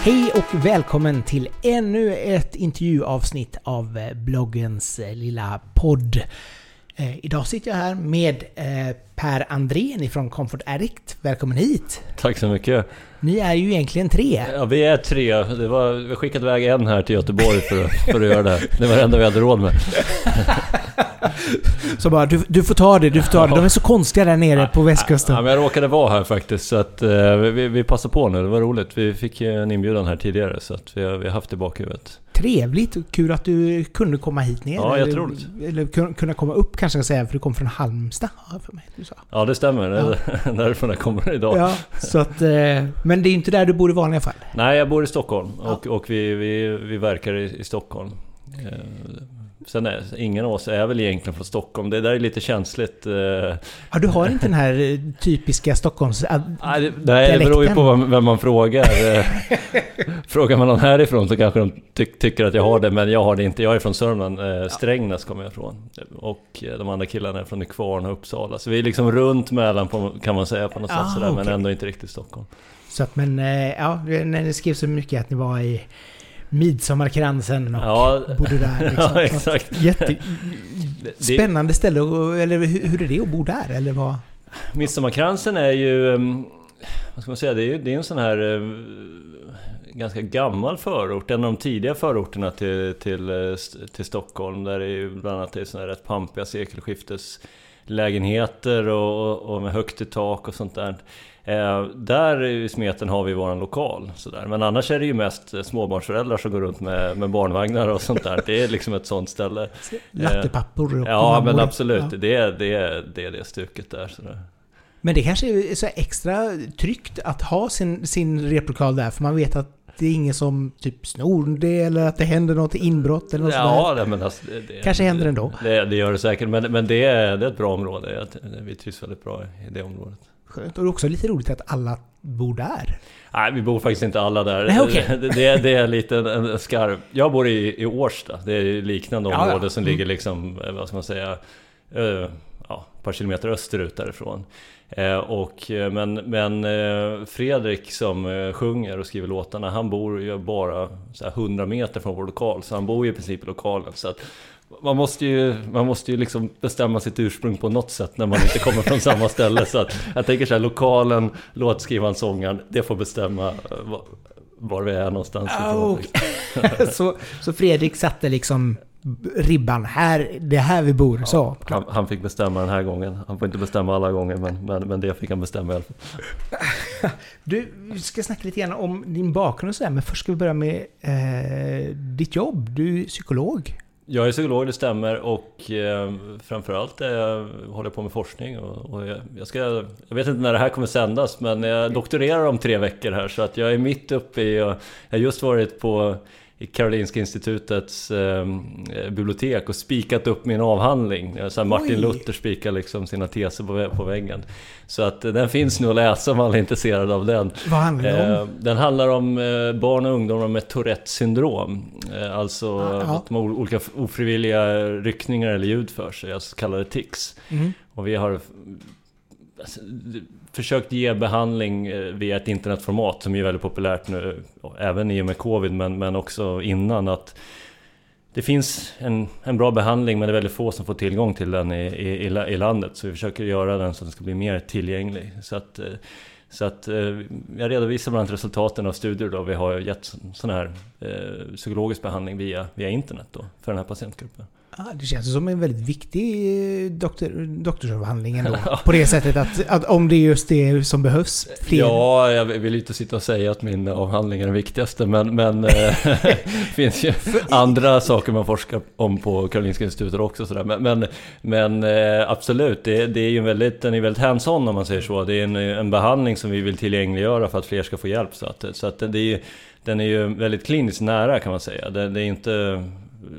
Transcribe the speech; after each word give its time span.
Hej 0.00 0.30
och 0.34 0.66
välkommen 0.66 1.22
till 1.22 1.48
ännu 1.62 2.14
ett 2.14 2.54
intervjuavsnitt 2.54 3.56
av 3.62 3.98
eh, 3.98 4.14
bloggens 4.14 4.98
eh, 4.98 5.14
lilla 5.14 5.60
podd. 5.74 6.20
Eh, 6.96 7.24
idag 7.24 7.46
sitter 7.46 7.70
jag 7.70 7.76
här 7.76 7.94
med 7.94 8.44
Per 9.16 9.44
Andrén 9.48 10.10
från 10.10 10.30
Comfort 10.30 10.60
Addict. 10.66 11.16
Välkommen 11.20 11.56
hit! 11.58 12.00
Tack 12.20 12.38
så 12.38 12.48
mycket. 12.48 12.86
Ni 13.20 13.38
är 13.38 13.54
ju 13.54 13.72
egentligen 13.72 14.08
tre. 14.08 14.42
Ja, 14.54 14.64
vi 14.64 14.84
är 14.84 14.96
tre. 14.96 15.34
Det 15.36 15.68
var, 15.68 15.92
vi 15.92 16.14
skickade 16.14 16.44
iväg 16.46 16.64
en 16.66 16.86
här 16.86 17.02
till 17.02 17.14
Göteborg 17.14 17.60
för, 17.60 17.84
att- 17.84 17.90
för 18.12 18.20
att 18.20 18.26
göra 18.26 18.42
det 18.42 18.50
här. 18.50 18.60
Det 18.78 18.86
var 18.86 18.96
det 18.96 19.02
enda 19.02 19.18
vi 19.18 19.24
hade 19.24 19.40
råd 19.40 19.60
med. 19.60 19.72
Så 21.98 22.10
bara, 22.10 22.26
du, 22.26 22.40
du 22.48 22.62
får 22.62 22.74
ta 22.74 22.98
det, 22.98 23.10
du 23.10 23.22
får 23.22 23.32
ta 23.32 23.46
det. 23.46 23.54
De 23.54 23.64
är 23.64 23.68
så 23.68 23.80
konstiga 23.80 24.24
där 24.24 24.36
nere 24.36 24.66
på 24.74 24.80
Ja, 24.80 24.84
västkusten. 24.84 25.34
men 25.36 25.44
jag 25.46 25.56
råkade 25.64 25.88
vara 25.88 26.10
här 26.12 26.24
faktiskt, 26.24 26.68
så 26.68 26.76
att 26.76 27.02
eh, 27.02 27.36
vi, 27.36 27.68
vi 27.68 27.84
passar 27.84 28.08
på 28.08 28.28
nu. 28.28 28.42
Det 28.42 28.48
var 28.48 28.60
roligt. 28.60 28.98
Vi 28.98 29.14
fick 29.14 29.40
en 29.40 29.70
inbjudan 29.70 30.06
här 30.06 30.16
tidigare, 30.16 30.60
så 30.60 30.74
att 30.74 30.92
vi 30.96 31.02
har, 31.04 31.16
vi 31.16 31.26
har 31.26 31.32
haft 31.34 31.50
det 31.50 31.54
i 31.54 31.56
bakhuvudet. 31.56 32.20
Trevligt 32.32 32.96
kul 33.10 33.32
att 33.32 33.44
du 33.44 33.84
kunde 33.84 34.18
komma 34.18 34.40
hit 34.40 34.64
ner. 34.64 34.74
Ja, 34.74 34.94
eller, 34.96 35.06
jätteroligt. 35.06 35.46
eller 35.68 35.84
kun- 35.84 36.14
kunna 36.14 36.34
komma 36.34 36.54
upp 36.54 36.76
kanske 36.76 36.98
jag 36.98 37.04
ska 37.04 37.14
säga, 37.14 37.26
för 37.26 37.32
du 37.32 37.38
kom 37.38 37.54
från 37.54 37.66
Halmstad. 37.66 38.28
jag 38.52 38.62
För 38.62 38.72
mig, 38.72 38.84
du 39.08 39.14
sa. 39.14 39.22
Ja, 39.38 39.44
det 39.44 39.54
stämmer. 39.54 39.90
Är 39.90 40.52
därifrån 40.52 40.90
jag 40.90 40.98
kommer 40.98 41.32
idag. 41.32 41.56
Ja, 41.56 41.72
så 41.98 42.18
att, 42.18 42.42
eh, 42.42 42.84
men 43.02 43.22
det 43.22 43.28
är 43.28 43.34
inte 43.34 43.50
där 43.50 43.66
du 43.66 43.72
bor 43.72 43.90
i 43.90 43.92
vanliga 43.92 44.20
fall. 44.20 44.34
Nej, 44.54 44.78
jag 44.78 44.88
bor 44.88 45.04
i 45.04 45.06
Stockholm 45.06 45.48
Ja. 45.64 45.70
och, 45.70 45.86
och 45.86 46.10
vi, 46.10 46.34
vi, 46.34 46.68
vi 46.76 46.96
verkar 46.98 47.34
i, 47.34 47.56
i 47.60 47.64
Stockholm. 47.64 48.10
Eh, 49.66 49.70
Sen 49.70 49.86
är 49.86 50.02
ingen 50.16 50.44
av 50.44 50.52
oss 50.52 50.68
är 50.68 50.86
väl 50.86 51.00
egentligen 51.00 51.34
från 51.34 51.44
Stockholm. 51.44 51.90
Det 51.90 52.00
där 52.00 52.10
är 52.10 52.18
lite 52.18 52.40
känsligt. 52.40 53.06
eh, 53.06 53.12
Ja, 53.12 53.98
du 54.00 54.08
har 54.08 54.28
inte 54.28 54.46
den 54.46 54.54
här 54.54 54.72
eh, 54.92 54.98
typiska 55.20 55.76
Stockholms... 55.76 56.24
äh, 56.24 56.40
Nej, 56.64 56.80
det, 56.80 56.92
det 57.38 57.38
beror 57.44 57.64
ju 57.64 57.74
på 57.74 57.94
vem, 57.94 58.24
man 58.24 58.38
frågar. 58.38 59.16
Eh, 59.18 59.24
Frågar 60.28 60.56
man 60.56 60.68
någon 60.68 60.80
härifrån 60.80 61.28
så 61.28 61.36
kanske 61.36 61.60
de 61.60 61.72
ty 61.94 62.04
tycker 62.06 62.44
att 62.44 62.54
jag 62.54 62.62
har 62.62 62.80
det, 62.80 62.90
men 62.90 63.10
jag 63.10 63.24
har 63.24 63.36
det 63.36 63.42
inte. 63.44 63.62
Jag 63.62 63.74
är 63.74 63.78
från 63.78 63.94
Sörmland, 63.94 64.40
eh, 64.40 64.68
Strängnäs 64.68 65.24
kommer 65.24 65.42
jag 65.42 65.52
ifrån. 65.52 65.90
Och 66.16 66.64
eh, 66.72 66.78
de 66.78 66.88
andra 66.88 67.06
killarna 67.06 67.40
är 67.40 67.44
från 67.44 67.58
Nykvarn 67.58 68.06
och 68.06 68.12
Uppsala. 68.12 68.58
Så 68.58 68.70
vi 68.70 68.78
är 68.78 68.82
liksom 68.82 69.12
runt 69.12 69.50
mellan 69.50 69.88
på, 69.88 70.12
kan 70.22 70.34
man 70.34 70.46
säga 70.46 70.68
på 70.68 70.80
något 70.80 70.90
Ah, 70.90 71.04
sätt 71.04 71.12
sådär, 71.14 71.30
men 71.30 71.38
okej. 71.42 71.52
ändå 71.54 71.70
inte 71.70 71.86
riktigt 71.86 72.10
Stockholm. 72.10 72.46
Så 72.88 73.02
att, 73.02 73.16
men 73.16 73.38
eh, 73.38 73.68
ja, 73.78 73.94
när 74.24 74.44
det 74.44 74.52
skrev 74.54 74.74
så 74.74 74.86
mycket 74.86 75.20
att 75.20 75.30
ni 75.30 75.36
var 75.36 75.58
i 75.60 75.80
Midsommarkransen 76.48 77.74
och 77.74 77.82
Ja, 77.84 78.22
bodde 78.38 78.58
där. 78.58 78.80
Liksom. 78.90 79.10
ja 79.14 79.22
exakt. 79.22 79.82
Jätte... 79.82 80.16
Spännande 81.18 81.74
ställe, 81.74 82.00
och- 82.00 82.38
eller 82.38 82.58
hur, 82.58 83.02
är 83.02 83.08
det 83.08 83.20
att 83.20 83.28
bo 83.28 83.42
där? 83.44 83.70
Eller 83.70 83.92
vad? 83.92 84.14
Midsommarkransen 84.74 85.56
är 85.56 85.70
ju... 85.72 86.14
ehm, 86.14 86.44
Vad 87.14 87.22
ska 87.22 87.30
man 87.30 87.36
säga? 87.36 87.54
Det 87.54 87.64
är 87.74 87.78
det 87.78 87.92
är 87.92 87.96
en 87.96 88.04
sån 88.04 88.18
här... 88.18 88.54
eh, 88.54 88.60
Ganska 89.92 90.20
gammal 90.20 90.76
förort. 90.78 91.30
En 91.30 91.44
av 91.44 91.52
de 91.52 91.56
tidiga 91.56 91.94
förorterna 91.94 92.50
till, 92.50 92.94
till, 93.00 93.28
eh, 93.30 93.56
till 93.92 94.04
Stockholm. 94.04 94.64
Där 94.64 94.78
det 94.78 94.86
är 94.86 95.08
bland 95.08 95.36
annat 95.38 95.56
är 95.56 95.64
såna 95.64 95.82
här 95.82 95.88
rätt 95.88 96.04
pampiga 96.04 96.44
sekelskifteslägenheter 96.44 98.88
och, 98.88 99.54
och 99.54 99.62
med 99.62 99.72
högt 99.72 100.00
i 100.00 100.04
tak 100.04 100.48
och 100.48 100.54
sånt 100.54 100.74
där. 100.74 100.96
Eh, 101.48 101.84
där 101.84 102.42
i 102.42 102.68
smeten 102.68 103.08
har 103.08 103.24
vi 103.24 103.34
våran 103.34 103.58
lokal. 103.58 104.10
Sådär. 104.16 104.46
Men 104.46 104.62
annars 104.62 104.90
är 104.90 104.98
det 104.98 105.06
ju 105.06 105.14
mest 105.14 105.54
eh, 105.54 105.62
småbarnsföräldrar 105.62 106.36
som 106.36 106.50
går 106.50 106.60
runt 106.60 106.80
med, 106.80 107.18
med 107.18 107.30
barnvagnar 107.30 107.88
och 107.88 108.02
sånt 108.02 108.22
där. 108.22 108.42
Det 108.46 108.62
är 108.62 108.68
liksom 108.68 108.94
ett 108.94 109.06
sånt 109.06 109.28
ställe. 109.28 109.68
Lattepappor 110.10 111.00
och 111.00 111.08
Ja 111.08 111.42
men 111.44 111.58
absolut. 111.58 112.04
Ja. 112.12 112.18
Det, 112.18 112.34
är, 112.34 112.52
det, 112.52 112.74
är, 112.74 113.04
det 113.14 113.24
är 113.24 113.30
det 113.30 113.44
stuket 113.44 113.90
där. 113.90 114.08
Sådär. 114.08 114.38
Men 115.00 115.14
det 115.14 115.22
kanske 115.22 115.70
är 115.70 115.74
så 115.74 115.86
extra 115.94 116.50
tryggt 116.78 117.18
att 117.24 117.42
ha 117.42 117.68
sin, 117.68 118.06
sin 118.06 118.48
replokal 118.50 118.96
där, 118.96 119.10
för 119.10 119.22
man 119.22 119.36
vet 119.36 119.56
att 119.56 119.72
det 119.98 120.06
är 120.06 120.14
ingen 120.14 120.34
som 120.34 120.72
typ 120.80 121.06
snor 121.06 121.58
det 121.58 121.80
eller 121.80 122.06
att 122.06 122.16
det 122.16 122.24
händer 122.24 122.54
något 122.54 122.74
inbrott 122.74 123.34
eller 123.34 123.44
något 123.44 123.52
sådär. 123.52 123.66
Ja, 123.66 123.94
det, 123.94 124.06
men 124.06 124.22
alltså, 124.22 124.46
det, 124.46 124.60
det, 124.60 124.82
Kanske 124.82 125.02
händer 125.02 125.26
ändå. 125.26 125.52
Det, 125.62 125.84
det 125.84 125.96
gör 125.96 126.12
det 126.12 126.18
säkert, 126.18 126.48
men, 126.48 126.72
men 126.72 126.86
det, 126.86 127.04
är, 127.04 127.36
det 127.36 127.46
är 127.46 127.50
ett 127.50 127.56
bra 127.56 127.74
område. 127.74 128.26
Vi 128.60 128.74
trivs 128.74 129.02
väldigt 129.02 129.24
bra 129.24 129.44
i 129.44 129.70
det 129.70 129.82
området. 129.82 130.18
Skönt. 130.56 130.78
Och 130.78 130.84
det 130.84 130.88
är 130.88 130.90
också 130.90 131.08
lite 131.08 131.28
roligt 131.28 131.50
att 131.50 131.60
alla 131.72 131.98
bor 132.20 132.54
där. 132.54 132.98
Nej, 133.34 133.52
vi 133.52 133.62
bor 133.62 133.78
faktiskt 133.80 134.02
inte 134.02 134.20
alla 134.20 134.44
där. 134.44 134.64
Nej, 134.66 134.80
okej. 134.80 135.04
det, 135.08 135.16
det, 135.34 135.56
det 135.62 135.74
är 135.74 135.86
lite 135.86 136.16
en, 136.16 136.26
en 136.26 136.58
skarv. 136.58 136.98
Jag 137.10 137.32
bor 137.32 137.46
i, 137.48 137.82
i 137.82 137.86
Årsta. 137.86 138.40
Det 138.46 138.52
är 138.52 138.82
liknande 138.82 139.30
Ja, 139.30 139.36
ja. 139.36 139.44
område 139.46 139.70
som 139.70 139.82
Mm. 139.82 139.92
ligger 139.92 140.06
liksom, 140.06 140.58
eh, 140.66 140.72
vad 140.72 140.88
ska 140.88 140.96
man 140.96 141.02
säga, 141.02 141.38
eh, 141.94 142.30
ja, 142.68 142.86
ett 142.98 143.02
par 143.04 143.12
kilometer 143.12 143.48
österut 143.48 143.96
därifrån. 143.96 144.44
Eh, 144.88 145.16
och, 145.16 145.64
men 145.92 146.14
men 146.14 146.64
eh, 146.64 147.24
Fredrik 147.26 147.92
som 147.92 148.26
eh, 148.26 148.52
sjunger 148.52 148.98
och 148.98 149.06
skriver 149.06 149.28
låtarna, 149.28 149.70
han 149.70 149.90
bor 149.90 150.20
ju 150.22 150.38
bara 150.38 150.88
så 151.14 151.24
här 151.24 151.30
100 151.32 151.66
meter 151.66 152.00
från 152.00 152.14
vår 152.14 152.26
lokal. 152.26 152.62
Så 152.62 152.74
han 152.74 152.86
bor 152.86 153.06
ju 153.06 153.12
i 153.12 153.14
princip 153.14 153.42
i 153.42 153.46
lokalen. 153.46 153.92
Så 153.94 154.08
att 154.08 154.20
man 154.82 154.96
måste 154.96 155.26
ju, 155.26 155.54
man 155.72 155.86
måste 155.86 156.10
ju 156.10 156.16
liksom 156.16 156.50
bestämma 156.60 157.00
sitt 157.00 157.18
ursprung 157.18 157.56
på 157.56 157.68
något 157.68 157.90
sätt 157.90 158.18
när 158.18 158.26
man 158.26 158.42
inte 158.42 158.58
kommer 158.58 158.82
från 158.82 159.00
samma 159.00 159.28
ställe. 159.28 159.66
Så 159.66 159.78
att 159.78 159.96
jag 160.14 160.26
tänker 160.26 160.46
så 160.46 160.54
här, 160.54 160.60
lokalen, 160.60 161.30
låtskrivaren, 161.52 162.14
sångaren, 162.14 162.60
det 162.68 162.82
får 162.82 162.96
bestämma 162.96 163.48
eh, 163.48 163.54
var, 163.84 164.02
var 164.58 164.82
vi 164.82 164.92
är 164.92 165.10
någonstans. 165.10 165.50
Ah, 165.58 165.96
så, 166.92 167.16
så 167.40 167.52
Fredrik 167.52 167.96
satte 167.96 168.28
liksom 168.28 168.76
ribban 169.36 169.84
här, 169.84 170.38
det 170.40 170.56
är 170.56 170.60
här 170.60 170.82
vi 170.82 170.92
bor. 170.92 171.22
Så. 171.24 171.56
Han, 171.68 171.84
han 171.88 172.08
fick 172.08 172.22
bestämma 172.22 172.60
den 172.60 172.68
här 172.68 172.82
gången. 172.82 173.18
Han 173.28 173.38
får 173.38 173.46
inte 173.46 173.58
bestämma 173.58 173.96
alla 173.96 174.12
gånger, 174.12 174.36
men, 174.36 174.66
men, 174.66 174.88
men 174.88 175.00
det 175.00 175.14
fick 175.14 175.30
han 175.30 175.40
bestämma 175.40 175.72
i 175.72 175.76
alla 175.76 175.84
fall. 175.84 177.10
Du, 177.44 177.72
vi 177.76 178.00
ska 178.00 178.22
snacka 178.22 178.40
lite 178.42 178.60
grann 178.60 178.72
om 178.72 179.04
din 179.06 179.32
bakgrund 179.32 179.68
och 179.68 179.74
sådär, 179.74 179.90
men 179.90 180.02
först 180.02 180.22
ska 180.22 180.32
vi 180.32 180.36
börja 180.36 180.52
med 180.52 180.86
eh, 181.00 181.94
ditt 181.94 182.36
jobb. 182.36 182.70
Du 182.70 183.02
är 183.02 183.04
psykolog. 183.04 183.76
Jag 184.08 184.28
är 184.28 184.32
psykolog, 184.32 184.66
det 184.66 184.72
stämmer, 184.72 185.20
och 185.20 185.70
eh, 185.70 186.12
framförallt 186.44 187.00
eh, 187.00 187.08
håller 187.68 187.84
jag 187.84 187.94
på 187.94 188.02
med 188.02 188.12
forskning. 188.12 188.58
Och, 188.58 188.94
och 188.94 189.06
jag, 189.06 189.18
jag, 189.36 189.46
ska, 189.46 189.58
jag 190.08 190.16
vet 190.16 190.26
inte 190.26 190.40
när 190.40 190.52
det 190.52 190.58
här 190.58 190.68
kommer 190.68 190.86
sändas, 190.86 191.40
men 191.40 191.62
jag 191.62 191.92
doktorerar 191.92 192.46
om 192.46 192.58
tre 192.58 192.78
veckor 192.78 193.12
här, 193.12 193.28
så 193.28 193.42
att 193.42 193.56
jag 193.56 193.72
är 193.72 193.78
mitt 193.78 194.12
uppe 194.12 194.42
i... 194.42 194.56
Jag 194.56 194.76
har 195.10 195.18
just 195.18 195.42
varit 195.42 195.80
på 195.80 196.16
i 196.58 196.66
Karolinska 196.66 197.20
institutets 197.20 198.10
eh, 198.10 198.46
bibliotek 199.10 199.68
och 199.68 199.76
spikat 199.76 200.26
upp 200.26 200.44
min 200.44 200.60
avhandling. 200.60 201.38
Så 201.50 201.64
Martin 201.64 201.94
Oj. 201.94 202.00
Luther 202.00 202.32
spikar 202.32 202.72
liksom 202.72 203.06
sina 203.06 203.26
teser 203.28 203.64
på, 203.64 203.96
på 203.96 204.04
väggen. 204.04 204.42
Så 204.86 205.02
att 205.02 205.24
eh, 205.24 205.32
den 205.32 205.48
finns 205.48 205.80
nu 205.80 205.88
att 205.88 205.94
läsa 205.94 206.32
om 206.32 206.40
alla 206.40 206.54
är 206.54 206.58
intresserade 206.58 207.14
av 207.14 207.26
den. 207.26 207.50
Vad 207.68 207.80
handlar 207.80 208.30
Eh, 208.34 208.40
om? 208.42 208.48
Den 208.60 208.76
handlar 208.76 209.08
om 209.08 209.38
eh, 209.38 209.72
barn 209.80 210.06
och 210.06 210.12
ungdomar 210.12 210.48
med 210.48 210.68
Tourettes 210.68 211.10
syndrom. 211.12 211.84
Eh, 212.14 212.38
Alltså 212.38 212.66
Ja. 212.66 213.00
att 213.16 213.26
de 213.28 213.34
har 213.34 213.42
olika 213.42 213.80
ofrivilliga 213.96 214.88
ryckningar 214.88 215.48
eller 215.50 215.66
ljud 215.66 215.90
för 215.90 216.10
sig, 216.12 216.32
alltså 216.32 216.50
så 216.50 216.56
kallade 216.56 216.84
tics. 216.84 217.36
Mm. 217.48 217.72
Och 217.94 218.06
vi 218.06 218.14
har 218.16 218.40
alltså, 219.60 219.80
försökt 220.56 220.92
ge 220.92 221.14
behandling 221.14 221.86
eh, 221.86 222.00
via 222.00 222.36
ett 222.36 222.48
internetformat 222.48 223.22
som 223.22 223.34
är 223.34 223.42
väldigt 223.42 223.62
populärt 223.62 224.08
nu, 224.08 224.42
även 224.78 225.10
i 225.10 225.22
och 225.22 225.26
med 225.26 225.38
covid, 225.38 225.72
men, 225.72 225.98
men 225.98 226.16
också 226.16 226.62
innan. 226.62 227.08
att 227.08 227.38
det 228.34 228.42
finns 228.42 228.92
en, 228.98 229.28
en 229.42 229.56
bra 229.56 229.70
behandling 229.70 230.18
men 230.18 230.28
det 230.28 230.30
är 230.30 230.34
väldigt 230.34 230.52
få 230.52 230.72
som 230.72 230.86
får 230.86 230.94
tillgång 230.94 231.34
till 231.34 231.50
den 231.50 231.72
i, 231.72 231.86
i, 231.86 232.26
i 232.26 232.56
landet. 232.56 232.90
Så 232.94 233.06
vi 233.06 233.12
försöker 233.12 233.44
göra 233.44 233.78
den 233.78 233.94
så 233.94 234.04
att 234.04 234.06
den 234.06 234.12
ska 234.12 234.24
bli 234.24 234.34
mer 234.34 234.60
tillgänglig. 234.60 235.32
Så 235.42 235.56
att, 235.56 235.78
eh, 235.78 235.84
så 236.50 236.64
att 236.64 236.88
eh, 236.88 237.20
jag 237.58 237.70
redovisar 237.70 238.10
bland 238.10 238.20
annat 238.20 238.32
resultaten 238.32 238.86
av 238.86 238.92
studier 238.92 239.28
då 239.28 239.42
vi 239.42 239.54
har 239.54 239.78
gett 239.78 240.12
sån 240.34 240.50
här 240.50 240.72
eh, 241.00 241.56
psykologisk 241.56 242.02
behandling 242.02 242.36
via, 242.36 242.66
via 242.74 242.88
internet 242.88 243.26
då 243.32 243.44
för 243.60 243.72
den 243.72 243.78
här 243.78 243.84
patientgruppen. 243.84 244.46
Det 244.94 245.06
känns 245.06 245.32
som 245.32 245.48
en 245.48 245.60
väldigt 245.60 245.88
viktig 245.88 246.84
eh, 246.84 246.90
doktor, 246.90 247.28
doktorsavhandling 247.62 248.38
ändå. 248.38 248.56
På 248.84 248.92
det 248.92 249.06
sättet 249.06 249.36
att, 249.36 249.66
att 249.68 249.84
om 249.84 250.08
det 250.08 250.16
är 250.16 250.20
just 250.20 250.48
det 250.48 250.84
som 250.84 251.02
behövs. 251.02 251.48
Fler. 251.62 251.78
Ja, 251.78 252.32
jag 252.32 252.44
vill 252.44 252.72
ju 252.72 252.78
inte 252.78 252.94
sitta 252.94 253.16
och 253.16 253.22
säga 253.22 253.50
att 253.50 253.62
min 253.62 253.88
avhandling 253.88 254.40
är 254.40 254.44
den 254.44 254.54
viktigaste 254.54 255.06
men, 255.06 255.34
men 255.34 255.64
eh, 255.64 255.70
det 256.04 256.38
finns 256.74 257.04
ju 257.04 257.12
andra 257.50 258.00
saker 258.00 258.32
man 258.32 258.46
forskar 258.46 258.80
om 258.96 259.18
på 259.18 259.48
Karolinska 259.48 259.84
institutet 259.84 260.20
också 260.20 260.46
sådär. 260.46 260.64
Men, 260.64 260.82
men, 260.82 261.06
men 261.40 261.84
eh, 261.84 262.30
absolut, 262.30 262.84
det, 262.84 263.06
det 263.06 263.20
är 263.20 263.30
ju 263.30 263.38
en 263.38 263.44
väldigt, 263.44 263.80
den 263.80 263.94
är 263.94 264.00
väldigt 264.00 264.22
hands-on 264.22 264.68
om 264.68 264.74
man 264.74 264.86
säger 264.86 265.00
så. 265.00 265.24
Det 265.24 265.34
är 265.34 265.44
en, 265.44 265.56
en 265.56 265.90
behandling 265.90 266.36
som 266.36 266.50
vi 266.50 266.60
vill 266.60 266.76
tillgängliggöra 266.76 267.48
för 267.48 267.58
att 267.58 267.66
fler 267.66 267.82
ska 267.82 267.96
få 267.96 268.08
hjälp. 268.08 268.34
Så 268.34 268.46
att, 268.46 268.64
så 268.72 268.86
att 268.86 268.98
det 268.98 269.18
är, 269.18 269.40
den 269.84 270.00
är 270.00 270.04
ju 270.04 270.34
väldigt 270.34 270.66
kliniskt 270.66 271.00
nära 271.00 271.40
kan 271.40 271.50
man 271.50 271.60
säga. 271.60 271.90
Det, 271.90 272.08
det 272.08 272.20
är 272.20 272.24
inte 272.24 272.82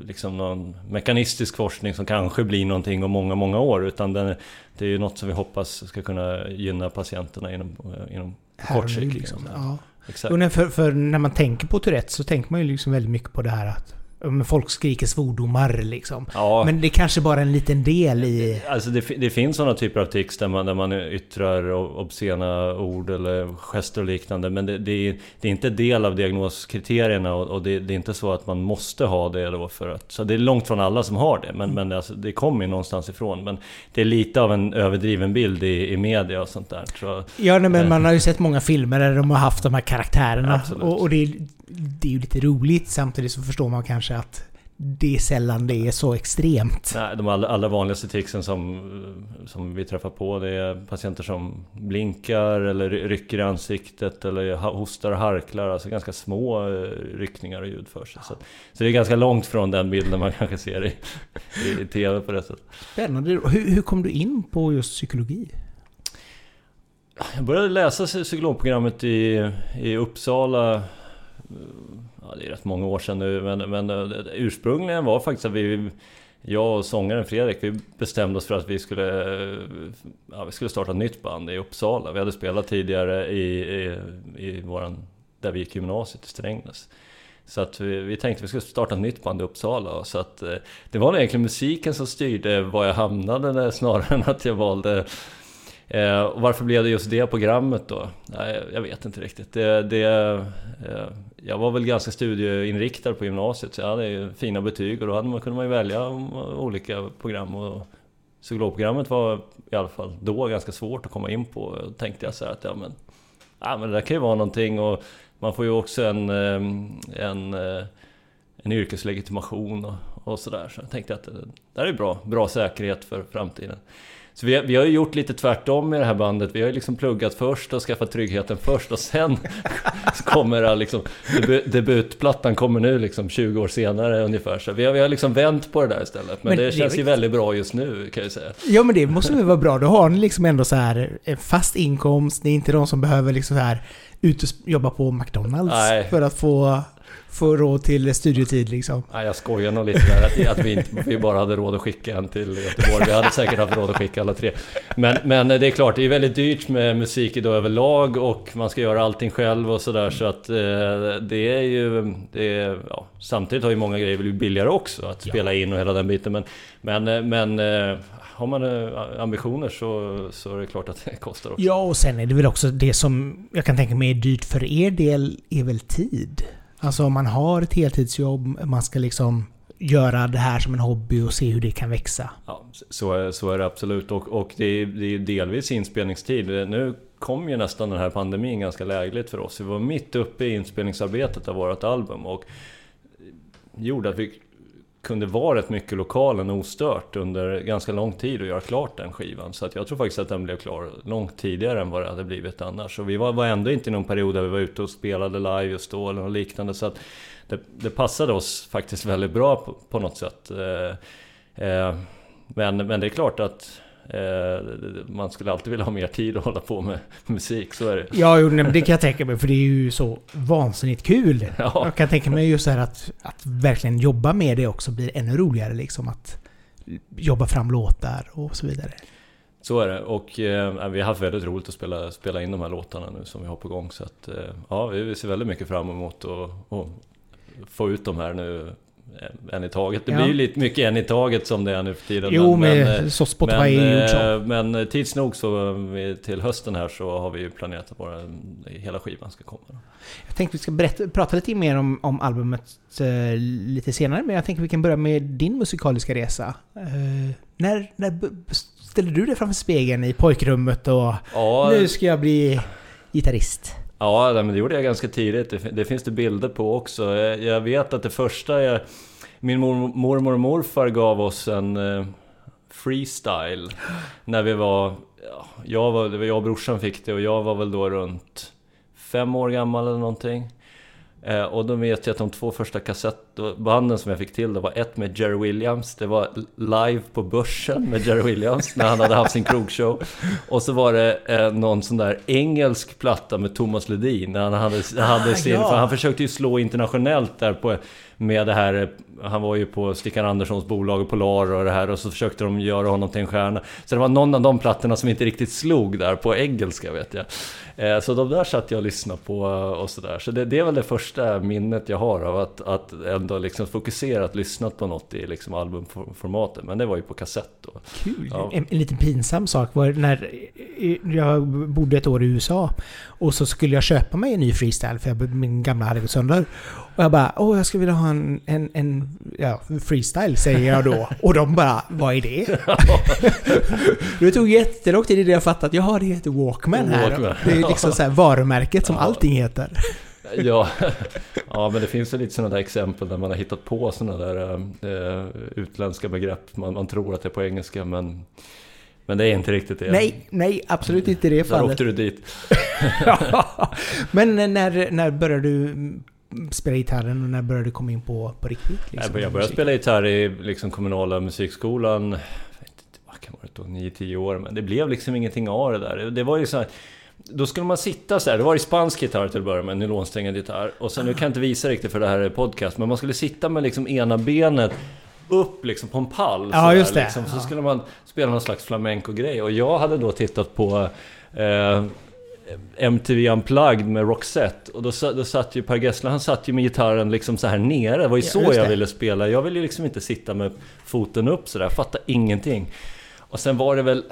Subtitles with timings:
[0.06, 3.86] liksom någon mekanistisk forskning som kanske blir någonting om många, många år.
[3.86, 4.34] Utan den,
[4.78, 8.36] det är ju något som vi hoppas ska kunna gynna patienterna inom, eh, inom
[8.68, 9.14] kort sikt.
[9.14, 9.48] liksom.
[9.54, 9.78] Ja.
[10.08, 10.54] Exakt.
[10.54, 13.42] För, för när man tänker på Tourettes så tänker man ju liksom väldigt mycket på
[13.42, 13.97] det här att
[14.44, 16.26] folk skriker svordomar liksom.
[16.34, 16.62] Ja.
[16.66, 18.62] Men det är kanske bara en liten del i...
[18.68, 23.10] Alltså det, det finns sådana typer av tics där man, där man yttrar obscena ord
[23.10, 24.50] eller gester och liknande.
[24.50, 28.14] Men det, det, är, det är inte del av diagnoskriterierna och, och det, är inte
[28.14, 30.12] så att man måste ha det då för att...
[30.12, 31.52] Så det är långt från alla som har det.
[31.52, 33.44] Men, men alltså, det kommer ju någonstans ifrån.
[33.44, 33.58] Men
[33.94, 36.84] det är lite av en överdriven bild i, i media och sånt där.
[37.00, 39.74] Så, ja, nej, men man har ju sett många filmer där de har haft de
[39.74, 40.60] här karaktärerna.
[40.80, 41.32] Och, och det,
[41.70, 42.88] det är ju lite roligt.
[42.88, 44.48] Samtidigt så förstår man kanske att
[44.80, 46.92] det är sällan det är så extremt.
[46.94, 48.80] Nej, de allra, allra vanligaste ticsen som,
[49.46, 55.12] som vi träffar på det är patienter som blinkar eller rycker i ansiktet eller hostar
[55.12, 55.68] och harklar.
[55.68, 58.22] Alltså ganska små eh, ryckningar och ljud för sig.
[58.22, 58.34] Så,
[58.72, 60.94] så det är ganska långt från den bilden man kanske ser i,
[61.66, 62.64] i, i TV på det sättet.
[62.92, 63.30] Spännande.
[63.30, 65.48] Hur, hur kom du in på just psykologi?
[67.34, 69.50] Jag började läsa psykologprogrammet i,
[69.80, 70.82] i Uppsala
[72.22, 75.52] ja, det är rätt många år sedan nu, men, men eh, ursprungligen var faktiskt att
[75.52, 75.90] vi
[76.42, 79.58] jag och sångaren Fredrik, vi bestämde oss för att vi skulle, eh,
[80.26, 82.12] ja, vi skulle starta ett nytt band i Uppsala.
[82.12, 83.98] Vi hade spelat tidigare i, i,
[84.36, 84.98] i våran,
[85.40, 86.88] där vi gick gymnasiet i Strängnäs.
[87.46, 90.04] Så att vi, vi tänkte att vi skulle starta ett nytt band i Uppsala.
[90.04, 90.54] Så att eh,
[90.90, 95.04] det var egentligen musiken som styrde var jag hamnade snarare än att jag valde
[95.88, 98.08] Eh, och varför blev det just det programmet då?
[98.26, 99.52] Nej, jag vet inte riktigt.
[99.52, 100.02] Det, det,
[100.86, 105.08] eh, jag var väl ganska studieinriktad på gymnasiet så jag hade ju fina betyg och
[105.08, 107.54] då hade man, kunde man ju välja eh, olika program.
[107.54, 107.86] Och
[108.42, 109.40] psykologprogrammet var
[109.70, 111.78] i alla fall då ganska svårt att komma in på.
[111.84, 112.92] Då tänkte jag så här att ja men,
[113.60, 115.02] ja, men det där kan ju vara någonting och
[115.38, 117.84] man får ju också en, eh, en, eh,
[118.56, 119.94] en yrkeslegitimation och,
[120.24, 120.68] och sådär.
[120.68, 121.32] Så jag tänkte att det
[121.72, 123.78] där är bra, bra säkerhet för framtiden.
[124.40, 126.50] Så vi, vi har ju gjort lite tvärtom i det här bandet.
[126.52, 129.36] Vi har ju liksom pluggat först och skaffat tryggheten först och sen
[130.24, 131.00] kommer liksom,
[131.66, 134.58] debutplattan kommer nu liksom 20 år senare ungefär.
[134.58, 136.44] Så vi har, vi har liksom vänt på det där istället.
[136.44, 138.52] Men, men det, det känns ju väldigt bra just nu kan jag säga.
[138.66, 139.78] Ja men det måste väl vara bra.
[139.78, 142.44] Då har ni liksom ändå så här fast inkomst.
[142.44, 143.82] Ni är inte de som behöver liksom så här
[144.20, 146.06] ut och jobba på McDonalds Nej.
[146.10, 146.82] för att få
[147.30, 149.02] få råd till studietid liksom.
[149.12, 151.80] Ja, jag skojar nog lite där att, att vi, inte, vi bara hade råd att
[151.80, 153.04] skicka en till Göteborg.
[153.06, 154.52] Vi hade säkert haft råd att skicka alla tre.
[154.96, 158.70] Men, men det är klart, det är väldigt dyrt med musik idag överlag och man
[158.70, 160.10] ska göra allting själv och sådär.
[160.10, 160.56] Så att eh,
[161.22, 162.14] det är ju...
[162.32, 165.78] Det är, ja, samtidigt har ju många grejer blivit billigare också att spela in och
[165.78, 166.32] hela den biten.
[166.32, 166.44] Men,
[166.80, 167.98] men, men eh,
[168.38, 171.62] har man eh, ambitioner så, så är det klart att det kostar också.
[171.62, 174.44] Ja, och sen är det väl också det som jag kan tänka mig är dyrt
[174.44, 176.42] för er del är väl tid.
[176.80, 179.44] Alltså om man har ett heltidsjobb, man ska liksom
[179.78, 182.30] göra det här som en hobby och se hur det kan växa.
[182.46, 184.10] Ja, så är, så är det absolut.
[184.10, 186.46] Och, och det, är, det är delvis inspelningstid.
[186.46, 189.60] Nu kom ju nästan den här pandemin ganska lägligt för oss.
[189.60, 192.44] Vi var mitt uppe i inspelningsarbetet av vårt album och
[193.76, 194.40] gjorde att vi
[195.02, 199.52] kunde vara rätt mycket lokalen ostört under ganska lång tid och göra klart den skivan.
[199.52, 202.24] Så att jag tror faktiskt att den blev klar långt tidigare än vad det hade
[202.24, 202.98] blivit annars.
[202.98, 205.38] Och vi var, var ändå inte i någon period där vi var ute och spelade
[205.38, 206.74] live just då eller något liknande.
[206.74, 206.98] Så att
[207.46, 210.50] det, det passade oss faktiskt väldigt bra på, på något sätt.
[210.50, 211.96] Eh, eh,
[212.46, 213.80] men, men det är klart att
[215.06, 218.06] man skulle alltid vilja ha mer tid att hålla på med musik, så är det.
[218.12, 221.46] Ja, det kan jag tänka mig, för det är ju så vansinnigt kul.
[221.58, 221.82] Ja.
[221.84, 225.10] Jag kan tänka mig just så här att, att verkligen jobba med det också blir
[225.14, 226.08] ännu roligare liksom.
[226.08, 226.38] Att
[227.16, 228.92] jobba fram låtar och så vidare.
[229.62, 232.60] Så är det och eh, vi har haft väldigt roligt att spela, spela in de
[232.60, 233.90] här låtarna nu som vi har på gång.
[233.90, 236.50] Så att, eh, ja, vi ser väldigt mycket fram emot att
[237.66, 238.74] få ut de här nu
[239.52, 240.06] en i taget.
[240.06, 240.18] Det ja.
[240.18, 242.30] blir ju lite mycket en i taget som det är nu för tiden.
[242.32, 244.32] Jo, men, eh, så Spotify men, är gjort så.
[244.32, 245.74] Eh, men tids nog så
[246.24, 248.22] till hösten här så har vi ju planerat att bara
[248.66, 249.80] hela skivan ska komma.
[250.26, 252.62] Jag tänkte vi ska berätta, prata lite mer om, om albumet
[253.00, 253.06] uh,
[253.66, 256.54] lite senare, men jag tänker vi kan börja med din musikaliska resa.
[257.56, 258.18] När, när
[258.80, 262.60] ställde du dig framför spegeln i pojkrummet och ja, nu ska jag bli
[263.12, 263.74] gitarrist?
[263.98, 265.54] Ja, men det gjorde jag ganska tidigt.
[265.72, 267.16] Det, finns det bilder på också.
[267.16, 268.80] Jag vet att det första jag...
[269.40, 272.06] Min mor, mormor och morfar gav oss en uh,
[272.70, 273.68] freestyle
[274.24, 274.94] när vi var...
[275.30, 277.90] Ja, jag, var, det var jag och brorsan fick det och jag var väl då
[277.90, 278.52] runt
[278.96, 280.48] fem år gammal eller någonting.
[281.22, 284.60] Eh, och då vet jag att de två första kassettbanden som jag fick till det
[284.60, 285.94] var ett med Jerry Williams.
[285.94, 290.02] Det var live på Börsen med Jerry Williams när han hade haft sin krogshow.
[290.48, 294.32] Och så var det eh, någon sån där engelsk platta med Thomas Ledin.
[294.32, 295.68] När han hade, hade ah, sin, ja.
[295.68, 297.76] för han försökte ju slå internationellt där på
[298.18, 298.90] med det här,
[299.22, 302.44] han var ju på Stickan Anderssons bolag och Polar och det här och så försökte
[302.44, 303.62] de göra honom till en stjärna.
[303.84, 307.14] Så det var någon av de plattorna som inte riktigt slog där på engelska vet
[307.14, 307.24] jag.
[307.76, 309.40] Eh, så de där satt jag och lyssnade på
[309.80, 310.18] och sådär.
[310.18, 313.66] Så det, det, är väl det första minnet jag har av att, att ändå liksom
[313.66, 316.64] fokuserat lyssnat på något i liksom albumformatet.
[316.64, 317.80] Men det var ju på kassett då.
[318.02, 318.28] Kul!
[318.30, 318.50] Ja.
[318.52, 320.30] En, en liten pinsam sak var när
[321.16, 322.70] jag bodde ett år i USA
[323.04, 326.10] och så skulle jag köpa mig en ny freestyle för jag, min gamla hade gått
[326.10, 326.44] sönder.
[326.98, 330.84] Och jag bara åh jag skulle vilja ha en, en, en ja, freestyle säger jag
[330.84, 331.08] då.
[331.22, 332.46] Och de bara vad är det?
[334.20, 337.10] det tog jättelång tid innan jag fattade att jaha det heter Walkman här.
[337.10, 337.34] Walkman.
[337.44, 339.70] Det är liksom så här varumärket som allting heter.
[340.36, 340.68] ja,
[341.50, 344.18] ja, men det finns ju lite sådana där exempel där man har hittat på sådana
[344.18, 345.26] där äh,
[345.56, 346.56] utländska begrepp.
[346.56, 348.24] Man, man tror att det är på engelska men
[349.06, 349.92] men det är inte riktigt det.
[349.92, 351.66] Nej, nej, absolut inte det fallet.
[351.66, 352.22] Där åkte du dit.
[354.10, 355.74] men när, när började du
[356.50, 358.92] spela gitarren och när började du komma in på, på riktigt?
[358.92, 362.10] Liksom, jag började spela gitarr i liksom, kommunala musikskolan,
[363.06, 365.96] vad kan det vara, 9-10 år, men det blev liksom ingenting av det där.
[366.10, 366.66] Det var här,
[367.24, 369.76] då skulle man sitta så här, det var i spansk gitarr till att börja med,
[369.76, 370.72] nylonsträngad gitarr.
[370.78, 372.96] Och sen, nu kan jag inte visa riktigt för det här är podcast, men man
[372.96, 374.72] skulle sitta med liksom ena benet
[375.28, 376.50] upp liksom på en pall.
[376.52, 377.00] Ja, just det.
[377.00, 377.26] Liksom.
[377.26, 379.42] Så skulle man spela någon slags flamenco-grej.
[379.42, 380.88] Och jag hade då tittat på
[381.32, 381.84] eh,
[382.76, 384.72] MTV Unplugged med Roxette.
[384.72, 387.58] Och då, då satt ju Per Gessle, han satt ju med gitarren liksom så här
[387.58, 388.02] nere.
[388.02, 389.28] Det var ju ja, så jag ville spela.
[389.28, 390.52] Jag ville ju liksom inte sitta med
[390.84, 391.64] foten upp sådär.
[391.64, 392.72] Jag fattade ingenting.
[393.18, 394.04] Och sen var det väl...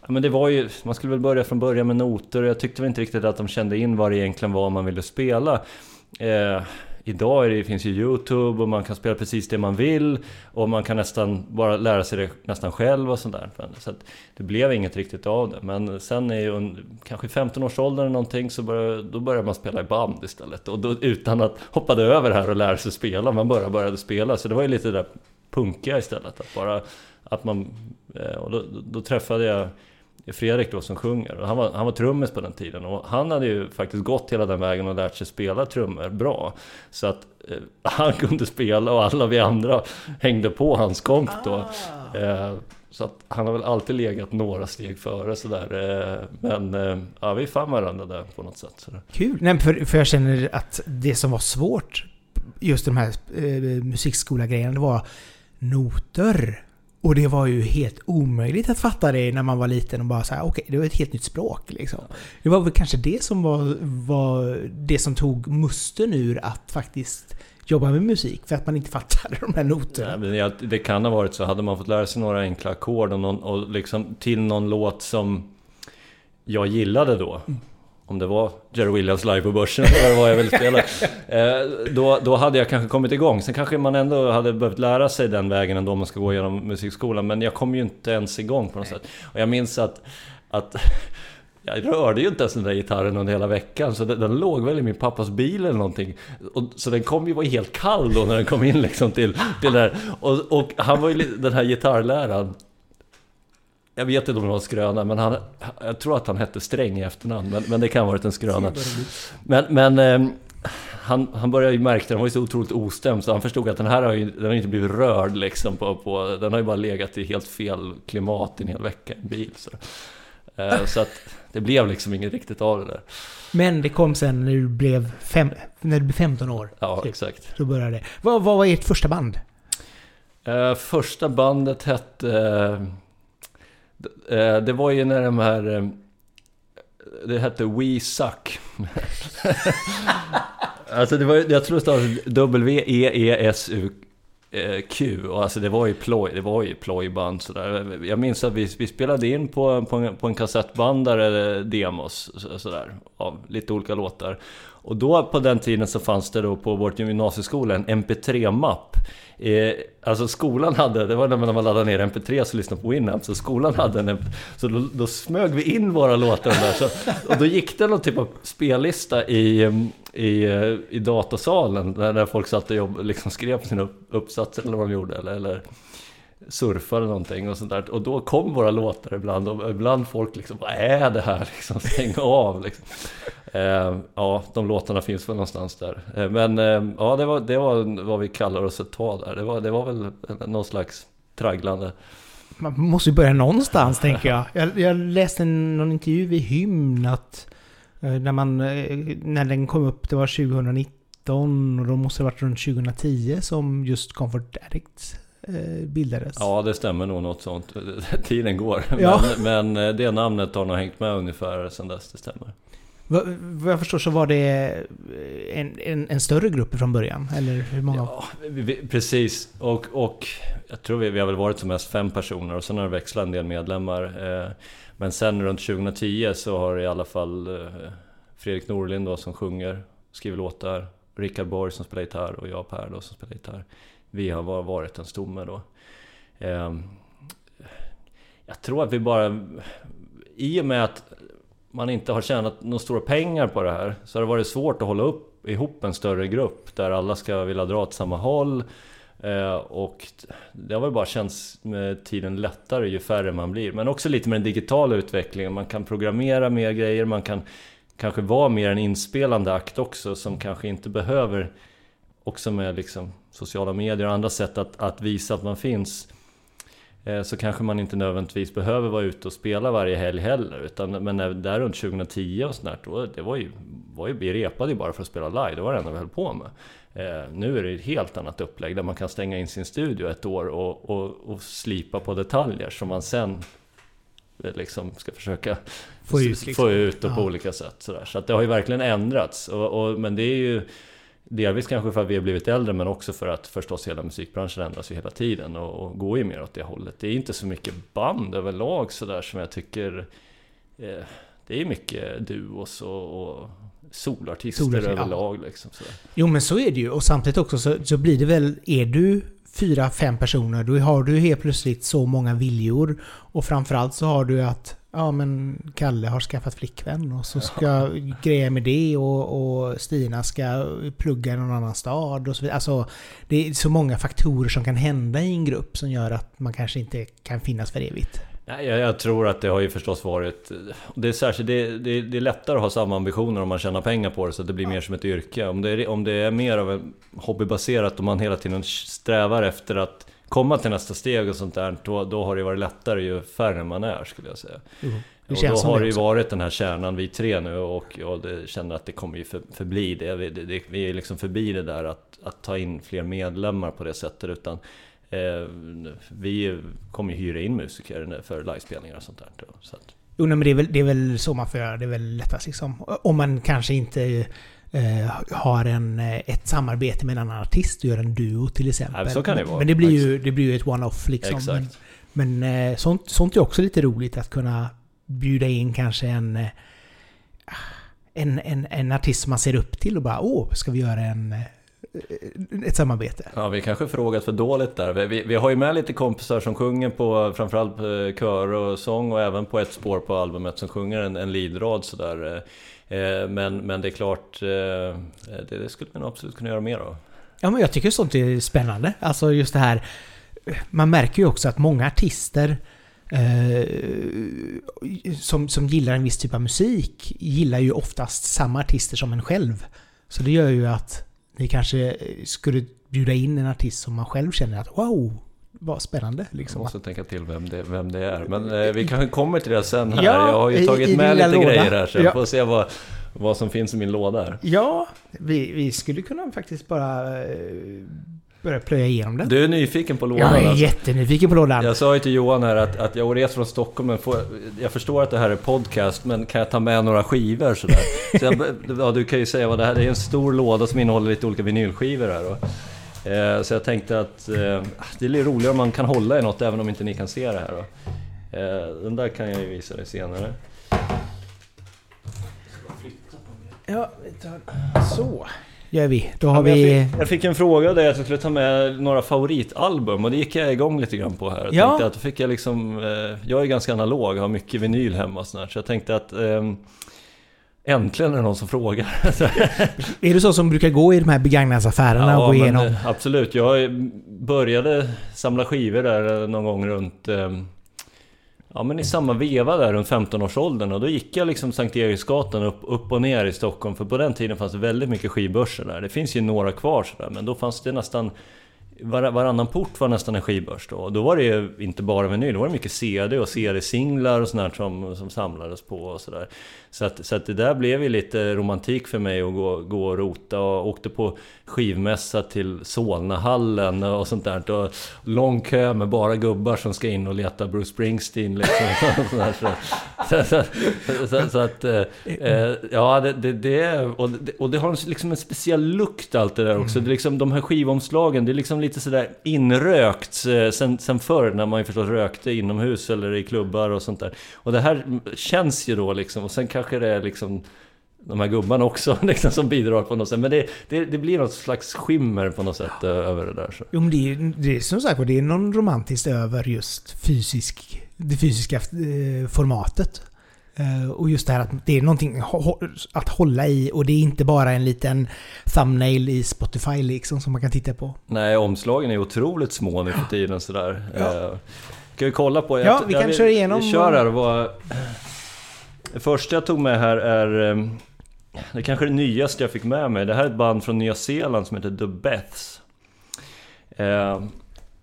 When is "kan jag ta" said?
436.26-436.60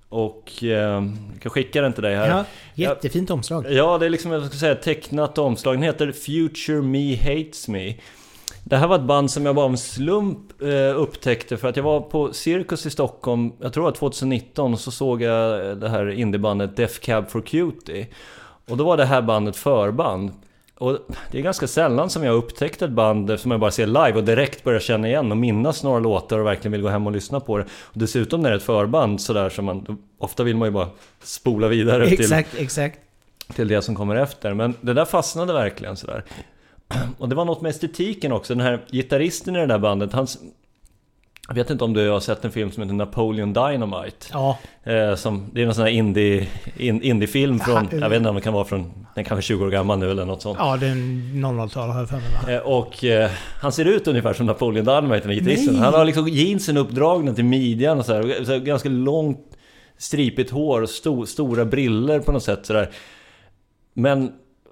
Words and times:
och 0.10 0.64
eh, 0.64 0.70
jag 0.70 1.42
kan 1.42 1.50
skicka 1.50 1.82
den 1.82 1.94
till 1.94 2.04
dig 2.04 2.16
här. 2.16 2.28
Ja, 2.28 2.46
jättefint 2.76 3.30
omslag. 3.30 3.66
Ja, 3.70 3.98
det 3.98 4.06
är 4.06 4.10
liksom, 4.10 4.32
jag 4.32 4.46
ska 4.46 4.58
säga, 4.58 4.76
tecknat 4.76 5.38
omslag. 5.38 5.76
Den 5.76 5.84
heter 5.84 6.12
Future 6.12 6.82
Me 6.82 7.16
Hates 7.16 7.68
Me. 7.68 7.96
Det 8.64 8.78
här 8.78 8.88
var 8.88 8.96
ett 8.96 9.02
band 9.02 9.32
som 9.32 9.46
jag 9.46 9.56
bara 9.56 9.66
av 9.66 9.72
en 9.72 9.78
slump 9.78 10.62
eh, 10.62 11.00
upptäckte 11.02 11.58
för 11.58 11.68
att 11.68 11.76
jag 11.76 11.84
var 11.84 12.02
på 12.02 12.34
Cirkus 12.34 12.86
i 12.86 12.90
Stockholm, 12.90 13.52
jag 13.60 13.74
tror 13.74 13.84
det 13.84 13.90
var 13.90 13.96
2019, 13.98 14.74
och 14.74 14.80
så 14.80 14.92
såg 14.92 15.22
jag 15.22 15.78
det 15.78 15.90
här 15.90 16.10
indiebandet 16.10 16.76
Def 16.76 17.00
Cab 17.00 17.30
for 17.30 17.42
Cutie. 17.42 18.08
Och 18.70 18.78
då 18.78 18.84
var 18.84 18.98
det 18.98 19.06
här 19.06 19.22
bandet 19.22 19.56
förband. 19.56 20.32
Och 20.80 21.00
det 21.32 21.38
är 21.38 21.42
ganska 21.42 21.68
sällan 21.68 22.10
som 22.10 22.24
jag 22.24 22.36
upptäckt 22.36 22.82
ett 22.82 22.92
band 22.92 23.40
som 23.40 23.52
jag 23.52 23.60
bara 23.60 23.72
ser 23.72 23.88
live 23.88 24.14
och 24.14 24.24
direkt 24.24 24.64
börjar 24.64 24.80
känna 24.80 25.08
igen 25.08 25.32
och 25.32 25.38
minnas 25.38 25.84
några 25.84 26.00
låtar 26.00 26.40
och 26.40 26.46
verkligen 26.46 26.72
vill 26.72 26.82
gå 26.82 26.90
hem 26.90 27.08
och 27.08 27.14
lyssna 27.14 27.40
på 27.40 27.58
det. 27.58 27.64
Och 27.64 27.98
dessutom 28.00 28.42
när 28.42 28.50
det 28.50 28.56
är 28.56 28.58
ett 28.58 28.64
förband 28.64 29.22
sådär 29.22 29.50
som 29.50 29.66
man... 29.66 29.98
Ofta 30.18 30.44
vill 30.44 30.56
man 30.56 30.68
ju 30.68 30.72
bara 30.72 30.90
spola 31.24 31.68
vidare 31.68 32.06
exakt, 32.06 32.52
till, 32.52 32.64
exakt. 32.64 33.00
till 33.56 33.68
det 33.68 33.82
som 33.82 33.96
kommer 33.96 34.16
efter. 34.16 34.54
Men 34.54 34.74
det 34.82 34.94
där 34.94 35.06
fastnade 35.06 35.54
verkligen 35.54 35.98
sådär. 35.98 36.24
Och 37.18 37.30
det 37.30 37.36
var 37.36 37.46
något 37.46 37.62
med 37.62 37.70
estetiken 37.70 38.32
också. 38.32 38.56
Den 38.56 38.66
här 38.66 38.80
gitarristen 38.92 39.56
i 39.56 39.60
det 39.60 39.66
där 39.66 39.80
bandet, 39.80 40.14
hans 40.14 40.38
jag 41.48 41.56
vet 41.56 41.70
inte 41.70 41.84
om 41.84 41.94
du 41.94 42.10
har 42.10 42.20
sett 42.20 42.46
en 42.46 42.52
film 42.52 42.72
som 42.72 42.84
heter 42.84 42.96
Napoleon 42.96 43.54
Dynamite? 43.54 44.28
Ja. 44.32 44.58
Eh, 44.84 45.16
som, 45.16 45.50
det 45.54 45.62
är 45.62 45.68
en 45.68 45.74
sån 45.74 45.84
här 45.84 45.92
indie, 45.92 46.48
in, 46.78 47.02
indiefilm 47.02 47.60
från, 47.60 47.88
jag 47.92 48.10
vet 48.10 48.18
inte 48.18 48.30
om 48.30 48.36
det 48.36 48.42
kan 48.42 48.54
vara 48.54 48.66
från, 48.66 49.08
den 49.16 49.24
kanske 49.24 49.42
20 49.42 49.66
år 49.66 49.70
gammal 49.70 50.00
nu 50.00 50.12
eller 50.12 50.26
något 50.26 50.42
sånt. 50.42 50.58
Ja, 50.60 50.78
det 50.78 50.88
är 50.88 50.96
00-tal 50.96 51.90
har 51.90 52.00
jag 52.00 52.10
för 52.10 52.16
mig 52.46 52.56
eh, 52.56 52.62
Och 52.62 53.04
eh, 53.04 53.32
han 53.62 53.72
ser 53.72 53.86
ut 53.86 54.08
ungefär 54.08 54.34
som 54.34 54.46
Napoleon 54.46 54.86
Dynamite, 54.86 55.28
den 55.28 55.38
gitarristen. 55.38 55.76
Han 55.76 55.94
har 55.94 56.06
liksom 56.06 56.28
jeansen 56.28 56.78
uppdragna 56.78 57.34
till 57.34 57.46
midjan 57.46 58.00
och 58.00 58.06
så 58.06 58.14
här, 58.14 58.44
så 58.44 58.52
här 58.52 58.60
ganska 58.60 58.90
långt 58.90 59.58
stripigt 59.98 60.52
hår 60.52 60.82
och 60.82 60.90
sto, 60.90 61.26
stora 61.26 61.66
briller 61.66 62.20
på 62.20 62.32
något 62.32 62.44
sätt 62.44 62.66
sådär. 62.66 62.90
Men 63.94 64.32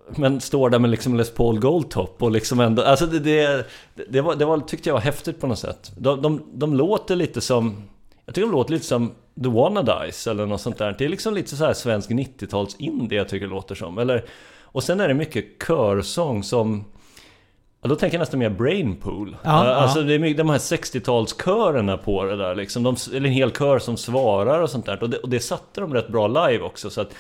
men 0.09 0.41
står 0.41 0.69
där 0.69 0.79
med 0.79 0.89
liksom 0.89 1.15
Les 1.15 1.33
Paul 1.33 1.59
Goldtop 1.59 2.23
och 2.23 2.31
liksom 2.31 2.59
ändå, 2.59 2.81
alltså 2.81 3.05
det, 3.05 3.19
det, 3.19 3.65
det, 4.09 4.21
var, 4.21 4.35
det 4.35 4.45
var, 4.45 4.59
tyckte 4.59 4.89
jag 4.89 4.93
var 4.93 5.01
häftigt 5.01 5.41
på 5.41 5.47
något 5.47 5.59
sätt. 5.59 5.91
De, 5.97 6.21
de, 6.21 6.43
de 6.53 6.73
låter 6.73 7.15
lite 7.15 7.41
som, 7.41 7.83
jag 8.25 8.35
tycker 8.35 8.47
de 8.47 8.51
låter 8.51 8.73
lite 8.73 8.85
som 8.85 9.11
The 9.43 9.49
Wannadies 9.49 10.27
eller 10.27 10.45
något 10.45 10.61
sånt 10.61 10.77
där. 10.77 10.95
Det 10.97 11.05
är 11.05 11.09
liksom 11.09 11.33
lite 11.33 11.55
så 11.55 11.65
här 11.65 11.73
svensk 11.73 12.09
90-tals 12.09 12.75
indie 12.79 13.17
jag 13.17 13.29
tycker 13.29 13.45
det 13.45 13.53
låter 13.53 13.75
som. 13.75 13.97
Eller, 13.97 14.25
och 14.61 14.83
sen 14.83 14.99
är 14.99 15.07
det 15.07 15.13
mycket 15.13 15.45
körsång 15.67 16.43
som 16.43 16.85
Ja, 17.85 17.89
då 17.89 17.95
tänker 17.95 18.17
jag 18.17 18.19
nästan 18.19 18.39
mer 18.39 18.49
Brainpool. 18.49 19.37
Ja, 19.43 19.51
alltså 19.51 19.99
ja. 19.99 20.05
det 20.05 20.13
är 20.13 20.19
mycket, 20.19 20.37
de 20.37 20.49
här 20.49 20.57
60-talskörerna 20.57 21.97
på 21.97 22.23
det 22.23 22.35
där 22.35 22.55
liksom. 22.55 22.83
De, 22.83 22.95
eller 23.13 23.27
en 23.27 23.33
hel 23.33 23.51
kör 23.51 23.79
som 23.79 23.97
svarar 23.97 24.61
och 24.61 24.69
sånt 24.69 24.85
där. 24.85 25.03
Och 25.03 25.09
det, 25.09 25.17
och 25.17 25.29
det 25.29 25.39
satte 25.39 25.81
de 25.81 25.93
rätt 25.93 26.07
bra 26.07 26.27
live 26.27 26.63
också. 26.63 26.89
Så 26.89 27.01
att 27.01 27.13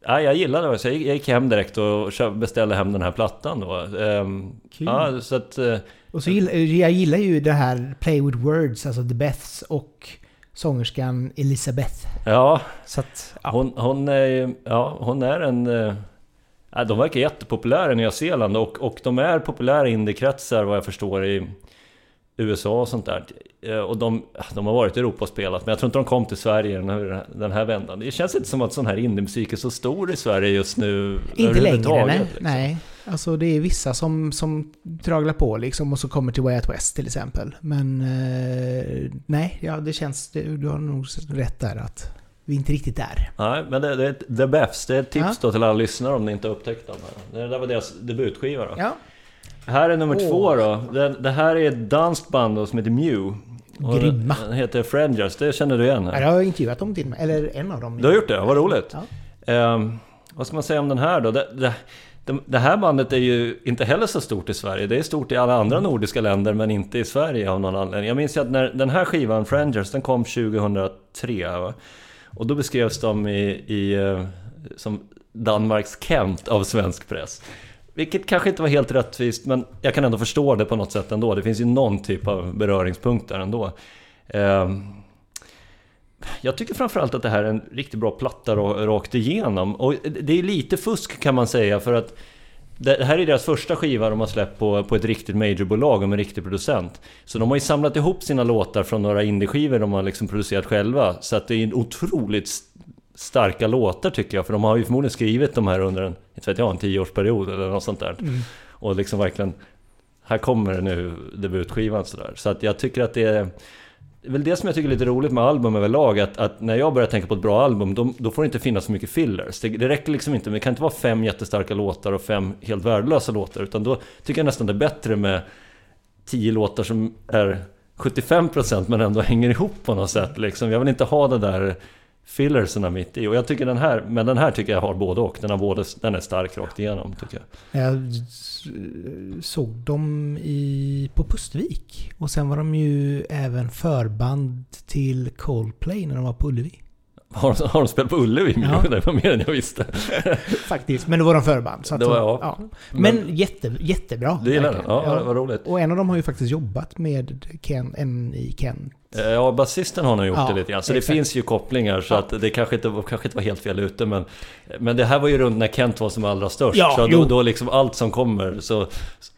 ja, 0.00 0.20
jag 0.20 0.34
gillade 0.34 0.70
det. 0.70 0.78
Så 0.78 0.88
jag 0.88 0.96
gick 0.96 1.28
hem 1.28 1.48
direkt 1.48 1.78
och 1.78 2.12
beställde 2.34 2.74
hem 2.74 2.92
den 2.92 3.02
här 3.02 3.12
plattan 3.12 3.60
då. 3.60 3.74
Ehm, 3.98 4.52
Kul. 4.72 4.86
Ja, 4.86 5.20
så 5.20 5.36
att, 5.36 5.58
eh, 5.58 5.76
och 6.10 6.22
så 6.22 6.30
gillar, 6.30 6.52
jag 6.52 6.90
gillar 6.90 7.18
ju 7.18 7.40
det 7.40 7.52
här 7.52 7.94
Play 8.00 8.20
with 8.20 8.38
Words, 8.38 8.86
alltså 8.86 9.08
The 9.08 9.14
Beths 9.14 9.62
och 9.62 10.08
sångerskan 10.54 11.32
Elisabeth. 11.36 12.06
Ja, 12.26 12.60
så 12.86 13.00
att, 13.00 13.34
ja. 13.42 13.50
Hon, 13.50 13.72
hon, 13.76 14.08
är, 14.08 14.54
ja, 14.64 14.96
hon 15.00 15.22
är 15.22 15.40
en... 15.40 15.66
Eh, 15.66 15.94
ja, 16.70 16.84
de 16.84 16.98
verkar 16.98 17.20
jättepopulära 17.20 17.92
i 17.92 17.96
Nya 17.96 18.10
Zeeland 18.10 18.56
och, 18.56 18.80
och 18.80 19.00
de 19.04 19.18
är 19.18 19.38
populära 19.38 19.88
i 19.88 19.92
indiekretsar 19.92 20.64
vad 20.64 20.76
jag 20.76 20.84
förstår 20.84 21.26
i 21.26 21.46
USA 22.40 22.80
och 22.80 22.88
sånt 22.88 23.06
där. 23.06 23.24
Eh, 23.62 23.78
och 23.78 23.96
de, 23.96 24.22
de 24.54 24.66
har 24.66 24.72
varit 24.72 24.96
i 24.96 25.00
Europa 25.00 25.18
och 25.20 25.28
spelat, 25.28 25.66
men 25.66 25.72
jag 25.72 25.78
tror 25.78 25.88
inte 25.88 25.98
de 25.98 26.04
kom 26.04 26.26
till 26.26 26.36
Sverige 26.36 26.76
den 26.76 26.88
här, 26.88 27.26
den 27.34 27.52
här 27.52 27.64
vändan. 27.64 28.00
Det 28.00 28.10
känns 28.10 28.34
inte 28.34 28.48
som 28.48 28.62
att 28.62 28.72
sån 28.72 28.86
här 28.86 28.96
indiemusik 28.96 29.52
är 29.52 29.56
så 29.56 29.70
stor 29.70 30.12
i 30.12 30.16
Sverige 30.16 30.48
just 30.48 30.76
nu 30.76 31.20
Inte 31.36 31.60
längre, 31.60 32.06
nej. 32.06 32.18
Liksom. 32.18 32.38
nej. 32.40 32.76
Alltså 33.04 33.36
det 33.36 33.56
är 33.56 33.60
vissa 33.60 33.94
som, 33.94 34.32
som 34.32 34.72
traglar 35.02 35.32
på 35.32 35.56
liksom 35.56 35.92
och 35.92 35.98
så 35.98 36.08
kommer 36.08 36.32
till 36.32 36.42
Way 36.42 36.54
Out 36.54 36.68
West 36.68 36.96
till 36.96 37.06
exempel. 37.06 37.54
Men 37.60 38.00
eh, 38.00 39.10
nej, 39.26 39.58
ja, 39.60 39.76
det 39.76 39.92
känns... 39.92 40.30
Du 40.32 40.68
har 40.68 40.78
nog 40.78 41.06
rätt 41.28 41.60
där 41.60 41.76
att 41.76 42.20
vi 42.44 42.54
är 42.54 42.58
inte 42.58 42.72
riktigt 42.72 42.96
där. 42.96 43.30
Nej, 43.36 43.64
men 43.70 43.82
det, 43.82 43.96
det 43.96 44.06
är 44.06 44.36
The 44.36 44.46
Befs. 44.46 44.86
Det 44.86 44.96
är 44.96 45.00
ett 45.00 45.10
tips 45.10 45.26
ja. 45.26 45.34
då 45.40 45.52
till 45.52 45.62
alla 45.62 45.72
lyssnare 45.72 46.14
om 46.14 46.24
ni 46.24 46.32
inte 46.32 46.48
har 46.48 46.54
upptäckt 46.54 46.86
dem. 46.86 46.96
Det 47.32 47.48
där 47.48 47.58
var 47.58 47.66
deras 47.66 47.92
debutskiva 48.00 48.64
då. 48.64 48.74
Ja. 48.78 48.96
Här 49.70 49.90
är 49.90 49.96
nummer 49.96 50.16
oh. 50.16 50.28
två 50.28 50.56
då. 50.56 50.84
Det, 50.92 51.08
det, 51.08 51.30
här 51.30 51.56
är 51.56 51.68
ett 51.68 51.90
danskt 51.90 52.28
band 52.28 52.56
då, 52.56 52.66
som 52.66 52.78
heter 52.78 52.90
Mew. 52.90 53.36
Grymma. 53.78 54.36
Den 54.44 54.52
heter 54.52 54.82
Frangers, 54.82 55.36
det 55.36 55.54
känner 55.54 55.78
du 55.78 55.84
igen? 55.84 56.10
Ja, 56.12 56.20
jag 56.20 56.32
har 56.32 56.40
intervjuat 56.40 56.78
dem 56.78 56.94
till 56.94 57.06
mig, 57.06 57.18
eller 57.22 57.56
en 57.56 57.72
av 57.72 57.80
dem. 57.80 58.02
Du 58.02 58.08
har 58.08 58.14
gjort 58.14 58.28
det? 58.28 58.40
Vad 58.40 58.56
roligt. 58.56 58.96
Ja. 59.46 59.74
Um, 59.74 59.98
vad 60.34 60.46
ska 60.46 60.56
man 60.56 60.62
säga 60.62 60.80
om 60.80 60.88
den 60.88 60.98
här 60.98 61.20
då? 61.20 61.30
Det, 61.30 61.48
det, 61.54 61.74
det, 62.46 62.58
här 62.58 62.76
bandet 62.76 63.12
är 63.12 63.16
ju 63.16 63.58
inte 63.64 63.84
heller 63.84 64.06
så 64.06 64.20
stort 64.20 64.48
i 64.48 64.54
Sverige. 64.54 64.86
Det 64.86 64.98
är 64.98 65.02
stort 65.02 65.32
i 65.32 65.36
alla 65.36 65.54
andra 65.54 65.80
nordiska 65.80 66.20
länder 66.20 66.54
men 66.54 66.70
inte 66.70 66.98
i 66.98 67.04
Sverige 67.04 67.50
av 67.50 67.60
någon 67.60 67.76
anledning. 67.76 68.08
Jag 68.08 68.16
minns 68.16 68.36
ju 68.36 68.40
att 68.40 68.50
när 68.50 68.72
den 68.74 68.90
här 68.90 69.04
skivan, 69.04 69.44
Frangers, 69.44 69.90
den 69.90 70.02
kom 70.02 70.24
2003. 70.24 71.58
Va? 71.58 71.74
Och 72.36 72.46
då 72.46 72.54
beskrevs 72.54 73.00
de 73.00 73.28
i, 73.28 73.64
i, 73.66 73.94
eh, 73.94 74.24
som 74.76 75.00
Danmarks 75.32 75.98
Kent 76.00 76.48
av 76.48 76.64
svensk 76.64 77.08
press. 77.08 77.42
Vilket 77.94 78.26
kanske 78.26 78.48
inte 78.48 78.62
var 78.62 78.68
helt 78.68 78.92
rättvist, 78.92 79.46
men 79.46 79.64
jag 79.82 79.94
kan 79.94 80.04
ändå 80.04 80.18
förstå 80.18 80.54
det 80.54 80.64
på 80.64 80.76
något 80.76 80.92
sätt 80.92 81.12
ändå. 81.12 81.34
Det 81.34 81.42
finns 81.42 81.60
ju 81.60 81.64
någon 81.64 82.02
typ 82.02 82.26
av 82.26 82.56
beröringspunkter 82.56 83.38
ändå. 83.38 83.72
Ehm, 84.28 84.84
jag 86.40 86.56
tycker 86.56 86.74
framförallt 86.74 87.14
att 87.14 87.22
det 87.22 87.28
här 87.28 87.44
är 87.44 87.48
en 87.48 87.62
riktigt 87.72 88.00
bra 88.00 88.10
platta 88.10 88.56
rakt 88.56 89.14
igenom. 89.14 89.76
Och 89.76 89.94
det 90.20 90.38
är 90.38 90.42
lite 90.42 90.76
fusk 90.76 91.20
kan 91.20 91.34
man 91.34 91.46
säga, 91.46 91.80
för 91.80 91.92
att 91.92 92.14
det 92.76 93.04
här 93.04 93.18
är 93.18 93.26
deras 93.26 93.44
första 93.44 93.76
skiva 93.76 94.10
de 94.10 94.20
har 94.20 94.26
släppt 94.26 94.58
på, 94.58 94.84
på 94.84 94.96
ett 94.96 95.04
riktigt 95.04 95.36
majorbolag 95.36 96.02
och 96.02 96.08
med 96.08 96.16
en 96.16 96.24
riktig 96.24 96.42
producent. 96.42 97.00
Så 97.24 97.38
de 97.38 97.48
har 97.48 97.56
ju 97.56 97.60
samlat 97.60 97.96
ihop 97.96 98.22
sina 98.22 98.44
låtar 98.44 98.82
från 98.82 99.02
några 99.02 99.22
indieskivor 99.22 99.78
de 99.78 99.92
har 99.92 100.02
liksom 100.02 100.28
producerat 100.28 100.66
själva. 100.66 101.16
Så 101.20 101.36
att 101.36 101.48
det 101.48 101.54
är 101.54 101.64
en 101.64 101.74
otroligt 101.74 102.50
starka 103.20 103.66
låtar 103.66 104.10
tycker 104.10 104.38
jag. 104.38 104.46
För 104.46 104.52
de 104.52 104.64
har 104.64 104.76
ju 104.76 104.84
förmodligen 104.84 105.10
skrivit 105.10 105.54
de 105.54 105.66
här 105.66 105.80
under 105.80 106.02
en, 106.02 106.16
inte 106.34 106.50
vet 106.50 106.58
jag, 106.58 106.70
en 106.70 106.76
tioårsperiod 106.76 107.48
eller 107.48 107.68
något 107.68 107.82
sånt 107.82 108.00
där. 108.00 108.16
Mm. 108.20 108.34
Och 108.68 108.96
liksom 108.96 109.18
verkligen, 109.18 109.52
här 110.22 110.38
kommer 110.38 110.80
nu 110.80 111.12
debutskivan 111.34 112.04
sådär. 112.04 112.32
Så 112.36 112.48
att 112.48 112.62
jag 112.62 112.78
tycker 112.78 113.02
att 113.02 113.14
det 113.14 113.22
är 113.22 113.48
det 114.22 114.28
är 114.28 114.32
väl 114.32 114.44
det 114.44 114.56
som 114.56 114.66
jag 114.66 114.74
tycker 114.74 114.88
är 114.88 114.92
lite 114.92 115.04
roligt 115.04 115.32
med 115.32 115.44
album 115.44 115.76
överlag, 115.76 116.20
att, 116.20 116.38
att 116.38 116.60
när 116.60 116.76
jag 116.76 116.94
börjar 116.94 117.08
tänka 117.08 117.26
på 117.26 117.34
ett 117.34 117.42
bra 117.42 117.64
album, 117.64 117.94
då, 117.94 118.12
då 118.18 118.30
får 118.30 118.42
det 118.42 118.46
inte 118.46 118.58
finnas 118.58 118.84
så 118.84 118.92
mycket 118.92 119.10
fillers. 119.10 119.60
Det, 119.60 119.68
det 119.68 119.88
räcker 119.88 120.12
liksom 120.12 120.34
inte, 120.34 120.50
det 120.50 120.60
kan 120.60 120.72
inte 120.72 120.82
vara 120.82 120.92
fem 120.92 121.24
jättestarka 121.24 121.74
låtar 121.74 122.12
och 122.12 122.22
fem 122.22 122.52
helt 122.60 122.84
värdelösa 122.84 123.32
låtar, 123.32 123.62
utan 123.62 123.84
då 123.84 124.00
tycker 124.24 124.40
jag 124.40 124.46
nästan 124.46 124.66
det 124.66 124.72
är 124.72 124.74
bättre 124.74 125.16
med 125.16 125.40
tio 126.24 126.52
låtar 126.52 126.82
som 126.82 127.14
är 127.28 127.58
75% 127.96 128.84
men 128.88 129.00
ändå 129.00 129.20
hänger 129.20 129.50
ihop 129.50 129.74
på 129.84 129.94
något 129.94 130.10
sätt. 130.10 130.38
Liksom. 130.38 130.70
Jag 130.70 130.78
vill 130.78 130.88
inte 130.88 131.04
ha 131.04 131.28
det 131.28 131.38
där 131.38 131.76
fillerserna 132.24 132.90
mitt 132.90 133.16
i. 133.16 133.26
Och 133.26 133.34
jag 133.34 133.46
tycker 133.46 133.66
den 133.66 133.78
här, 133.78 134.04
men 134.08 134.26
den 134.26 134.38
här 134.38 134.50
tycker 134.50 134.72
jag 134.72 134.80
har 134.80 134.94
både 134.94 135.20
och. 135.20 135.38
Den, 135.40 135.50
har 135.50 135.58
både, 135.58 135.84
den 136.00 136.14
är 136.14 136.20
stark 136.20 136.58
rakt 136.58 136.78
igenom 136.78 137.14
tycker 137.20 137.42
jag. 137.70 137.82
Jag 137.82 138.12
såg 139.44 139.68
dem 139.68 140.38
i, 140.38 141.10
på 141.14 141.24
Pustvik. 141.24 142.12
Och 142.18 142.30
sen 142.30 142.48
var 142.48 142.56
de 142.56 142.74
ju 142.74 143.22
även 143.22 143.70
förband 143.70 144.64
till 144.86 145.30
Coldplay 145.36 146.06
när 146.06 146.14
de 146.14 146.24
var 146.24 146.32
på 146.32 146.48
Ullevi. 146.48 146.82
Har 147.34 147.54
de, 147.58 147.68
har 147.68 147.80
de 147.80 147.88
spelat 147.88 148.10
på 148.10 148.16
Ullevi? 148.16 148.54
Ja. 148.72 148.82
Det 148.90 149.06
var 149.06 149.12
mer 149.12 149.30
än 149.30 149.40
jag 149.46 149.52
visste. 149.52 149.84
Faktiskt. 150.68 151.06
Men 151.08 151.18
det 151.18 151.24
var 151.24 151.34
de 151.34 151.42
förband. 151.42 151.86
Så 151.86 151.94
att 151.94 152.00
Det 152.00 152.06
var 152.06 152.14
så- 152.38 152.38
jag. 152.42 152.70
Men, 153.00 153.36
jätte, 153.36 153.72
jättebra. 153.80 154.38
Du 154.44 154.52
gillar 154.52 154.72
den? 154.72 154.74
verkligen. 154.74 155.02
Ja, 155.18 155.22
vad 155.24 155.36
roligt. 155.36 155.62
Och 155.66 155.80
en 155.80 155.90
av 155.90 155.96
dem 155.96 156.08
har 156.08 156.16
ju 156.16 156.22
faktiskt 156.22 156.50
jobbat 156.50 156.98
med 156.98 157.46
Ken, 157.62 157.94
en 157.98 158.34
i 158.34 158.54
Kent. 158.58 158.92
Eh, 159.16 159.22
Ja, 159.30 159.52
basisten 159.52 160.04
har 160.04 160.16
nog 160.16 160.26
gjort 160.26 160.36
Ja, 160.38 160.48
det 160.48 160.54
lite 160.54 160.72
grann. 160.72 160.82
Så 160.82 160.92
det 160.92 160.98
exakt. 160.98 161.14
finns 161.16 161.34
ju 161.36 161.42
kopplingar. 161.42 162.00
Så 162.00 162.14
Ja. 162.14 162.18
att 162.18 162.40
det 162.40 162.50
kanske 162.50 162.74
inte, 162.74 162.92
kanske 163.08 163.28
inte 163.28 163.36
var 163.36 163.42
helt 163.42 163.60
fel 163.60 163.78
ute. 163.78 164.06
Men, 164.06 164.24
men 164.78 164.96
det 164.96 165.04
här 165.04 165.18
var 165.18 165.28
ju 165.28 165.38
runt 165.38 165.56
när 165.56 165.68
Kent 165.68 166.00
var 166.00 166.08
som 166.08 166.24
allra 166.24 166.48
störst. 166.48 166.78
Ja, 166.78 166.92
så 166.96 167.06
då, 167.06 167.24
då 167.24 167.42
liksom 167.42 167.68
allt 167.68 167.94
som 167.94 168.10
kommer. 168.10 168.60
Så, 168.60 168.86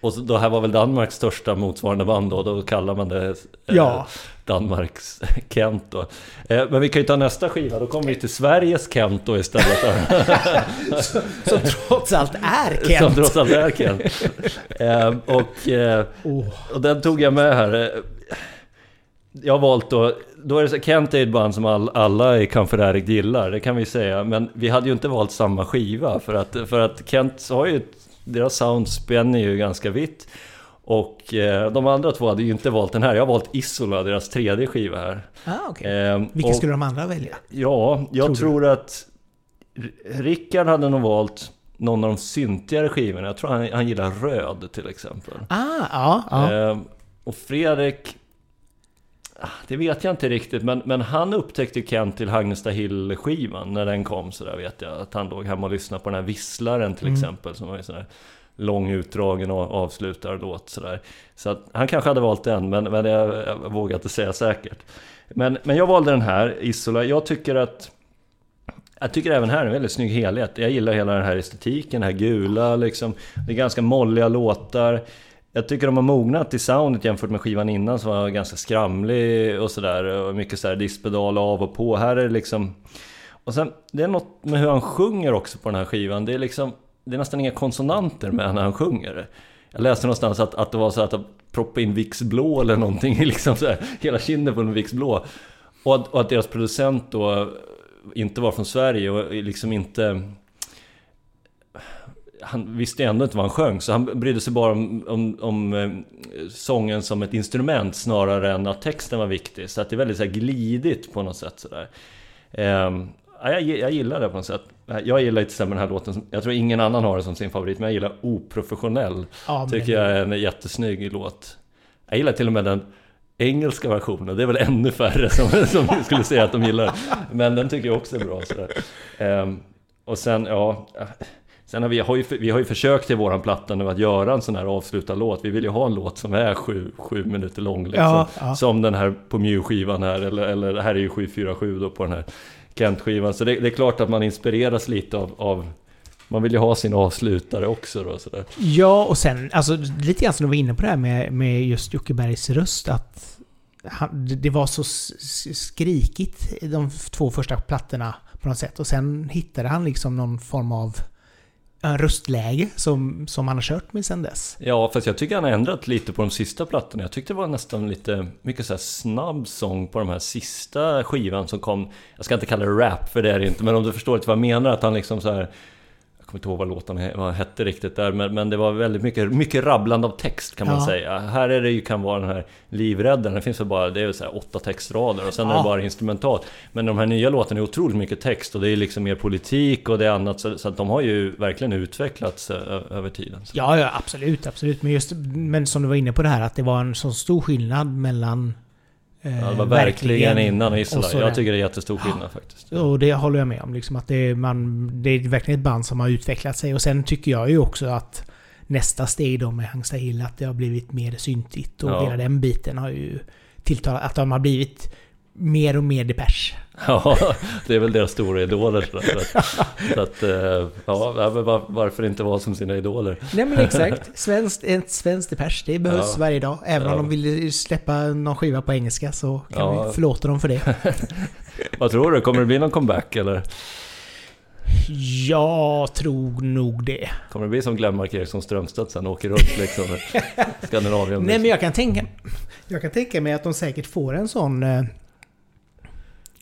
och 0.01 0.13
det 0.27 0.39
här 0.39 0.49
var 0.51 0.61
väl 0.61 0.73
Danmarks 0.73 1.15
största 1.15 1.55
motsvarande 1.55 2.05
band 2.05 2.31
då. 2.31 2.43
Då 2.43 2.63
kallar 2.63 2.95
man 2.95 3.09
det 3.09 3.29
eh, 3.29 3.35
Ja. 3.67 4.07
Danmarks 4.45 5.21
Kent 5.51 5.85
då. 5.91 6.07
Eh, 6.49 6.71
men 6.71 6.81
vi 6.81 6.89
kan 6.89 7.03
ju 7.03 7.07
ta 7.07 7.17
nästa 7.17 7.49
skiva. 7.49 7.79
Då 7.79 7.87
kommer 7.87 8.07
vi 8.07 8.15
till 8.15 8.29
Sveriges 8.29 8.93
Kent 8.93 9.23
då 9.25 9.39
istället. 9.39 9.79
Som 11.45 11.61
trots 11.89 12.13
allt 12.13 12.35
är 12.35 12.77
Som 12.77 12.89
Kent. 12.89 13.15
trots 13.15 13.37
allt 13.37 13.51
är 13.51 13.71
Kent. 13.71 14.03
Eh, 14.69 15.15
och... 15.37 15.69
Eh, 15.69 16.05
och 16.75 16.81
den 16.81 17.01
tog 17.03 17.21
jag 17.21 17.33
med 17.33 17.57
här. 17.57 17.91
Jag 19.33 19.55
har 19.55 19.59
valt 19.59 19.91
då, 19.91 20.13
då 20.45 20.59
är 20.59 20.63
det 20.63 20.69
så, 20.69 20.81
Kent 20.81 21.15
är 21.15 21.23
ett 21.23 21.33
band 21.33 21.55
som 21.55 21.65
all, 21.65 21.89
alla 21.95 22.39
i 22.39 22.47
Camfereric 22.47 23.09
gillar, 23.09 23.51
det 23.51 23.61
kan 23.61 23.77
vi 23.77 23.85
säga. 23.85 24.25
Men 24.25 24.49
vi 24.53 24.69
hade 24.69 24.87
ju 24.87 24.93
inte 24.93 25.09
valt 25.09 25.33
samma 25.33 25.65
skiva 25.65 26.21
för 26.21 26.35
att, 26.35 26.57
för 26.67 26.81
att 26.81 27.09
Kent 27.09 27.49
har 27.51 27.67
ju, 27.67 27.81
deras 28.25 28.55
sound 28.55 28.89
spänner 28.89 29.39
ju 29.39 29.57
ganska 29.57 29.91
vitt. 29.91 30.29
Och 30.85 31.35
eh, 31.35 31.73
de 31.73 31.87
andra 31.87 32.13
två 32.13 32.29
hade 32.29 32.43
ju 32.43 32.51
inte 32.51 32.71
valt 32.71 32.93
den 32.93 33.03
här, 33.03 33.15
jag 33.15 33.23
har 33.23 33.27
valt 33.27 33.49
Isola, 33.53 34.03
deras 34.03 34.29
tredje 34.29 34.67
skiva 34.67 34.99
här. 34.99 35.21
Ah, 35.45 35.51
okej. 35.69 35.93
Eh, 36.09 36.23
Vilka 36.33 36.49
och- 36.49 36.57
skulle 36.57 36.73
de 36.73 36.83
andra 36.83 37.07
välja? 37.07 37.37
Ja, 37.49 38.09
jag 38.13 38.27
Tror 38.27 38.35
tror, 38.35 38.67
att 38.67 39.07
Rickard 40.05 40.67
hade 40.67 40.89
nog 40.89 41.01
valt 41.01 41.53
någon 41.77 42.05
av 42.05 42.11
de 42.11 42.17
syntigare 42.17 42.89
skivorna. 42.89 43.27
Jag 43.27 43.37
tror 43.37 43.51
han, 43.51 43.69
han 43.73 43.89
gillar 43.89 44.11
röd 44.11 44.73
till 44.73 44.87
exempel. 44.89 45.35
Ah, 45.49 45.57
ja. 45.93 46.23
ja. 46.31 46.53
Ehm, 46.53 46.85
och 47.25 47.35
Fredrik... 47.35 48.17
ah, 49.41 49.47
Det 49.69 49.77
vet 49.77 50.05
jag 50.05 50.13
inte 50.13 50.29
riktigt, 50.29 50.63
men, 50.63 50.83
men 50.85 51.01
han 51.01 51.35
upptäckte 51.35 51.79
ju 51.81 51.87
Kent 51.87 52.17
till 52.17 52.29
Hagnesta 52.29 52.71
Hill-skivan 52.71 53.73
när 53.73 53.87
den 53.87 54.05
kom 54.05 54.33
så 54.33 54.45
där 54.45 54.57
vet 54.57 54.83
jag. 54.83 55.01
Att 55.01 55.15
han 55.15 55.29
låg 55.29 55.47
hemma 55.47 55.67
och 55.67 55.73
lyssnade 55.73 56.05
på 56.05 56.11
den 56.11 56.15
här 56.17 56.23
Visslaren 56.27 56.95
till 56.95 57.07
Mm. 57.07 57.15
exempel, 57.21 57.55
som 57.55 57.69
var 57.69 57.77
en 57.77 57.83
sån 57.85 57.95
där 57.95 58.07
lång 58.57 58.91
utdragen 58.91 59.51
och 59.51 59.71
avslutarlåt 59.71 60.69
sådär. 60.69 61.01
Så 61.35 61.51
att 61.51 61.61
han 61.73 61.87
kanske 61.87 62.11
hade 62.11 62.21
valt 62.21 62.45
den, 62.45 62.71
men, 62.71 62.85
men 62.85 63.05
jag, 63.05 63.35
jag 63.47 63.73
vågar 63.73 63.97
inte 63.97 64.09
säga 64.09 64.33
säkert. 64.33 64.79
Men, 65.29 65.59
men 65.63 65.77
jag 65.77 65.87
valde 65.87 66.11
den 66.11 66.23
här, 66.23 66.57
Isola. 66.61 67.05
Jag 67.05 67.27
tycker 67.27 67.55
att 67.55 67.91
jag 69.01 69.13
tycker 69.13 69.31
även 69.31 69.51
här 69.51 69.63
är 69.63 69.67
en 69.67 69.73
väldigt 69.73 69.93
snygg 69.93 70.11
helhet. 70.11 70.51
Jag 70.55 70.71
gillar 70.71 70.93
hela 70.93 71.15
den 71.15 71.25
här 71.25 71.37
estetiken, 71.37 72.01
det 72.01 72.07
här 72.07 72.13
gula 72.13 72.77
liksom. 72.77 73.15
Det 73.47 73.53
är 73.53 73.57
ganska 73.57 73.83
molliga 73.83 74.29
låtar. 74.29 75.01
Jag 75.53 75.69
tycker 75.69 75.87
de 75.87 75.97
har 75.97 76.03
mognat 76.03 76.55
i 76.55 76.59
soundet 76.59 77.05
jämfört 77.05 77.31
med 77.31 77.41
skivan 77.41 77.69
innan 77.69 77.99
som 77.99 78.11
var 78.11 78.29
ganska 78.29 78.57
skramlig 78.57 79.61
och 79.61 79.71
sådär. 79.71 80.05
Och 80.05 80.35
mycket 80.35 80.59
sådär 80.59 80.77
diskpedal 80.77 81.39
av 81.39 81.63
och 81.63 81.75
på. 81.75 81.97
Här 81.97 82.17
är 82.17 82.23
det 82.23 82.33
liksom... 82.33 82.75
Och 83.45 83.55
sen, 83.55 83.73
det 83.93 84.03
är 84.03 84.09
något 84.09 84.45
med 84.45 84.61
hur 84.61 84.69
han 84.69 84.81
sjunger 84.81 85.33
också 85.33 85.59
på 85.59 85.69
den 85.69 85.79
här 85.79 85.85
skivan. 85.85 86.25
Det 86.25 86.35
är 86.35 86.39
liksom... 86.39 86.73
Det 87.05 87.17
är 87.17 87.19
nästan 87.19 87.41
inga 87.41 87.51
konsonanter 87.51 88.31
med 88.31 88.55
när 88.55 88.63
han 88.63 88.73
sjunger. 88.73 89.29
Jag 89.71 89.83
läste 89.83 90.07
någonstans 90.07 90.41
att, 90.41 90.55
att 90.55 90.73
det 90.73 90.79
var 90.79 90.91
så 90.91 91.01
att 91.01 91.11
proppa 91.11 91.29
proppade 91.53 91.83
in 91.83 91.95
Vicks 91.95 92.23
blå 92.23 92.61
eller 92.61 92.77
någonting, 92.77 93.19
liksom 93.25 93.57
så 93.57 93.67
här, 93.67 93.79
hela 94.01 94.19
kinden 94.19 94.55
på 94.55 94.61
en 94.61 94.73
Vicks 94.73 94.93
blå. 94.93 95.25
Och 95.83 95.95
att, 95.95 96.09
och 96.09 96.21
att 96.21 96.29
deras 96.29 96.47
producent 96.47 97.05
då 97.11 97.51
inte 98.15 98.41
var 98.41 98.53
från 98.53 98.65
Sverige 98.65 99.11
och 99.11 99.35
liksom 99.35 99.73
inte... 99.73 100.23
Han 102.41 102.77
visste 102.77 103.05
ändå 103.05 103.25
inte 103.25 103.37
vad 103.37 103.47
han 103.47 103.51
sjöng, 103.51 103.81
så 103.81 103.93
han 103.93 104.21
brydde 104.21 104.41
sig 104.41 104.53
bara 104.53 104.73
om, 104.73 105.05
om, 105.09 105.39
om 105.41 105.75
eh, 105.75 105.91
sången 106.51 107.03
som 107.03 107.23
ett 107.23 107.35
instrument 107.35 107.97
snarare 107.97 108.53
än 108.53 108.67
att 108.67 108.83
texten 108.83 109.19
var 109.19 109.27
viktig. 109.27 109.71
Så 109.71 109.81
att 109.81 109.91
det 109.91 109.97
är 109.97 109.99
väldigt 109.99 110.17
så 110.17 110.25
här 110.25 110.31
glidigt 110.31 111.13
på 111.13 111.23
något 111.23 111.37
sätt 111.37 111.61
sådär. 111.61 111.89
Ehm, 112.53 113.09
ja, 113.43 113.51
jag, 113.51 113.79
jag 113.79 113.91
gillar 113.91 114.21
det 114.21 114.29
på 114.29 114.37
något 114.37 114.47
sätt. 114.47 114.63
Jag 115.05 115.23
gillar 115.23 115.43
exempel 115.43 115.79
den 115.79 115.89
här 115.89 115.95
låten, 115.95 116.27
jag 116.31 116.43
tror 116.43 116.55
ingen 116.55 116.81
annan 116.81 117.05
har 117.05 117.17
det 117.17 117.23
som 117.23 117.35
sin 117.35 117.51
favorit, 117.51 117.79
men 117.79 117.87
jag 117.87 117.93
gillar 117.93 118.13
Oprofessionell. 118.21 119.27
ja 119.47 119.69
Tycker 119.71 119.93
jag 119.93 120.11
är 120.11 120.23
en 120.23 120.41
jättesnygg 120.41 121.13
låt. 121.13 121.59
Jag 122.09 122.19
gillar 122.19 122.33
till 122.33 122.47
och 122.47 122.53
med 122.53 122.65
den 122.65 122.81
engelska 123.39 123.89
versionen. 123.89 124.37
Det 124.37 124.43
är 124.43 124.47
väl 124.47 124.57
ännu 124.57 124.91
färre 124.91 125.31
som, 125.31 125.67
som 125.67 126.05
skulle 126.05 126.25
säga 126.25 126.45
att 126.45 126.53
de 126.53 126.63
gillar. 126.63 126.95
Men 127.33 127.55
den 127.55 127.69
tycker 127.69 127.89
jag 127.89 127.97
också 127.97 128.17
är 128.17 128.25
bra. 128.25 128.41
Ehm, 129.19 129.61
och 130.05 130.19
sen, 130.19 130.45
ja... 130.45 130.89
Sen 131.67 131.83
har 131.83 131.91
vi, 131.91 132.01
har 132.01 132.17
ju, 132.17 132.25
vi 132.41 132.51
har 132.51 132.59
ju 132.59 132.65
försökt 132.65 133.11
i 133.11 133.15
våran 133.15 133.43
platta 133.43 133.75
nu 133.75 133.89
att 133.89 133.99
göra 133.99 134.35
en 134.35 134.43
sån 134.43 134.57
här 134.57 134.65
avslutad 134.65 135.15
låt. 135.15 135.45
Vi 135.45 135.51
vill 135.51 135.65
ju 135.65 135.71
ha 135.71 135.87
en 135.87 135.95
låt 135.95 136.19
som 136.19 136.35
är 136.35 136.55
sju, 136.55 136.93
sju 136.97 137.25
minuter 137.25 137.63
lång. 137.63 137.85
Liksom. 137.85 138.05
Ja, 138.05 138.29
ja. 138.41 138.55
Som 138.55 138.83
den 138.83 138.95
här 138.95 139.15
på 139.29 139.39
Mew-skivan 139.39 140.03
här. 140.03 140.21
Eller, 140.23 140.43
eller 140.43 140.73
det 140.73 140.83
här 140.83 140.95
är 140.95 140.99
ju 140.99 141.09
747 141.09 141.79
då 141.79 141.91
på 141.91 142.03
den 142.03 142.13
här 142.13 142.25
Kent-skivan. 142.75 143.35
Så 143.35 143.45
det, 143.45 143.61
det 143.61 143.69
är 143.69 143.71
klart 143.71 144.01
att 144.01 144.09
man 144.11 144.23
inspireras 144.23 144.89
lite 144.89 145.17
av, 145.17 145.35
av 145.39 145.69
man 146.29 146.43
vill 146.43 146.53
ju 146.53 146.59
ha 146.59 146.75
sin 146.75 146.95
avslutare 146.95 147.67
också 147.67 148.05
då 148.05 148.19
sådär. 148.19 148.45
Ja, 148.59 149.05
och 149.05 149.19
sen, 149.19 149.51
alltså 149.53 149.77
lite 150.03 150.25
grann 150.25 150.33
som 150.35 150.45
du 150.45 150.49
var 150.49 150.55
inne 150.55 150.75
på 150.75 150.83
det 150.83 150.89
här 150.89 150.97
med, 150.97 151.33
med 151.33 151.67
just 151.67 151.95
Jocke 151.95 152.15
Bergs 152.15 152.51
röst, 152.51 152.89
att 152.89 153.39
han, 153.85 154.29
det- 154.41 154.51
var 154.51 154.67
så 154.67 154.85
skrikigt 155.55 156.53
i 156.63 156.69
de 156.69 156.91
två 157.11 157.31
första 157.31 157.57
plattorna 157.57 158.15
på 158.41 158.49
något 158.49 158.59
sätt. 158.59 158.81
Och 158.81 158.87
sen 158.87 159.29
hittade 159.33 159.69
han 159.69 159.85
liksom 159.85 160.17
någon 160.17 160.39
form 160.39 160.73
av 160.73 160.97
röstläge 161.83 162.69
som, 162.77 163.27
som 163.27 163.49
han 163.49 163.57
har 163.57 163.63
kört 163.63 163.93
med 163.93 164.07
sen 164.07 164.23
dess. 164.23 164.57
Ja, 164.61 164.91
fast 164.95 165.07
jag 165.07 165.19
tycker 165.19 165.35
han 165.35 165.45
har 165.45 165.51
ändrat 165.51 165.89
lite 165.89 166.13
på 166.13 166.23
de 166.23 166.31
sista 166.31 166.67
plattorna. 166.67 167.03
Jag 167.03 167.13
tyckte 167.13 167.33
det 167.33 167.37
var 167.37 167.47
nästan 167.47 167.89
lite 167.89 168.27
mycket 168.43 168.67
så 168.67 168.73
här 168.73 168.79
snabb 168.79 169.49
sång 169.49 169.89
på 169.89 169.99
de 169.99 170.09
här 170.09 170.19
sista 170.19 171.05
skivan 171.05 171.49
som 171.49 171.59
kom. 171.59 171.89
Jag 172.17 172.25
ska 172.25 172.35
inte 172.35 172.47
kalla 172.47 172.65
det 172.65 172.71
rap, 172.71 173.13
för 173.13 173.23
det 173.23 173.33
är 173.33 173.39
det 173.39 173.47
inte, 173.47 173.65
men 173.65 173.75
om 173.75 173.83
du 173.83 173.93
förstår 173.93 174.17
lite 174.17 174.29
vad 174.29 174.37
jag 174.37 174.41
menar, 174.41 174.71
att 174.71 174.83
han 174.83 174.95
liksom 174.95 175.21
så 175.21 175.33
här 175.33 175.51
kommer 176.33 176.39
inte 176.39 176.49
ihåg 176.49 176.59
vad 176.59 176.69
låten 176.69 177.01
vad 177.15 177.35
hette 177.35 177.65
riktigt 177.65 177.97
där, 177.97 178.13
men, 178.13 178.35
men 178.35 178.51
det 178.51 178.57
var 178.57 178.73
väldigt 178.73 179.03
mycket, 179.03 179.33
mycket 179.33 179.65
rabblande 179.65 180.07
av 180.07 180.11
text 180.17 180.57
kan 180.57 180.67
man 180.67 180.77
Ja. 180.77 180.87
säga. 180.87 181.19
Här 181.19 181.49
är 181.49 181.61
det 181.63 181.71
ju, 181.71 181.81
kan 181.81 182.03
vara 182.03 182.21
den 182.21 182.29
här 182.29 182.47
livräddaren, 182.69 183.35
det 183.35 183.41
finns 183.43 183.61
väl 183.61 183.67
bara, 183.67 183.91
det 183.91 184.01
är 184.01 184.13
så 184.13 184.25
här 184.25 184.37
åtta 184.37 184.59
textrader 184.59 185.27
och 185.29 185.35
sen 185.35 185.47
är 185.49 185.53
Ja. 185.53 185.59
det 185.59 185.65
bara 185.65 185.83
instrumentalt. 185.83 186.43
Men 186.73 186.87
de 186.87 186.99
här 186.99 187.07
nya 187.07 187.31
låtarna 187.31 187.61
är 187.61 187.65
otroligt 187.65 187.97
mycket 187.97 188.21
text 188.21 188.55
och 188.55 188.61
det 188.61 188.71
är 188.71 188.77
liksom 188.77 189.03
mer 189.05 189.15
politik 189.15 189.89
och 189.89 189.99
det 189.99 190.07
är 190.07 190.11
annat, 190.11 190.41
så, 190.41 190.59
så 190.59 190.69
att 190.69 190.77
de 190.77 190.89
har 190.91 191.01
ju 191.01 191.37
verkligen 191.37 191.73
utvecklats 191.73 192.51
över 192.51 193.09
tiden. 193.11 193.41
Så. 193.47 193.59
Ja, 193.59 193.79
ja, 193.79 193.91
absolut, 193.95 194.47
absolut. 194.47 194.83
Men 194.83 194.93
just, 194.93 195.13
men 195.35 195.67
som 195.67 195.83
du 195.83 195.89
var 195.89 195.95
inne 195.95 196.13
på 196.13 196.23
det 196.23 196.29
här, 196.29 196.41
att 196.41 196.55
det 196.55 196.63
var 196.63 196.81
en 196.81 196.95
så 196.95 197.11
stor 197.13 197.41
skillnad 197.41 197.87
mellan... 197.87 198.55
eh, 199.23 199.41
Ja, 199.41 199.51
det 199.51 199.57
var 199.57 199.67
verkligen 199.67 200.39
innan 200.39 200.73
och 200.73 200.79
Isola. 200.79 201.09
Jag 201.13 201.35
tycker 201.35 201.53
det 201.53 201.59
är 201.59 201.61
jättestor 201.61 201.97
skillnad 201.99 202.31
faktiskt. 202.33 202.73
Och 202.73 202.99
det 202.99 203.15
håller 203.15 203.39
jag 203.39 203.49
med 203.49 203.63
om. 203.63 203.75
Liksom 203.75 203.97
att 203.97 204.09
det, 204.09 204.15
är, 204.15 204.35
man, 204.35 204.91
det 205.03 205.11
är 205.11 205.29
verkligen 205.29 205.61
ett 205.61 205.65
band 205.65 205.87
som 205.87 206.01
har 206.01 206.09
utvecklat 206.09 206.57
sig. 206.59 206.75
Och 206.75 206.83
sen 206.83 207.05
tycker 207.05 207.31
jag 207.31 207.51
ju 207.51 207.59
också 207.59 207.87
att 207.87 208.31
nästa 208.67 209.07
steg 209.07 209.41
då 209.41 209.51
med 209.51 209.67
Hangsta 209.67 209.97
Hill, 209.97 210.23
att 210.23 210.39
det 210.39 210.45
har 210.45 210.55
blivit 210.55 210.93
mer 210.93 211.13
syntigt. 211.13 211.83
Och 211.83 211.91
Ja. 211.91 212.05
hela 212.05 212.17
den 212.17 212.41
biten 212.41 212.79
har 212.79 212.89
ju 212.91 213.19
tilltalat 213.63 214.03
att 214.03 214.15
de 214.15 214.33
har 214.33 214.39
blivit 214.39 214.95
mer 215.33 215.77
och 215.77 215.85
mer 215.85 216.05
Depeche. 216.05 216.55
Ja, 216.87 217.17
det 217.67 217.75
är 217.75 217.79
väl 217.79 217.93
deras 217.93 218.11
stora 218.11 218.43
idoler. 218.43 218.89
Så 218.91 218.99
att, 218.99 219.45
så 219.95 220.01
att 220.01 220.23
eh, 220.23 220.69
ja, 220.85 221.63
varför 221.69 222.03
inte 222.05 222.23
vara 222.23 222.39
som 222.39 222.55
sina 222.55 222.77
idoler? 222.77 223.17
Nej 223.35 223.45
men 223.45 223.59
exakt. 223.59 224.19
Svenskt, 224.19 224.65
ett 224.65 224.91
svenskt 224.91 225.31
Depeche, 225.31 225.63
det 225.67 225.79
behövs 225.79 226.11
Ja. 226.13 226.21
varje 226.21 226.41
dag. 226.41 226.59
Även 226.67 226.89
Ja. 226.89 226.95
om 226.95 226.99
de 227.03 227.09
vill 227.09 227.53
släppa 227.53 227.99
någon 228.07 228.37
skiva 228.37 228.63
på 228.63 228.73
engelska 228.73 229.13
så 229.13 229.39
kan 229.39 229.59
Ja. 229.75 229.87
vi 229.87 229.93
förlåta 229.93 230.29
dem 230.29 230.41
för 230.41 230.49
det. 230.49 230.61
Vad 231.79 231.91
tror 231.91 232.13
du? 232.13 232.21
Kommer 232.21 232.41
det 232.41 232.47
bli 232.47 232.59
någon 232.59 232.71
comeback 232.71 233.17
eller? 233.17 233.43
Jag 235.29 235.95
tror 235.95 236.41
nog 236.43 236.85
det. 236.85 237.09
Kommer 237.33 237.47
det 237.47 237.51
bli 237.51 237.63
som 237.63 237.77
Glenmark 237.77 238.15
Eriksson 238.15 238.43
Strömstedt 238.43 238.91
sen 238.91 239.07
åker 239.07 239.29
runt 239.29 239.59
liksom? 239.59 239.85
Skandinavien. 240.63 241.23
Nej 241.23 241.39
men 241.39 241.51
jag 241.51 241.61
kan 241.61 241.73
tänka... 241.73 242.07
Jag 242.69 242.83
kan 242.83 242.91
tänka 242.91 243.21
mig 243.21 243.33
att 243.33 243.45
de 243.45 243.55
säkert 243.55 243.87
får 243.87 244.15
en 244.15 244.29
sån... 244.29 244.65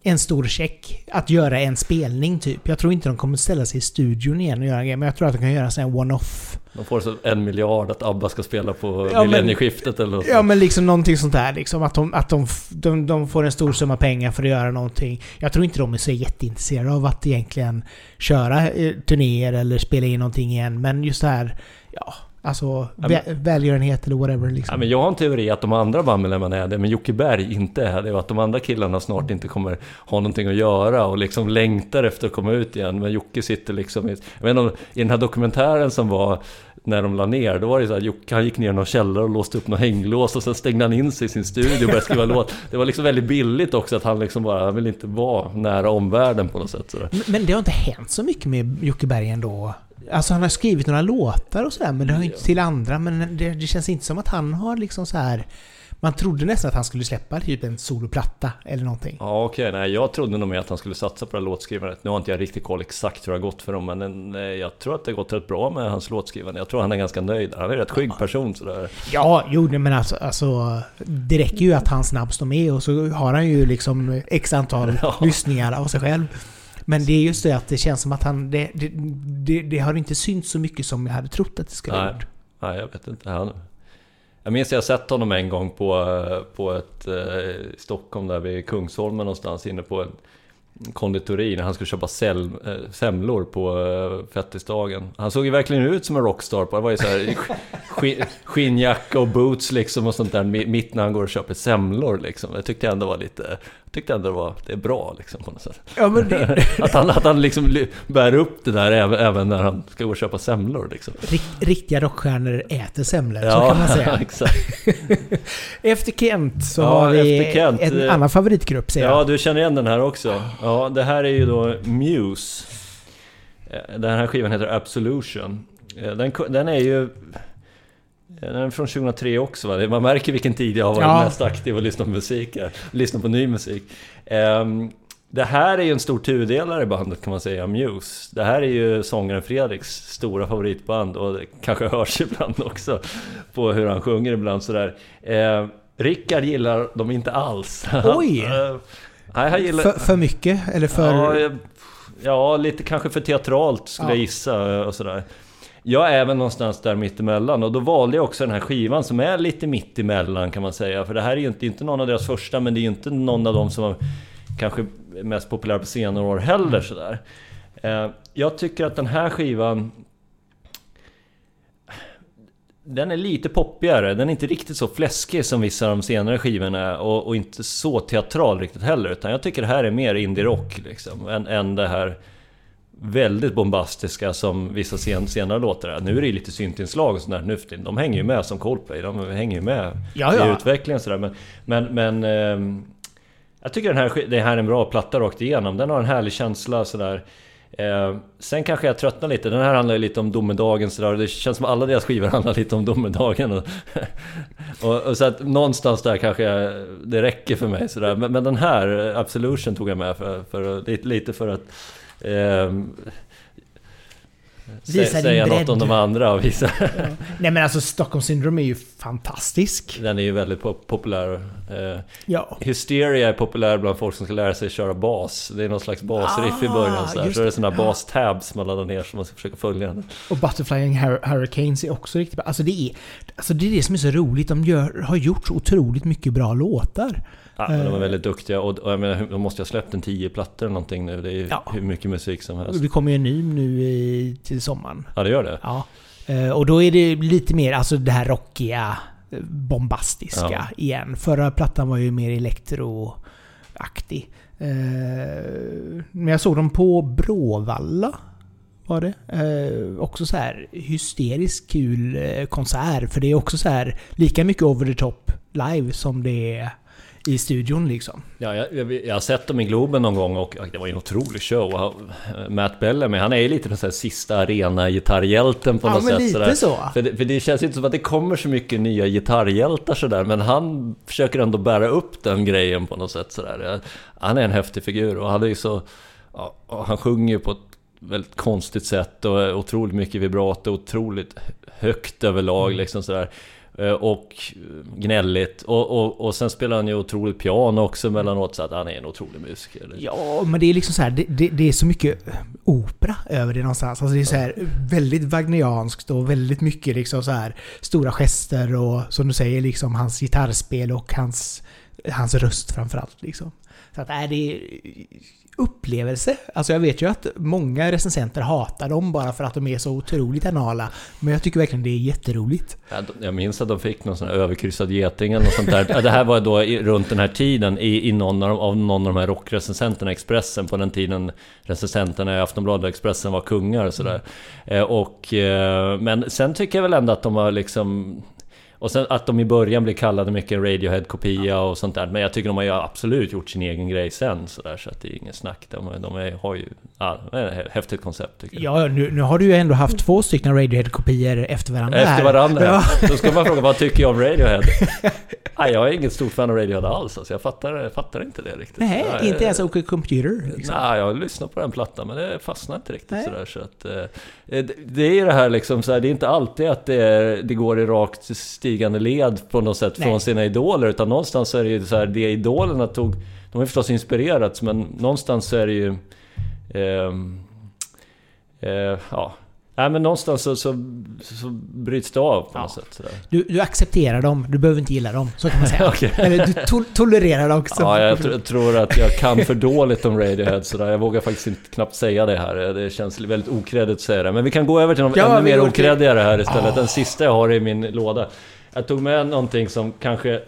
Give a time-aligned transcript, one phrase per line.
[0.03, 1.05] En stor check.
[1.13, 2.69] Att göra en spelning typ.
[2.69, 4.97] Jag tror inte de kommer ställa sig i studion igen och göra en grej.
[4.97, 6.59] Men jag tror att de kan göra en sån här one-off.
[6.73, 10.27] De får så en miljard att ABBA ska spela på Ja, millennieskiftet eller något.
[10.27, 11.83] Ja men liksom någonting sånt där liksom.
[11.83, 15.23] Att, de, att de, de, de får en stor summa pengar för att göra någonting.
[15.39, 17.85] Jag tror inte de är så jätteintresserade av att egentligen
[18.19, 20.81] köra eh, turnéer eller spela in någonting igen.
[20.81, 21.57] Men just det här...
[21.93, 24.73] Ja, Alltså vä välgörenhet eller whatever liksom.
[24.73, 27.55] Ja, men jag har en teori att de andra bandmedlemmarna är det, men Jocke Berg
[27.55, 28.13] inte är det.
[28.13, 32.05] Och att de andra killarna snart inte kommer ha någonting att göra och liksom längtar
[32.05, 33.01] efter att komma ut igen.
[33.01, 34.17] Men Jocke sitter liksom i...
[34.41, 36.43] Jag vet inte, i den här dokumentären som var
[36.85, 38.87] när de la ner, då var det så här, Jocke han gick ner i någon
[38.87, 41.75] källare och låste upp någon hänglås och sen stängde han in sig i sin studio
[41.75, 42.55] och började skriva låt.
[42.71, 45.91] Det var liksom väldigt billigt också att han liksom bara, han vill inte vara nära
[45.91, 46.95] omvärlden på något sätt.
[47.11, 49.75] Men, men det har inte hänt så mycket med Jocke Berg ändå?
[50.13, 52.99] Alltså han har skrivit några låtar och sådär, men det har inte till andra.
[52.99, 55.47] Men det, det, känns inte som att han har liksom så här...
[56.03, 59.17] Man trodde nästan att han skulle släppa typ en soloplatta eller någonting.
[59.21, 59.81] Ja okej, okay.
[59.81, 62.05] nej jag trodde nog mer att han skulle satsa på det här låtskrivandet.
[62.05, 64.79] Nu har inte jag riktigt koll exakt hur det har gått för dem, men jag
[64.79, 66.61] tror att det har gått rätt bra med hans låtskrivande.
[66.61, 67.55] Jag tror han är ganska nöjd.
[67.55, 68.89] Han är en rätt skygg person sådär.
[69.13, 73.09] Ja, jo men alltså, alltså det räcker ju att hans namn står med och så
[73.09, 75.15] har han ju liksom x antal ja.
[75.21, 76.27] lyssningar av sig själv.
[76.91, 78.51] Men det är just det att det känns som att han...
[78.51, 78.91] Det, det,
[79.47, 82.13] det, det har inte synts så mycket som jag hade trott att det skulle ha
[82.13, 82.27] gjort.
[82.59, 83.31] Nej, jag vet inte.
[83.31, 83.53] Han,
[84.43, 87.07] jag minns att jag sett honom en gång på, på ett...
[87.07, 87.17] Eh,
[87.79, 90.13] Stockholm där vid Kungsholmen någonstans inne på en
[90.93, 95.09] konditori när han skulle köpa säl, äh, semlor på äh, fettisdagen.
[95.17, 96.67] Han såg ju verkligen ut som en rockstar.
[96.71, 97.37] Det var ju så här
[97.97, 102.19] sk skinnjacka och boots liksom och sånt där mitt när han går och köper semlor
[102.19, 102.53] liksom.
[102.55, 103.59] Det tyckte jag ändå var lite...
[103.85, 105.81] Jag tyckte ändå det var det är bra liksom på något sätt.
[105.97, 106.65] Ja, men det...
[106.79, 110.11] att, han, att han liksom bär upp det där även, även när han ska gå
[110.11, 111.15] och köpa semlor liksom.
[111.61, 114.19] riktiga rockstjärnor äter semlor, ja, så kan man säga.
[114.21, 114.89] exakt.
[115.83, 119.11] efter Kent så ja, har vi Kent, en eh, annan favoritgrupp ser jag.
[119.11, 120.43] Ja, du känner igen den här också.
[120.63, 122.65] Ja, det här är ju då Muse.
[123.71, 125.67] Eh, den här skivan heter Absolution.
[125.97, 127.09] Eh, den, den är ju...
[128.27, 129.89] Den är från 2003 också va?
[129.89, 131.25] Man märker vilken tid jag har varit ja.
[131.25, 132.73] mest aktiv och lyssnat på musik här.
[132.91, 133.83] Lyssnat på ny musik.
[134.31, 134.91] Um,
[135.33, 138.31] det här är ju en stor tudelare i bandet kan man säga, Muse.
[138.35, 143.01] Det här är ju sångaren Fredriks stora favoritband och det kanske hörs ibland också
[143.53, 144.97] på hur han sjunger ibland sådär.
[145.23, 147.87] Eh, Rickard gillar dem inte alls.
[148.05, 148.47] Oj!
[149.35, 149.83] Nej, gillar...
[149.83, 150.69] för, för mycket?
[150.75, 151.41] Eller för...
[151.41, 151.51] Ja,
[152.23, 154.15] ja, lite kanske för teatralt skulle ja.
[154.15, 155.23] jag gissa och sådär.
[155.83, 159.21] Jag är väl någonstans där mittemellan och då valde jag också den här skivan som
[159.21, 161.05] är lite mittemellan kan man säga.
[161.05, 162.89] För det här är ju inte, inte någon av deras första men det är ju
[162.89, 163.97] inte någon av dem som var
[164.59, 164.87] kanske
[165.23, 167.19] mest populär på senare år heller sådär.
[167.83, 169.93] Eh, jag tycker att den här skivan
[172.95, 176.39] den är lite poppigare, den är inte riktigt så fläskig som vissa av de senare
[176.39, 179.11] skivorna och, och inte så teatral riktigt heller.
[179.11, 182.19] Utan jag tycker det här är mer indie-rock liksom, än, än det här
[183.03, 186.01] väldigt bombastiska som vissa sen, senare låtar är.
[186.01, 189.31] Nu är det lite syntinslag och sådär nu De hänger ju med som Coldplay, de
[189.31, 190.49] hänger ju med ja, ja.
[190.49, 191.19] i utvecklingen sådär.
[191.19, 192.83] Men, men, men eh,
[193.63, 195.77] jag tycker den här, det här är en bra platta rakt igenom.
[195.77, 197.25] Den har en härlig känsla sådär.
[197.79, 199.51] Eh, sen kanske jag tröttnar lite.
[199.51, 201.13] Den här handlar ju lite om domedagen sådär.
[201.13, 203.53] Det känns som alla deras skivor handlar lite om domedagen.
[203.53, 203.65] Och,
[204.83, 208.17] och, och, så att någonstans där kanske jag, det räcker för mig sådär.
[208.17, 211.63] Men, men den här, Absolution, tog jag med för, för, lite för att
[212.21, 212.73] eh,
[214.87, 216.71] Visa säga något om de andra och visa...
[216.81, 216.87] Ja.
[217.39, 219.99] Nej men alltså Stockholm Syndrome är ju fantastisk.
[220.03, 221.35] Den är ju väldigt populär.
[221.71, 222.59] Eh, ja.
[222.61, 225.53] Hysteria är populär bland folk som ska lära sig köra bas.
[225.57, 227.33] Det är någon slags basriff ah, i början så, här.
[227.33, 227.85] så är det sådana ja.
[227.85, 230.03] bas-tabs man laddar ner som man ska försöka följa.
[230.31, 232.45] Och Butterflying Hurricanes är också riktigt bra.
[232.45, 232.97] Alltså det är,
[233.37, 234.49] alltså det är det som är så roligt.
[234.49, 237.23] De gör, har gjort så otroligt mycket bra låtar.
[237.69, 239.95] Ja, men de är väldigt duktiga och, och jag menar, de måste ju ha släppt
[239.95, 241.23] en tio plattor eller någonting nu.
[241.23, 241.65] Det är ju ja.
[241.73, 242.83] hur mycket musik som helst.
[242.83, 245.07] Det kommer ju en ny nu i, till sommaren.
[245.17, 245.59] Ja, det gör det?
[245.63, 245.85] Ja.
[246.27, 248.99] Eh, och då är det lite mer, alltså det här rockiga,
[249.43, 250.65] bombastiska ja.
[250.77, 251.17] igen.
[251.17, 254.31] Förra plattan var ju mer elektroaktig.
[254.59, 254.69] Eh,
[256.11, 258.19] men jag såg dem på Bråvalla.
[258.87, 259.13] Var det.
[259.29, 262.19] Eh, också så här hysteriskt kul
[262.49, 263.13] konsert.
[263.13, 266.71] För det är också så här lika mycket over the top live som det är
[267.27, 268.23] i studion liksom.
[268.39, 270.97] Ja, jag, jag, jag, har sett dem i Globen någon gång och det var en
[270.97, 271.95] otrolig show.
[272.49, 276.05] Matt Bellamy, han är ju lite den så här sista arena gitarrhjälten på ja, något
[276.05, 276.21] men sätt.
[276.21, 276.55] Lite sådär.
[276.55, 276.79] så.
[276.95, 280.25] För det, för det känns inte som att det kommer så mycket nya gitarrhjältar sådär,
[280.25, 283.81] men han försöker ändå bära upp den grejen på något sätt sådär.
[284.21, 285.83] Han är en häftig figur och han är ju så...
[286.33, 286.55] Ja,
[286.87, 287.59] han sjunger ju på ett
[287.99, 291.35] väldigt konstigt sätt och otroligt mycket vibrato, otroligt
[291.79, 292.79] högt överlag mm.
[292.79, 293.31] liksom sådär.
[293.81, 295.63] Eh, och eh, gnälligt.
[295.63, 298.93] Och, och, och sen spelar han ju otroligt piano också emellanåt så att han är
[298.93, 299.95] en otrolig musiker.
[299.99, 302.25] Ja, men det är liksom så här, det, det, det, är så mycket
[302.65, 304.03] opera över det någonstans.
[304.03, 304.55] Alltså det är så här
[304.91, 309.95] väldigt wagnerianskt och väldigt mycket liksom så här stora gester och som du säger liksom
[309.95, 311.63] hans gitarrspel och hans,
[312.13, 313.53] hans röst framförallt liksom.
[313.95, 314.61] Så att äh, det är
[315.61, 316.37] upplevelse.
[316.55, 319.91] Alltså jag vet ju att många recensenter hatar dem bara för att de är så
[319.91, 320.89] otroligt anala.
[321.21, 322.77] Men jag tycker verkligen det är jätteroligt.
[323.21, 326.03] Jag minns att de fick någon sån här överkryssad geting eller något sånt där.
[326.03, 329.15] Det här var då runt den här tiden i, i någon av, av någon av
[329.15, 331.33] de här rockrecensenterna, Expressen, på den tiden
[331.63, 334.23] recensenterna i Aftonbladet och Expressen var kungar och sådär.
[334.67, 334.85] Mm.
[334.85, 338.17] Och, eh, men sen tycker jag väl ändå att de har liksom
[338.81, 342.07] och sen att de i början blir kallade mycket Radiohead-kopia och sånt där.
[342.07, 344.77] Men jag tycker de har ju absolut gjort sin egen grej sen sådär.
[344.77, 345.67] Så att det är inget snack.
[345.71, 346.69] De, de är, har ju...
[346.99, 348.83] Ja, det är ett häftigt koncept tycker jag.
[348.83, 352.65] Ja, nu, nu har du ju ändå haft två stycken Radiohead-kopior efter varandra Efter varandra?
[352.65, 352.83] Ja.
[353.09, 354.63] Då ska man fråga vad tycker jag om Radiohead?
[355.59, 357.19] Nej, jag är inget stort fan av Radiohead alls.
[357.19, 358.79] Alltså, jag fattar, fattar inte det riktigt.
[358.79, 360.57] Nej, jag, inte ens OK Computer?
[360.57, 360.75] Liksom.
[360.81, 363.25] Nej, jag har lyssnat på den plattan men det fastnar inte riktigt Nej.
[363.25, 363.45] sådär.
[363.45, 364.05] Så att, eh,
[364.47, 367.03] det, det är ju det här liksom, så här, det är inte alltid att det,
[367.03, 368.25] är, det går i rakt
[368.71, 370.09] stigande led på något sätt Nej.
[370.09, 370.87] från sina idoler.
[370.87, 373.15] Utan någonstans så är det ju så här, det idolerna tog...
[373.53, 375.89] De har förstås inspirerats men någonstans så är det ju...
[376.75, 377.13] Eh,
[378.61, 379.35] eh, ja,
[379.75, 380.73] Nej men någonstans så, så,
[381.23, 382.61] så bryts det av på ja.
[382.61, 382.87] något sätt.
[382.91, 383.13] Sådär.
[383.29, 385.31] Du, du accepterar dem, du behöver inte gilla dem.
[385.37, 385.89] Så kan man säga.
[385.89, 386.11] okay.
[386.17, 387.83] Eller du to tolererar dem också.
[387.83, 390.91] Ja, jag tr tror att jag kan för dåligt om Radiohead sådär.
[390.91, 392.55] Jag vågar faktiskt inte knappt säga det här.
[392.55, 394.33] Det känns väldigt okreddigt att säga det.
[394.33, 396.71] Men vi kan gå över till något ja, ännu mer okreddigare här istället.
[396.71, 396.75] Oh.
[396.75, 398.29] Den sista jag har i min låda.
[398.73, 400.41] Jag tog med någonting som kanske eh,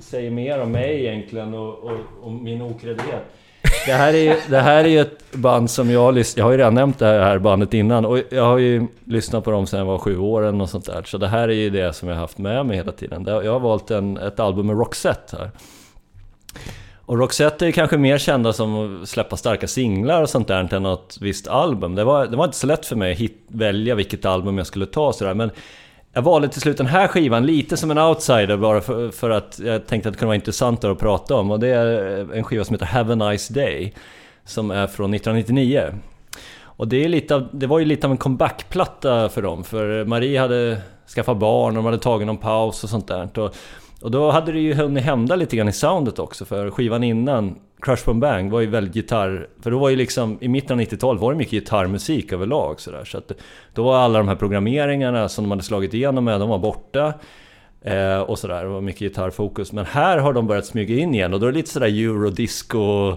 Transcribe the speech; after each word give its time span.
säger 0.00 0.30
mer 0.30 0.60
om 0.60 0.72
mig 0.72 1.06
egentligen 1.06 1.54
och, 1.54 1.78
och, 1.78 1.98
och 2.22 2.32
min 2.32 2.62
okreddighet. 2.62 3.22
Det 3.86 3.92
här, 3.92 4.14
är 4.14 4.18
ju, 4.18 4.36
det 4.50 4.60
här 4.60 4.84
är 4.84 4.88
ju 4.88 5.00
ett 5.00 5.32
band 5.32 5.70
som 5.70 5.90
jag 5.90 6.00
har 6.00 6.12
lyssnat... 6.12 6.38
Jag 6.38 6.44
har 6.44 6.52
ju 6.52 6.58
redan 6.58 6.74
nämnt 6.74 6.98
det 6.98 7.06
här 7.06 7.38
bandet 7.38 7.74
innan 7.74 8.04
och 8.04 8.18
jag 8.30 8.44
har 8.44 8.58
ju 8.58 8.86
lyssnat 9.04 9.44
på 9.44 9.50
dem 9.50 9.66
sedan 9.66 9.78
jag 9.78 9.86
var 9.86 9.98
sju 9.98 10.18
år 10.18 10.60
och 10.60 10.70
sånt 10.70 10.84
där. 10.84 11.02
Så 11.02 11.18
det 11.18 11.28
här 11.28 11.48
är 11.48 11.52
ju 11.52 11.70
det 11.70 11.92
som 11.92 12.08
jag 12.08 12.16
har 12.16 12.20
haft 12.20 12.38
med 12.38 12.66
mig 12.66 12.76
hela 12.76 12.92
tiden. 12.92 13.24
Jag 13.26 13.52
har 13.52 13.60
valt 13.60 13.90
en, 13.90 14.16
ett 14.16 14.40
album 14.40 14.66
med 14.66 14.78
Roxette 14.78 15.36
här. 15.36 15.50
Och 16.96 17.18
Roxette 17.18 17.64
är 17.64 17.66
ju 17.66 17.72
kanske 17.72 17.98
mer 17.98 18.18
kända 18.18 18.52
som 18.52 19.02
att 19.02 19.08
släppa 19.08 19.36
starka 19.36 19.66
singlar 19.66 20.22
och 20.22 20.30
sånt 20.30 20.48
där 20.48 20.74
än 20.74 20.82
något 20.82 21.18
visst 21.20 21.48
album. 21.48 21.94
Det 21.94 22.04
var, 22.04 22.26
det 22.26 22.36
var 22.36 22.44
inte 22.44 22.56
så 22.56 22.66
lätt 22.66 22.86
för 22.86 22.96
mig 22.96 23.12
att 23.12 23.18
hit, 23.18 23.44
välja 23.48 23.94
vilket 23.94 24.24
album 24.24 24.58
jag 24.58 24.66
skulle 24.66 24.86
ta 24.86 25.12
sådär. 25.12 25.34
Men 25.34 25.50
jag 26.12 26.22
valde 26.22 26.48
till 26.48 26.60
slut 26.60 26.76
den 26.76 26.86
här 26.86 27.08
skivan 27.08 27.46
lite 27.46 27.76
som 27.76 27.90
en 27.90 27.98
outsider 27.98 28.56
bara 28.56 28.80
för, 28.80 29.10
för, 29.10 29.30
att 29.30 29.58
jag 29.58 29.86
tänkte 29.86 30.08
att 30.08 30.14
det 30.14 30.18
kunde 30.18 30.26
vara 30.26 30.34
intressantare 30.34 30.92
att 30.92 30.98
prata 30.98 31.34
om. 31.34 31.50
Och 31.50 31.60
det 31.60 31.68
är 31.68 32.18
eh, 32.18 32.38
en 32.38 32.44
skiva 32.44 32.64
som 32.64 32.74
heter 32.74 32.86
Have 32.86 33.12
a 33.12 33.30
Nice 33.30 33.54
Day. 33.54 33.94
Som 34.44 34.70
är 34.70 34.86
från 34.86 35.14
1999. 35.14 35.94
Och 36.62 36.88
det, 36.88 37.04
är 37.04 37.08
lite 37.08 37.34
av, 37.34 37.48
det 37.52 37.66
var 37.66 37.78
ju 37.78 37.84
lite 37.84 38.06
av 38.06 38.10
en 38.10 38.16
comebackplatta 38.16 39.28
för 39.28 39.42
dem. 39.42 39.64
För 39.64 40.04
Marie 40.04 40.40
hade 40.40 40.80
skaffat 41.14 41.36
barn 41.36 41.68
och 41.68 41.74
de 41.74 41.84
hade 41.84 41.98
tagit 41.98 42.26
någon 42.26 42.36
paus 42.36 42.84
och 42.84 42.90
sånt 42.90 43.08
där. 43.08 43.38
Och, 43.38 43.54
och 44.02 44.10
då 44.10 44.30
hade 44.30 44.52
det 44.52 44.58
ju 44.58 44.74
hunnit 44.74 45.04
hända 45.04 45.36
lite 45.36 45.56
grann 45.56 45.68
i 45.68 45.72
soundet 45.72 46.18
också. 46.18 46.44
För 46.44 46.70
skivan 46.70 47.04
innan, 47.04 47.58
Crush 47.80 48.04
Bum 48.06 48.20
Bang, 48.20 48.50
var 48.50 48.60
ju 48.60 48.66
väldigt 48.66 48.96
gitarr... 48.96 49.48
För 49.62 49.70
då 49.70 49.78
var 49.78 49.88
ju 49.88 49.96
liksom, 49.96 50.38
i 50.40 50.48
mitten 50.48 50.78
av 50.78 50.84
90-talet 50.84 51.22
var 51.22 51.32
det 51.32 51.38
mycket 51.38 51.52
gitarrmusik 51.52 52.32
överlag 52.32 52.80
sådär. 52.80 53.04
Så 53.04 53.18
att 53.18 53.32
då 53.74 53.84
var 53.84 53.96
alla 53.98 54.18
de 54.18 54.28
här 54.28 54.36
programmeringarna 54.36 55.28
som 55.28 55.44
de 55.44 55.50
hade 55.50 55.62
slagit 55.62 55.94
igenom 55.94 56.24
med, 56.24 56.40
de 56.40 56.48
var 56.48 56.58
borta. 56.58 57.14
Eh, 57.84 58.20
och 58.20 58.38
sådär, 58.38 58.62
det 58.62 58.68
var 58.68 58.80
mycket 58.80 59.00
gitarrfokus. 59.00 59.72
Men 59.72 59.86
här 59.86 60.18
har 60.18 60.32
de 60.32 60.46
börjat 60.46 60.66
smyga 60.66 60.96
in 60.96 61.14
igen 61.14 61.34
och 61.34 61.40
då 61.40 61.46
är 61.46 61.52
det 61.52 61.58
lite 61.58 61.70
sådär 61.70 61.86
eurodisco 61.86 63.16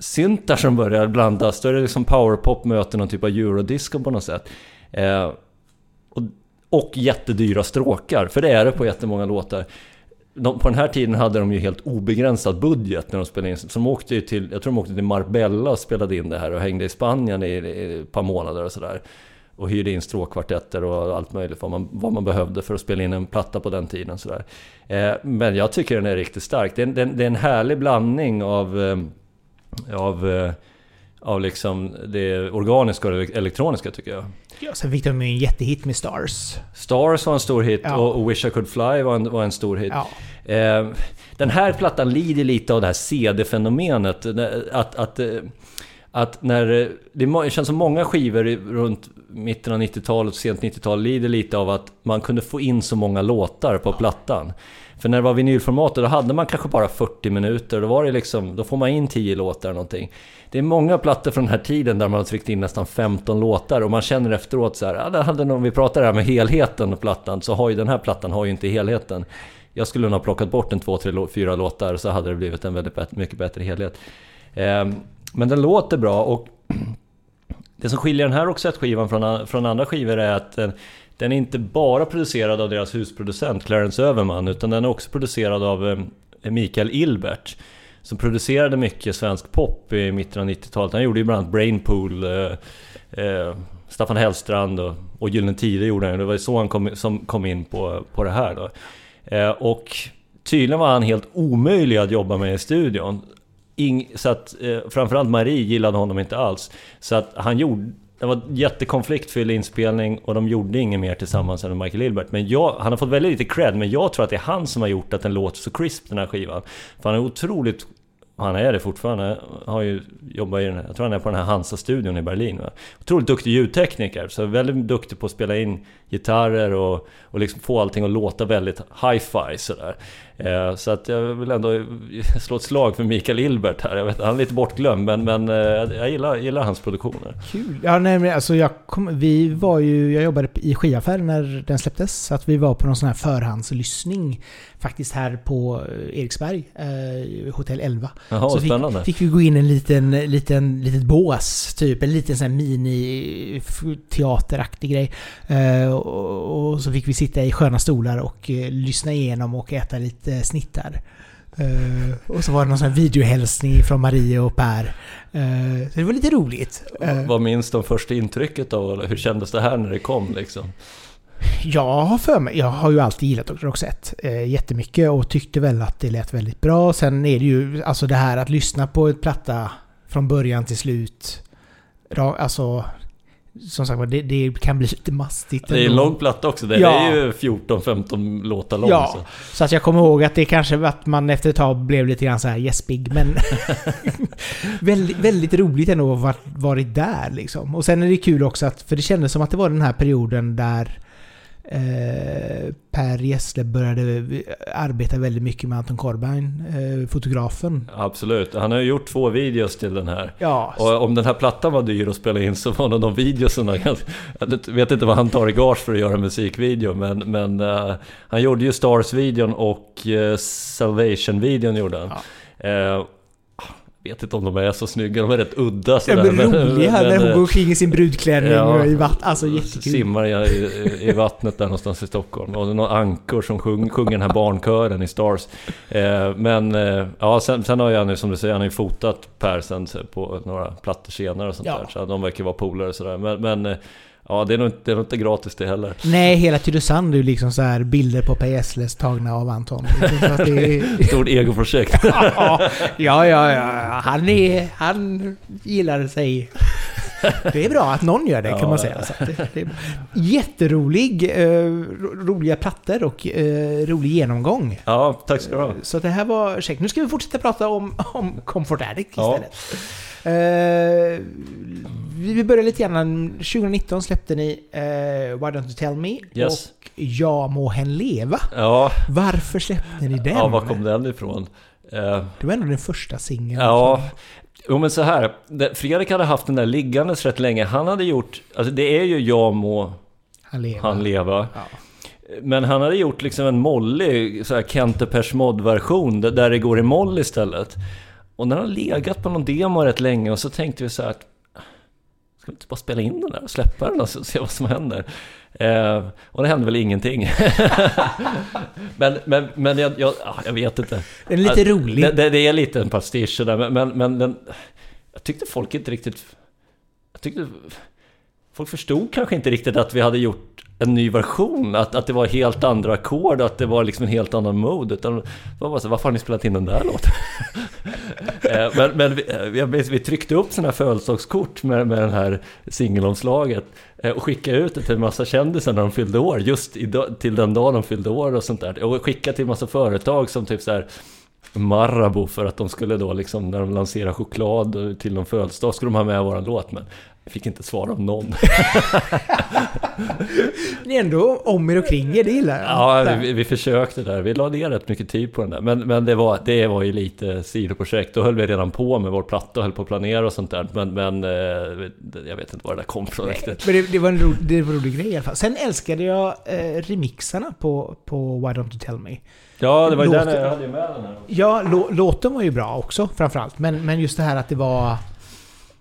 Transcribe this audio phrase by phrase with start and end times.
[0.00, 1.60] syntar som börjar blandas.
[1.60, 4.48] Då är det liksom powerpop möter någon typ av eurodisco på något sätt.
[4.92, 5.30] Eh,
[6.70, 9.64] och, jättedyra stråkar, för det är det på jättemånga låtar
[10.38, 13.56] de, på den här tiden hade de ju helt obegränsad budget när de spelade in.
[13.56, 16.38] Så de åkte ju till, jag tror de åkte till Marbella och spelade in det
[16.38, 19.02] här och hängde i Spanien i, i ett par månader och sådär.
[19.56, 23.02] Och hyrde in stråkkvartetter och allt möjligt vad man, vad man behövde för att spela
[23.02, 24.18] in en platta på den tiden.
[24.18, 24.44] Sådär.
[24.88, 26.76] Eh, men jag tycker den är riktigt stark.
[26.76, 28.98] Det är, det, det är en härlig blandning av, eh,
[30.00, 30.52] av eh,
[31.20, 34.24] av liksom det organiska och det elektroniska tycker jag.
[34.60, 36.56] Ja, sen fick de ju en jättehit med Stars.
[36.74, 37.96] Stars var en stor hit ja.
[37.96, 39.92] och Wish I Could Fly var en, var en stor hit.
[39.94, 40.54] Ja.
[40.54, 40.88] Eh,
[41.36, 44.26] den här plattan lider lite av det här CD-fenomenet.
[44.72, 45.28] Att, att, eh,
[46.10, 46.92] att när...
[47.12, 51.70] Det känns som många skivor runt mitten av 90-talet och sent 90-tal lider lite av
[51.70, 54.52] att man kunde få in så många låtar på plattan.
[54.98, 57.80] För när det var vinylformatet då hade man kanske bara 40 minuter.
[57.80, 60.10] Då var det liksom, då får man in 10 låtar eller någonting.
[60.50, 63.40] Det är många plattor från den här tiden där man har tryckt in nästan 15
[63.40, 66.24] låtar och man känner efteråt så här, ja, det hade nog, vi pratar här med
[66.24, 69.24] helheten och plattan, så har ju den här plattan har ju inte helheten.
[69.72, 72.64] Jag skulle nog ha plockat bort en två, tre, fyra låtar så hade det blivit
[72.64, 73.98] en väldigt mycket bättre helhet.
[74.54, 74.94] Ehm,
[75.32, 76.48] men den låter bra och
[77.76, 80.58] det som skiljer den här Roxette-skivan från, från andra skivor är att
[81.18, 85.62] den, är inte bara producerad av deras husproducent Clarence Överman utan den är också producerad
[85.62, 87.56] av eh, Mikael Ilbert
[88.02, 90.92] som producerade mycket svensk pop i mitten av 90-talet.
[90.92, 92.52] Han gjorde ju bland annat Brainpool, eh,
[93.10, 93.56] eh,
[93.88, 96.18] Staffan Hellstrand och, och Gyllene Tider gjorde han.
[96.18, 98.70] Det var ju så han kom, som kom in på, på det här då.
[99.36, 99.96] Eh, och
[100.44, 103.20] tydligen var han helt omöjlig att jobba med i studion.
[103.76, 106.70] Ing, så att eh, framförallt Marie gillade honom inte alls.
[107.00, 111.78] Så att han gjorde det var jättekonfliktfylld inspelning och de gjorde inget mer tillsammans än
[111.78, 112.32] Michael Ilbert.
[112.32, 114.66] Men jag, han har fått väldigt lite cred, men jag tror att det är han
[114.66, 116.62] som har gjort att den låter så crisp den här skivan.
[117.00, 117.86] För han är otroligt
[118.38, 119.40] han är det fortfarande.
[119.66, 120.00] Har ju
[120.30, 122.58] jobbat i den, jag tror han är på den här Hansa-studion i Berlin.
[122.58, 122.70] Va?
[123.00, 127.80] Otroligt duktig ljudtekniker, så väldigt duktig på att spela in gitarrer och, och liksom få
[127.80, 129.96] allting att låta väldigt hi-fi sådär.
[130.38, 131.84] Eh, så att jag vill ändå
[132.40, 133.96] slå ett slag för Mikael Ilbert här.
[133.96, 135.56] Jag vet, han är lite bortglömd men, men eh,
[135.96, 137.34] jag gillar, gillar hans produktioner.
[137.50, 137.78] Kul!
[137.82, 141.78] Ja, nej, men alltså jag kom, vi var ju, jag jobbade i skivaffär när den
[141.78, 142.26] släpptes.
[142.26, 144.40] Så att vi var på någon sån här förhandslyssning
[144.78, 148.10] faktiskt här på eh, Eriksberg, eh, Hotell 11.
[148.28, 149.04] Jaha, så spännande.
[149.04, 152.02] Fick, fick vi gå in en liten, liten, litet bås, typ.
[152.02, 155.12] En liten sån här mini-teateraktig grej.
[155.46, 159.72] Eh, och, och, så fick vi sitta i sköna stolar och eh, lyssna igenom och
[159.72, 161.00] äta lite snittar.
[161.60, 164.84] Uh, och så var det någon sån här videohälsning från Marie och Per.
[165.34, 166.82] Uh, så det var lite roligt.
[167.02, 168.72] Uh, Vad minns de första intrycket?
[168.72, 170.72] Eller hur kändes det här när det kom liksom?
[171.62, 173.54] Jag har för mig, jag har ju alltid gillat Dr.
[173.54, 176.92] Roxette eh, jättemycket och tyckte väl att det lät väldigt bra.
[176.92, 179.70] Sen är det ju alltså det här att lyssna på ett platta
[180.08, 181.42] från början till slut.
[182.16, 182.84] Alltså
[183.60, 185.68] som sagt det, det kan bli lite mastigt.
[185.68, 186.66] Det är en lång platta också.
[186.66, 186.90] Den ja.
[186.90, 188.90] är ju 14-15 låtar lång.
[188.90, 189.56] Ja, så.
[189.56, 189.64] så.
[189.64, 192.40] att jag kommer ihåg att det kanske att man efter ett tag blev lite grann
[192.40, 193.12] så här gäspig.
[193.14, 193.36] Men
[194.80, 197.74] väldigt, väldigt roligt ändå att ha varit där liksom.
[197.74, 199.82] Och sen är det kul också att, för det kändes som att det var den
[199.82, 200.98] här perioden där
[201.70, 204.24] Eh, per Gessle började
[204.74, 207.90] arbeta väldigt mycket med Anton Corbijn, eh, fotografen.
[207.96, 210.32] Absolut, han har ju gjort två videos till den här.
[210.38, 210.74] Ja.
[210.78, 213.76] Och om den här plattan var dyr att spela in så var nog de videorna
[214.40, 217.94] Jag vet inte vad han tar i gage för att göra musikvideo men, men uh,
[218.28, 222.08] han gjorde ju Stars-videon och uh, Salvation-videon gjorde han.
[222.08, 223.08] Ja.
[224.08, 226.24] Vet inte om de är så snygga, de är rätt udda sådär.
[226.24, 229.22] Ja, men roliga men, när hon går omkring i sin brudklänning ja, i vattnet.
[229.22, 229.92] Alltså jättekul.
[229.92, 230.30] Simmar i,
[231.00, 232.54] i, vattnet där någonstans i Stockholm.
[232.54, 235.46] Och någon ankor som sjung, sjunger den här barnkören i Stars.
[235.88, 238.70] Eh, men eh, ja, sen, sen har jag nu som du säger, han har ju
[238.70, 241.78] fotat Per sen på några plattor senare och sånt ja.
[241.78, 241.86] där.
[241.92, 243.18] Så de verkar vara polare och sådär.
[243.18, 243.76] Men, men eh,
[244.30, 245.94] Ja, det är, nog, det är nog inte gratis det heller.
[246.04, 249.86] Nej, hela Tylösand är ju liksom så här bilder på Per Gessles tagna av Anton.
[249.86, 251.04] Är...
[251.06, 252.00] Stort egoprojekt.
[252.04, 253.50] ja, ja, ja.
[254.04, 256.50] Han, är, han gillar sig.
[257.52, 259.02] Det är bra att någon gör det kan man säga.
[259.02, 259.68] Så det, det är
[260.14, 261.64] jätterolig, eh,
[262.26, 264.80] roliga plattor och eh, rolig genomgång.
[264.84, 265.72] Ja, tack ska du ha.
[265.82, 266.80] Så det här var käckt.
[266.80, 269.52] Nu ska vi fortsätta prata om, om Comfort Addict istället.
[269.70, 269.76] Ja.
[270.26, 271.24] Uh,
[272.18, 273.30] vi börjar lite grann.
[273.30, 274.80] 2019 släppte ni uh,
[275.38, 276.66] Why Don't You Tell Me yes.
[276.66, 278.40] och Jag må hen leva.
[278.56, 278.90] Ja.
[279.08, 280.36] Varför släppte ni den?
[280.36, 281.46] Ja, var kom den ifrån?
[281.92, 283.60] Uh, det var ändå den första singeln.
[283.60, 284.02] Ja.
[284.68, 285.32] Jo men så här,
[285.74, 287.64] Fredrik hade haft den där liggandes rätt länge.
[287.64, 289.92] Han hade gjort, alltså det är ju Jag må
[290.42, 290.80] han leva.
[290.80, 291.48] Han leva.
[291.54, 291.60] Ja.
[292.42, 296.82] Men han hade gjort liksom en mollig, så här Kente Persmod-version där det går i
[296.82, 297.76] moll istället.
[298.38, 301.10] Och den har legat på någon demo rätt länge och så tänkte vi så här
[301.10, 301.26] att
[302.38, 304.66] Ska vi inte bara spela in den där och släppa den och se vad som
[304.66, 305.04] händer?
[305.52, 307.28] Eh, och det hände väl ingenting.
[308.96, 310.14] men men, men jag, jag,
[310.44, 311.02] jag, vet inte.
[311.26, 312.04] Den är lite alltså, rolig.
[312.04, 314.36] Det, det, det, är lite en pastisch sådär, men, men, men den,
[315.12, 316.36] jag tyckte folk inte riktigt...
[317.12, 317.46] Jag tyckte...
[318.52, 322.12] Folk förstod kanske inte riktigt att vi hade gjort en ny version, att, att det
[322.12, 324.94] var helt andra ackord, att det var liksom en helt annan mode.
[324.94, 325.22] Utan det
[325.58, 327.12] var bara så, varför har ni spelat in den där låten?
[328.42, 332.10] Eh, men men vi, eh, vi, vi, tryckte upp sådana här födelsedagskort med, med den
[332.10, 333.64] här singelomslaget
[334.02, 336.92] eh, och skickade ut det till en massa kändisar när de fyllde år, just i,
[337.18, 338.82] till den dag de fyllde år och sånt där.
[338.82, 340.86] Och skickade till en massa företag som typ så här
[341.52, 345.86] Marabou för att de skulle då liksom när de lanserar choklad till någon födelsedag skulle
[345.86, 346.84] de ha med våran låt men
[347.28, 348.26] jag fick inte svar av någon.
[350.84, 352.68] Ni är ändå om er och kring er, det gillar jag.
[353.06, 354.22] Ja, vi, vi, försökte där.
[354.22, 355.60] Vi la ner rätt mycket tid på den där.
[355.60, 358.14] Men, men det, var, det var ju lite sidoprojekt.
[358.14, 360.50] Då höll vi redan på med vår platta och höll på att planera och sånt
[360.50, 360.68] där.
[360.72, 361.30] Men, men eh,
[362.28, 363.66] jag vet inte var det där kom från riktigt.
[363.66, 365.36] Men det, det, var en ro, det var en rolig grej i alla fall.
[365.36, 369.16] Sen älskade jag eh, remixarna på, på Why Don't You Tell Me.
[369.58, 371.16] Ja, det var ju den jag hade med den här.
[371.26, 373.58] Ja, låten var ju bra också framförallt.
[373.58, 374.96] Men, men just det här att det var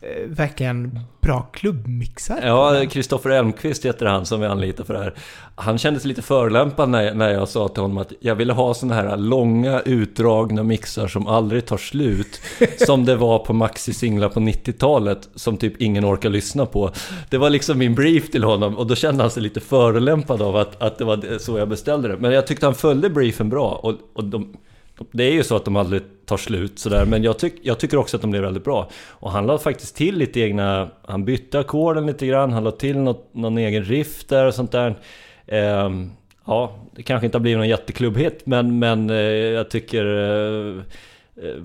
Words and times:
eh, 0.01 0.27
verkligen 0.27 0.99
bra 1.21 1.41
klubbmixar. 1.53 2.39
Ja, 2.43 2.85
Kristoffer 2.89 3.29
Elmqvist 3.29 3.85
heter 3.85 4.05
han 4.05 4.25
som 4.25 4.39
vi 4.39 4.47
anlitar 4.47 4.83
för 4.83 4.93
det 4.93 4.99
här. 4.99 5.13
Han 5.55 5.77
kände 5.77 5.99
sig 5.99 6.07
lite 6.07 6.21
förolämpad 6.21 6.89
när, 6.89 7.13
när 7.13 7.29
jag 7.29 7.47
sa 7.47 7.67
till 7.67 7.81
honom 7.81 7.97
att 7.97 8.13
jag 8.19 8.35
ville 8.35 8.53
ha 8.53 8.73
såna 8.73 8.93
här 8.93 9.17
långa 9.17 9.79
utdragna 9.79 10.63
mixar 10.63 11.07
som 11.07 11.27
aldrig 11.27 11.65
tar 11.65 11.77
slut. 11.77 12.41
som 12.85 13.05
det 13.05 13.15
var 13.15 13.39
på 13.39 13.53
maxi-singlar 13.53 14.29
på 14.29 14.39
90-talet 14.39 15.29
som 15.35 15.57
typ 15.57 15.81
ingen 15.81 16.05
orkar 16.05 16.29
lyssna 16.29 16.65
på. 16.65 16.91
Det 17.29 17.37
var 17.37 17.49
liksom 17.49 17.77
min 17.77 17.95
brief 17.95 18.31
till 18.31 18.43
honom 18.43 18.77
och 18.77 18.87
då 18.87 18.95
kände 18.95 19.23
han 19.23 19.31
sig 19.31 19.43
lite 19.43 19.59
förolämpad 19.59 20.41
av 20.41 20.55
att, 20.55 20.81
att 20.81 20.97
det 20.97 21.05
var 21.05 21.37
så 21.39 21.57
jag 21.57 21.69
beställde 21.69 22.07
det. 22.07 22.17
Men 22.17 22.31
jag 22.31 22.47
tyckte 22.47 22.65
han 22.65 22.75
följde 22.75 23.09
briefen 23.09 23.49
bra 23.49 23.71
och, 23.83 23.95
och 24.13 24.23
de, 24.23 24.53
det 25.11 25.23
är 25.23 25.31
ju 25.31 25.43
så 25.43 25.55
att 25.55 25.65
de 25.65 25.75
aldrig 25.75 26.01
tar 26.25 26.37
slut 26.37 26.79
sådär, 26.79 27.05
men 27.05 27.23
jag, 27.23 27.39
tyck, 27.39 27.53
jag 27.61 27.79
tycker 27.79 27.97
också 27.97 28.17
att 28.17 28.21
de 28.21 28.31
blev 28.31 28.43
väldigt 28.43 28.63
bra. 28.63 28.89
Och 29.09 29.31
han 29.31 29.47
la 29.47 29.57
faktiskt 29.57 29.95
till 29.95 30.17
lite 30.17 30.39
egna, 30.39 30.89
han 31.05 31.25
bytte 31.25 31.59
ackorden 31.59 32.05
lite 32.05 32.27
grann, 32.27 32.51
han 32.51 32.63
la 32.63 32.71
till 32.71 32.97
något, 32.97 33.29
någon 33.31 33.57
egen 33.57 33.83
riff 33.83 34.25
där 34.27 34.45
och 34.45 34.53
sånt 34.53 34.71
där. 34.71 34.95
Eh, 35.45 35.91
ja, 36.45 36.75
det 36.95 37.03
kanske 37.03 37.25
inte 37.25 37.37
har 37.37 37.41
blivit 37.41 37.57
någon 37.57 37.69
jätteklubbhit, 37.69 38.45
men, 38.45 38.79
men 38.79 39.09
eh, 39.09 39.15
jag 39.15 39.69
tycker... 39.69 40.05
Eh, 40.05 40.77
eh 41.45 41.61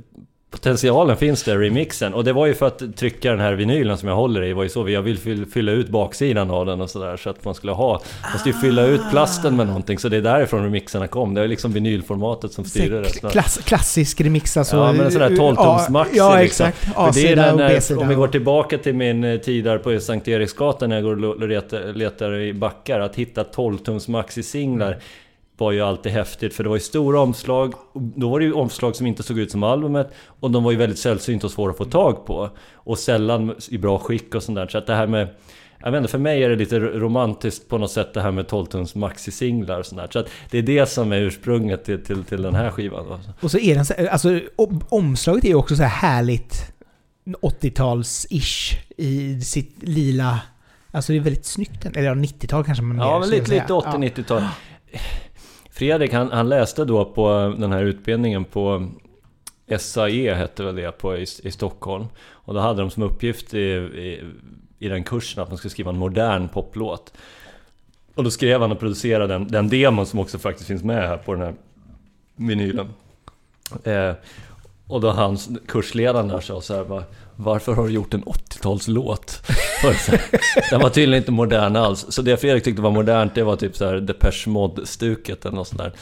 potentialen 0.53 1.17
finns 1.17 1.43
där 1.43 1.63
i 1.63 1.67
remixen. 1.67 2.15
Och 2.15 2.25
det 2.25 2.33
var 2.33 2.47
ju 2.47 2.55
för 2.55 2.67
att 2.67 2.97
trycka 2.97 3.31
den 3.31 3.41
här 3.41 3.53
vinylen 3.53 3.99
som 3.99 4.09
jag 4.09 4.17
håller 4.17 4.45
i, 4.45 4.53
var 4.53 4.63
ju 4.63 4.69
så. 4.69 4.89
Jag 4.89 5.03
vill 5.03 5.47
fylla 5.47 5.73
ut 5.73 5.89
baksidan 5.89 6.51
av 6.51 6.67
den 6.67 6.81
och 6.81 6.91
sådär. 6.91 7.17
Så 7.17 7.31
att 7.31 7.45
man 7.45 7.55
skulle 7.55 7.73
ha... 7.73 7.93
Man 8.23 8.33
måste 8.33 8.49
ju 8.49 8.55
fylla 8.55 8.87
ut 8.87 9.01
plasten 9.11 9.57
med 9.57 9.67
någonting. 9.67 9.99
Så 9.99 10.09
det 10.09 10.17
är 10.17 10.21
därifrån 10.21 10.65
remixerna 10.65 11.07
kom. 11.07 11.35
Det 11.35 11.41
är 11.41 11.49
liksom 11.49 11.73
vinylformatet 11.73 12.53
som 12.53 12.65
styr 12.65 12.91
det. 12.91 13.31
Klass, 13.31 13.61
klassisk 13.65 14.21
remix 14.21 14.57
alltså. 14.57 14.77
Ja, 14.77 14.93
men 14.93 15.07
en 15.07 15.13
sån 15.13 15.21
där 15.21 15.31
12-tums 15.31 15.91
maxi 15.91 16.17
Ja, 16.17 16.43
exakt. 16.43 16.87
Liksom. 16.87 17.05
A-sida 17.05 17.53
och 17.53 17.59
B-sida. 17.59 18.01
Om 18.01 18.09
vi 18.09 18.15
går 18.15 18.29
tillbaka 18.29 18.79
till 18.79 18.95
min 18.95 19.25
eh, 19.25 19.39
tid 19.39 19.65
där 19.65 19.79
på 19.79 20.01
Sankt 20.01 20.29
Eriksgatan 20.29 20.89
när 20.89 20.97
jag 20.97 21.05
går 21.05 21.25
och 21.43 21.49
letar, 21.49 21.93
letar 21.93 22.35
i 22.35 22.53
backar. 22.53 23.01
Att 23.01 23.17
hitta 23.17 23.43
12-tums 23.43 24.11
maxi-singlar 24.11 24.97
var 25.57 25.73
ju 25.73 25.81
alltid 25.81 26.13
häftigt 26.13 26.55
för 26.55 26.63
det 26.63 26.69
var 26.69 26.77
ju 26.77 26.81
stora 26.81 27.21
omslag. 27.21 27.75
Då 27.95 28.31
var 28.31 28.39
det 28.39 28.45
ju 28.45 28.53
omslag 28.53 28.97
som 28.97 29.07
inte 29.07 29.23
såg 29.23 29.39
ut 29.39 29.51
som 29.51 29.63
albumet 29.63 30.13
och 30.27 30.51
de 30.51 30.65
var 30.65 30.71
ju 30.71 30.77
väldigt 30.77 30.99
sällsynta 30.99 31.47
och 31.47 31.51
svåra 31.51 31.71
att 31.71 31.77
få 31.77 31.85
tag 31.85 32.27
på. 32.27 32.51
Och 32.75 32.99
sällan 32.99 33.55
i 33.71 33.79
bra 33.79 33.99
skick 33.99 34.35
och 34.35 34.43
sånt 34.43 34.57
där. 34.57 34.69
Så 34.69 34.79
att 34.79 34.87
det 34.87 34.95
här 34.95 35.07
med... 35.07 35.29
Jag 35.85 35.93
vet 35.93 35.99
inte, 35.99 36.11
för 36.11 36.19
mig 36.19 36.45
är 36.45 36.49
det 36.49 36.57
lite 36.57 36.79
romantiskt 36.79 37.69
på 37.69 37.79
något 37.79 37.91
sätt 37.91 38.15
det 38.15 38.23
här 38.23 38.31
med 38.31 38.47
12-tums 38.47 38.99
maxi-singlar 38.99 39.79
och 39.79 39.87
sånt 39.87 40.01
där. 40.01 40.09
Så 40.13 40.19
att 40.19 40.29
det 40.51 40.59
är 40.59 40.63
det 40.63 40.87
som 40.89 41.13
är 41.13 41.17
ursprunget 41.17 41.85
till, 41.85 42.05
till, 42.05 42.25
till 42.25 42.43
den 42.43 42.55
här 42.55 42.71
skivan. 42.71 43.07
Då. 43.09 43.19
Och 43.41 43.51
så 43.51 43.59
är 43.59 43.75
den 43.75 43.85
så, 43.85 43.95
alltså 44.11 44.41
omslaget 44.89 45.45
är 45.45 45.49
ju 45.49 45.55
också 45.55 45.77
så 45.77 45.83
här 45.83 46.09
härligt 46.09 46.73
80-tals-ish 47.25 48.75
i 48.97 49.41
sitt 49.41 49.77
lila... 49.83 50.41
Alltså 50.91 51.13
det 51.13 51.19
är 51.19 51.23
väldigt 51.23 51.47
snyggt. 51.47 51.87
Eller 51.87 52.03
ja, 52.03 52.15
90-tal 52.15 52.65
kanske 52.65 52.85
man 52.85 52.97
Ja, 52.97 53.19
men 53.19 53.31
lite, 53.31 53.51
lite 53.51 53.73
80-90-tal. 53.73 54.43
Ja. 54.43 54.99
Fredrik 55.83 56.13
han, 56.13 56.31
han, 56.33 56.49
läste 56.49 56.85
då 56.85 57.05
på 57.05 57.55
den 57.59 57.73
här 57.73 57.83
utbildningen 57.83 58.45
på 58.45 58.89
SAE 59.79 60.35
hette 60.35 60.65
väl 60.65 60.77
det 60.77 60.93
på, 60.93 61.17
i, 61.17 61.27
i 61.43 61.51
Stockholm. 61.51 62.07
Och 62.31 62.55
då 62.55 62.61
hade 62.61 62.83
de 62.83 62.91
som 62.91 63.03
uppgift 63.03 63.55
i, 63.55 63.59
i, 63.59 64.25
i 64.79 64.89
den 64.89 65.05
kursen 65.05 65.43
att 65.43 65.49
man 65.49 65.59
skulle 65.59 65.71
skriva 65.71 65.91
en 65.91 65.99
modern 65.99 66.49
poplåt. 66.49 67.13
Och 68.15 68.25
då 68.25 68.31
skrev 68.31 68.61
han 68.61 68.73
och 68.73 68.79
producerade 68.79 69.35
den, 69.35 69.49
den 69.49 69.69
demon 69.69 70.07
som 70.07 70.19
också 70.19 70.39
faktiskt 70.39 70.69
finns 70.69 70.85
med 70.85 71.09
här 71.09 71.17
på 71.17 71.33
den 71.35 71.43
här 71.43 71.55
vinylen. 72.37 72.89
Eh, 73.85 74.13
och 74.87 75.01
då 75.01 75.11
hans 75.11 75.51
kursledaren 75.69 76.29
där 76.29 76.41
sa 76.41 76.61
så 76.61 76.75
här 76.75 76.85
bara, 76.85 77.05
Varför 77.37 77.75
har 77.75 77.87
du 77.87 77.93
gjort 77.93 78.15
en 78.15 78.25
80-talslåt? 78.25 79.43
Den 80.71 80.81
var 80.81 80.89
tydligen 80.89 81.23
inte 81.23 81.33
modern 81.33 81.77
alls. 81.77 82.07
Så 82.09 82.23
det 82.23 82.37
Fredrik 82.37 82.65
tyckte 82.65 82.83
var 82.83 82.91
modernt, 82.91 83.35
det 83.35 83.43
var 83.43 83.57
typ 83.57 83.77
så 83.77 83.87
här 83.87 83.95
Depeche 83.95 84.51
Mode-stuket 84.51 85.45
eller 85.45 85.57
något 85.57 85.69
sånt 85.69 85.81
där. 85.81 85.93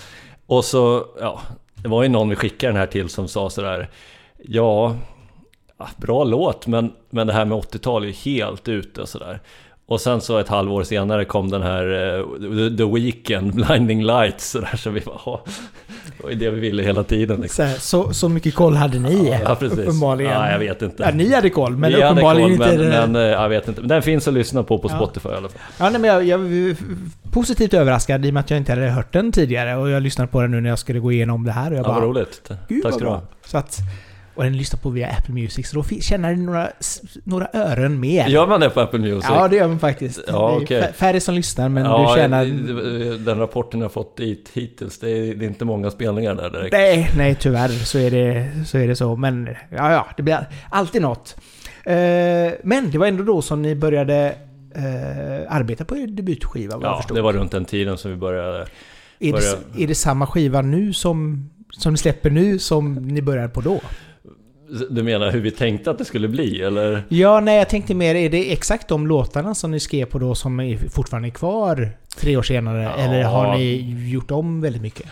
Och 0.46 0.64
så, 0.64 1.06
ja, 1.20 1.40
det 1.74 1.88
var 1.88 2.02
ju 2.02 2.08
någon 2.08 2.28
vi 2.28 2.36
skickade 2.36 2.72
den 2.72 2.80
här 2.80 2.86
till 2.86 3.08
som 3.08 3.28
sa 3.28 3.50
sådär 3.50 3.90
Ja, 4.44 4.96
ah, 5.76 5.88
bra 5.96 6.24
låt, 6.24 6.66
men, 6.66 6.92
men 7.10 7.26
det 7.26 7.32
här 7.32 7.44
med 7.44 7.58
80-tal 7.58 8.02
är 8.02 8.06
ju 8.06 8.12
helt 8.12 8.68
ute 8.68 9.06
sådär. 9.06 9.40
Och 9.90 10.00
sen 10.00 10.20
så 10.20 10.38
ett 10.38 10.48
halvår 10.48 10.82
senare 10.82 11.24
kom 11.24 11.50
den 11.50 11.62
här 11.62 11.86
uh, 12.18 12.76
The 12.76 12.84
Weeknd, 12.84 13.54
Blinding 13.66 14.04
Lights 14.04 14.50
sådär 14.50 14.76
så 14.76 14.90
vi 14.90 15.00
bara 15.00 15.40
Det 16.16 16.22
var 16.22 16.30
ju 16.30 16.36
det 16.36 16.50
vi 16.50 16.60
ville 16.60 16.82
hela 16.82 17.04
tiden 17.04 17.40
liksom. 17.40 17.68
så, 17.68 17.80
så, 17.80 18.14
så, 18.14 18.28
mycket 18.28 18.54
koll 18.54 18.74
hade 18.74 18.98
ni 18.98 19.38
ja, 19.44 19.54
precis. 19.54 19.78
uppenbarligen? 19.78 20.32
Ja, 20.32 20.50
jag 20.50 20.58
vet 20.58 20.82
inte. 20.82 21.02
Ja, 21.02 21.10
ni 21.10 21.34
hade 21.34 21.50
koll, 21.50 21.76
men 21.76 21.92
vi 21.92 21.96
uppenbarligen 21.96 22.58
koll, 22.58 22.70
inte... 22.70 22.78
Men, 22.78 23.12
men, 23.12 23.22
eh, 23.22 23.30
jag 23.30 23.48
vet 23.48 23.68
inte. 23.68 23.80
Men 23.80 23.88
den 23.88 24.02
finns 24.02 24.28
att 24.28 24.34
lyssna 24.34 24.62
på 24.62 24.78
på 24.78 24.88
Spotify 24.88 25.28
ja. 25.28 25.34
i 25.34 25.38
alla 25.38 25.48
fall. 25.48 25.60
Ja, 25.78 25.90
nej, 25.90 26.00
men 26.00 26.10
jag, 26.10 26.24
jag 26.24 26.40
är 26.40 26.76
positivt 27.30 27.74
överraskad 27.74 28.26
i 28.26 28.30
och 28.30 28.34
med 28.34 28.40
att 28.40 28.50
jag 28.50 28.56
inte 28.56 28.72
hade 28.72 28.90
hört 28.90 29.12
den 29.12 29.32
tidigare. 29.32 29.76
Och 29.76 29.90
jag 29.90 30.02
lyssnade 30.02 30.30
på 30.30 30.40
den 30.40 30.50
nu 30.50 30.60
när 30.60 30.70
jag 30.70 30.78
skulle 30.78 30.98
gå 30.98 31.12
igenom 31.12 31.44
det 31.44 31.52
här 31.52 31.70
och 31.70 31.78
jag 31.78 31.84
ja, 31.84 31.88
bara... 31.88 32.00
vad 32.00 32.08
roligt. 32.08 32.50
Gud, 32.68 32.82
Tack 32.82 32.94
ska 32.94 33.04
du 33.04 33.10
ha. 33.10 33.22
Så 33.46 33.58
att... 33.58 33.78
Och 34.40 34.44
den 34.44 34.56
lyssnar 34.56 34.80
på 34.80 34.90
via 34.90 35.08
Apple 35.08 35.34
Music, 35.34 35.68
så 35.68 35.76
då 35.76 35.84
tjänar 36.00 36.30
den 36.30 36.46
några, 36.46 36.68
några 37.24 37.48
ören 37.52 38.00
mer. 38.00 38.28
Gör 38.28 38.46
man 38.46 38.60
det 38.60 38.70
på 38.70 38.80
Apple 38.80 38.98
Music? 38.98 39.26
Ja, 39.28 39.48
det 39.48 39.56
gör 39.56 39.68
man 39.68 39.78
faktiskt. 39.78 40.20
Ja, 40.26 40.56
okay. 40.56 40.92
Färre 40.92 41.20
som 41.20 41.34
lyssnar, 41.34 41.68
men 41.68 41.84
ja, 41.84 42.14
du 42.14 42.20
tjänar... 42.20 42.44
Den 43.24 43.38
rapporten 43.38 43.80
jag 43.80 43.92
fått 43.92 44.16
dit 44.16 44.50
hittills, 44.52 44.98
det 44.98 45.10
är, 45.10 45.34
det 45.34 45.44
är, 45.44 45.48
inte 45.48 45.64
många 45.64 45.90
spelningar 45.90 46.34
där 46.34 46.50
direkt. 46.50 46.72
Nej, 46.72 47.10
nej 47.16 47.34
tyvärr 47.34 47.68
så 47.68 47.98
är 47.98 48.10
det 48.10 48.50
så. 48.66 48.78
Är 48.78 48.88
det 48.88 48.96
så. 48.96 49.16
Men 49.16 49.48
ja, 49.70 49.92
ja, 49.92 50.06
det 50.16 50.22
blir 50.22 50.46
alltid 50.70 51.02
något. 51.02 51.36
Eh, 51.84 51.94
men 52.62 52.90
det 52.90 52.98
var 52.98 53.06
ändå 53.06 53.24
då 53.24 53.42
som 53.42 53.62
ni 53.62 53.74
började 53.74 54.34
eh, 54.74 55.54
arbeta 55.54 55.84
på 55.84 55.96
er 55.96 56.06
debutskiva, 56.06 56.76
vad 56.76 56.84
Ja, 56.84 57.14
det 57.14 57.22
var 57.22 57.32
runt 57.32 57.52
den 57.52 57.64
tiden 57.64 57.98
som 57.98 58.10
vi 58.10 58.16
började... 58.16 58.66
Är, 59.18 59.32
det, 59.32 59.82
är 59.82 59.86
det 59.86 59.94
samma 59.94 60.26
skiva 60.26 60.62
nu 60.62 60.92
som, 60.92 61.50
som 61.70 61.92
ni 61.92 61.98
släpper 61.98 62.30
nu 62.30 62.58
som 62.58 62.94
ni 62.94 63.22
började 63.22 63.48
på 63.48 63.60
då? 63.60 63.80
Du 64.90 65.02
menar 65.02 65.30
hur 65.30 65.40
vi 65.40 65.50
tänkte 65.50 65.90
att 65.90 65.98
det 65.98 66.04
skulle 66.04 66.28
bli, 66.28 66.62
eller? 66.62 67.02
Ja, 67.08 67.40
nej, 67.40 67.58
jag 67.58 67.68
tänkte 67.68 67.94
mer, 67.94 68.14
är 68.14 68.30
det 68.30 68.52
exakt 68.52 68.88
de 68.88 69.06
låtarna 69.06 69.54
som 69.54 69.70
ni 69.70 69.80
skrev 69.80 70.04
på 70.04 70.18
då 70.18 70.34
som 70.34 70.60
är 70.60 70.76
fortfarande 70.76 71.28
är 71.28 71.30
kvar 71.30 71.90
tre 72.16 72.36
år 72.36 72.42
senare? 72.42 72.82
Ja. 72.82 72.90
Eller 72.90 73.22
har 73.22 73.56
ni 73.56 73.94
gjort 74.10 74.30
om 74.30 74.60
väldigt 74.60 74.82
mycket? 74.82 75.06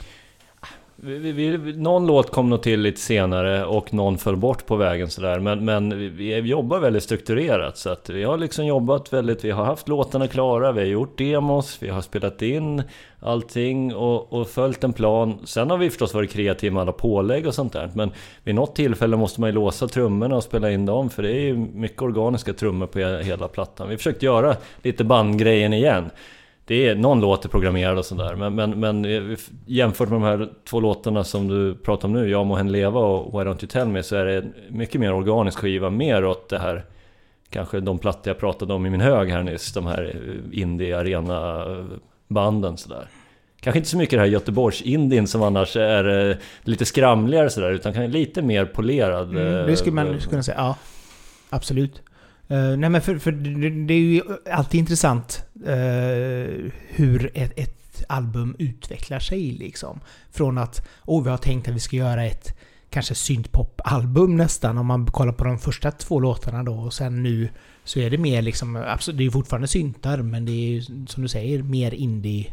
Vi, 1.03 1.19
vi, 1.19 1.57
vi, 1.57 1.73
någon 1.77 2.07
låt 2.07 2.31
kom 2.31 2.51
nog 2.51 2.63
till 2.63 2.81
lite 2.81 3.01
senare 3.01 3.65
och 3.65 3.95
någon 3.95 4.19
föll 4.19 4.37
bort 4.37 4.67
på 4.67 4.77
vägen 4.77 5.11
sådär. 5.11 5.41
Men, 5.41 5.65
men 5.65 5.99
vi, 5.99 6.41
vi 6.41 6.49
jobbar 6.49 6.79
väldigt 6.81 7.03
strukturerat. 7.03 7.79
Så 7.79 7.91
att 7.91 8.11
vi 8.11 8.25
har 8.25 8.39
liksom 8.39 8.67
jobbat 8.67 9.13
väldigt, 9.13 9.45
vi 9.45 9.51
har 9.51 9.65
haft 9.65 9.89
låtarna 9.89 10.29
klara, 10.29 10.73
vi 10.73 10.81
har 10.81 10.87
gjort 10.87 11.19
demos, 11.19 11.79
vi 11.81 11.89
har 11.89 12.01
spelat 12.01 12.43
in 12.43 12.83
allting 13.21 13.95
och, 13.95 14.33
och 14.33 14.49
följt 14.49 14.85
en 14.85 14.93
plan. 14.93 15.39
Sen 15.45 15.71
har 15.71 15.79
vi 15.79 15.91
förstås 15.91 16.15
varit 16.15 16.31
kreativa 16.31 16.75
med 16.75 16.81
alla 16.81 16.93
pålägg 16.93 17.47
och 17.47 17.55
sånt 17.55 17.73
där. 17.73 17.91
Men 17.95 18.11
vid 18.45 18.55
något 18.55 18.77
tillfälle 18.77 19.17
måste 19.17 19.41
man 19.41 19.49
ju 19.49 19.55
låsa 19.55 19.89
trummorna 19.89 20.37
och 20.37 20.43
spela 20.43 20.71
in 20.71 20.87
dem. 20.87 21.11
För 21.11 21.23
det 21.23 21.33
är 21.33 21.41
ju 21.41 21.57
mycket 21.57 22.03
organiska 22.03 22.53
trummor 22.53 22.87
på 22.87 22.99
hela 22.99 23.49
plattan. 23.49 23.89
Vi 23.89 23.97
försökt 23.97 24.23
göra 24.23 24.57
lite 24.83 25.05
bandgrejen 25.05 25.73
igen 25.73 26.11
det 26.69 26.89
är, 26.89 26.95
någon 26.95 27.21
låt 27.21 27.45
är 27.45 27.49
programmerad 27.49 27.99
och 27.99 28.05
sådär 28.05 28.35
men, 28.35 28.55
men, 28.55 28.81
men 28.81 29.37
jämfört 29.67 30.09
med 30.09 30.21
de 30.21 30.23
här 30.23 30.49
två 30.65 30.81
låtarna 30.81 31.25
som 31.25 31.49
du 31.49 31.75
pratar 31.75 32.09
om 32.09 32.15
nu, 32.15 32.31
Jag 32.31 32.47
må 32.47 32.57
hen 32.57 32.73
leva 32.73 33.01
och 33.01 33.41
Why 33.41 33.49
Don't 33.49 33.63
You 33.63 33.69
Tell 33.69 33.89
Me 33.89 34.03
så 34.03 34.17
är 34.17 34.25
det 34.25 34.45
mycket 34.69 35.01
mer 35.01 35.13
organisk 35.13 35.59
skiva, 35.59 35.91
mer 35.91 36.25
åt 36.25 36.49
det 36.49 36.59
här 36.59 36.85
Kanske 37.51 37.81
de 37.81 37.99
plattor 37.99 38.31
jag 38.31 38.39
pratade 38.39 38.75
om 38.75 38.87
i 38.87 38.91
min 38.91 39.01
hög 39.01 39.31
här 39.31 39.43
nyss, 39.43 39.73
de 39.73 39.87
här 39.87 40.17
indie 40.53 40.99
arena 40.99 41.65
banden 42.29 42.77
sådär. 42.77 43.09
Kanske 43.61 43.79
inte 43.79 43.91
så 43.91 43.97
mycket 43.97 44.17
det 44.17 44.21
här 44.21 44.27
Göteborgs-indien 44.27 45.27
som 45.27 45.43
annars 45.43 45.77
är 45.77 46.31
eh, 46.31 46.37
lite 46.63 46.85
skramligare 46.85 47.51
sådär 47.51 47.71
utan 47.71 48.11
lite 48.11 48.43
mer 48.43 48.65
polerad 48.65 49.31
mm, 49.31 49.67
Det 49.67 49.77
skulle 49.77 49.95
man 49.95 50.19
kunna 50.21 50.43
säga, 50.43 50.57
ja. 50.57 50.77
Absolut 51.51 52.03
Uh, 52.51 52.77
nej 52.77 52.91
men 52.91 53.03
för, 53.03 53.19
för 53.19 53.33
det, 53.33 53.71
det, 53.87 53.95
är 53.95 53.99
ju 53.99 54.23
alltid 54.51 54.81
intressant 54.81 55.45
uh, 55.67 56.71
hur 56.89 57.31
ett, 57.35 57.53
ett, 57.59 57.75
album 58.09 58.57
utvecklar 58.59 59.19
sig 59.19 59.53
liksom. 59.53 60.01
Från 60.31 60.59
att, 60.59 60.89
oh 61.05 61.25
vi 61.25 61.31
har 61.31 61.37
tänkt 61.37 61.69
att 61.69 61.75
vi 61.75 61.81
ska 61.81 61.97
göra 61.97 62.25
ett 62.25 62.59
kanske 62.91 63.15
syntpop-album 63.15 64.37
nästan 64.37 64.79
om 64.79 64.87
man 64.87 65.07
kollar 65.07 65.33
på 65.33 65.45
de 65.45 65.59
första 65.59 65.91
två 65.91 66.21
låtarna 66.21 66.63
då 66.63 66.75
och 66.75 66.93
sen 66.93 67.23
nu 67.23 67.49
så 67.85 68.01
är 68.01 68.11
det 68.11 68.19
mer 68.19 68.43
liksom, 68.43 68.77
absolut, 68.77 69.19
det 69.19 69.27
är 69.27 69.31
fortfarande 69.31 69.69
syntar 69.69 70.19
men 70.19 70.45
det 70.45 70.53
är 70.53 70.69
ju 70.69 70.83
som 71.07 71.23
du 71.23 71.29
säger 71.29 71.63
mer 71.63 71.95
indie, 71.95 72.53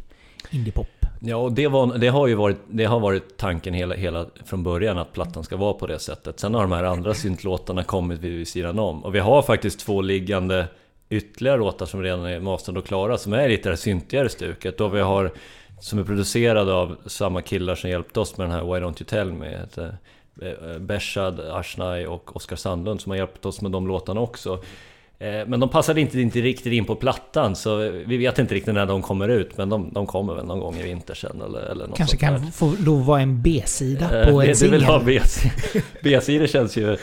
indie-pop. 0.51 0.87
Ja, 1.27 1.37
och 1.37 1.51
det, 1.51 1.67
var, 1.67 1.97
det, 1.97 2.07
har 2.07 2.27
ju 2.27 2.35
varit, 2.35 2.57
det 2.67 2.85
har 2.85 2.99
varit 2.99 3.37
tanken 3.37 3.73
hela, 3.73 3.95
hela 3.95 4.25
från 4.45 4.63
början 4.63 4.97
att 4.97 5.13
plattan 5.13 5.43
ska 5.43 5.57
vara 5.57 5.73
på 5.73 5.87
det 5.87 5.99
sättet. 5.99 6.39
Sen 6.39 6.53
har 6.53 6.61
de 6.61 6.71
här 6.71 6.83
andra 6.83 7.13
syntlåtarna 7.13 7.83
kommit 7.83 8.19
vid 8.19 8.47
sidan 8.47 8.79
om. 8.79 9.03
Och 9.03 9.15
vi 9.15 9.19
har 9.19 9.41
faktiskt 9.41 9.79
två 9.79 10.01
liggande 10.01 10.67
ytterligare 11.09 11.57
låtar 11.57 11.85
som 11.85 12.01
redan 12.03 12.25
är 12.25 12.39
masterade 12.39 12.79
och 12.79 12.85
klara 12.85 13.17
som 13.17 13.33
är 13.33 13.49
lite 13.49 13.69
det 13.69 13.77
syntigare 13.77 14.29
stuket. 14.29 14.81
Och 14.81 14.95
vi 14.95 14.99
har, 14.99 15.31
som 15.79 15.99
är 15.99 16.03
producerade 16.03 16.73
av 16.73 16.95
samma 17.05 17.41
killar 17.41 17.75
som 17.75 17.89
hjälpte 17.89 18.19
oss 18.19 18.37
med 18.37 18.47
den 18.47 18.55
här 18.55 18.63
Why 18.63 18.85
Don't 18.85 19.01
You 19.01 19.05
Tell 19.05 19.33
Me. 19.33 19.53
Eh, 19.77 20.47
eh, 20.47 20.79
Beshad, 20.79 21.39
Ashnai 21.39 22.05
och 22.05 22.35
Oskar 22.35 22.55
Sandlund 22.55 23.01
som 23.01 23.09
har 23.09 23.17
hjälpt 23.17 23.45
oss 23.45 23.61
med 23.61 23.71
de 23.71 23.87
låtarna 23.87 24.21
också. 24.21 24.63
Eh, 25.19 25.47
men 25.47 25.59
de 25.59 25.69
passade 25.69 26.01
inte, 26.01 26.19
inte 26.19 26.41
riktigt 26.41 26.73
in 26.73 26.85
på 26.85 26.95
plattan 26.95 27.55
så 27.55 27.77
vi 28.07 28.17
vet 28.17 28.39
inte 28.39 28.55
riktigt 28.55 28.73
när 28.73 28.85
de 28.85 29.01
kommer 29.01 29.29
ut 29.29 29.57
men 29.57 29.69
de, 29.69 29.93
de 29.93 30.07
kommer 30.07 30.35
väl 30.35 30.45
någon 30.45 30.59
gång 30.59 30.75
i 30.75 30.83
vinter 30.83 31.13
sen 31.13 31.41
eller, 31.41 31.59
eller 31.59 31.87
något 31.87 31.97
Kanske 31.97 32.17
kan 32.17 32.33
där. 32.33 32.51
få 32.51 32.73
lov 32.85 32.99
att 32.99 33.05
vara 33.05 33.21
en 33.21 33.41
B-sida 33.41 34.21
eh, 34.21 34.31
på 34.31 34.41
en 34.41 34.55
singel? 34.55 34.71
vill 34.71 34.83
ha 34.85 35.03
B-sidor 36.03 36.47
känns 36.47 36.77
ju... 36.77 36.97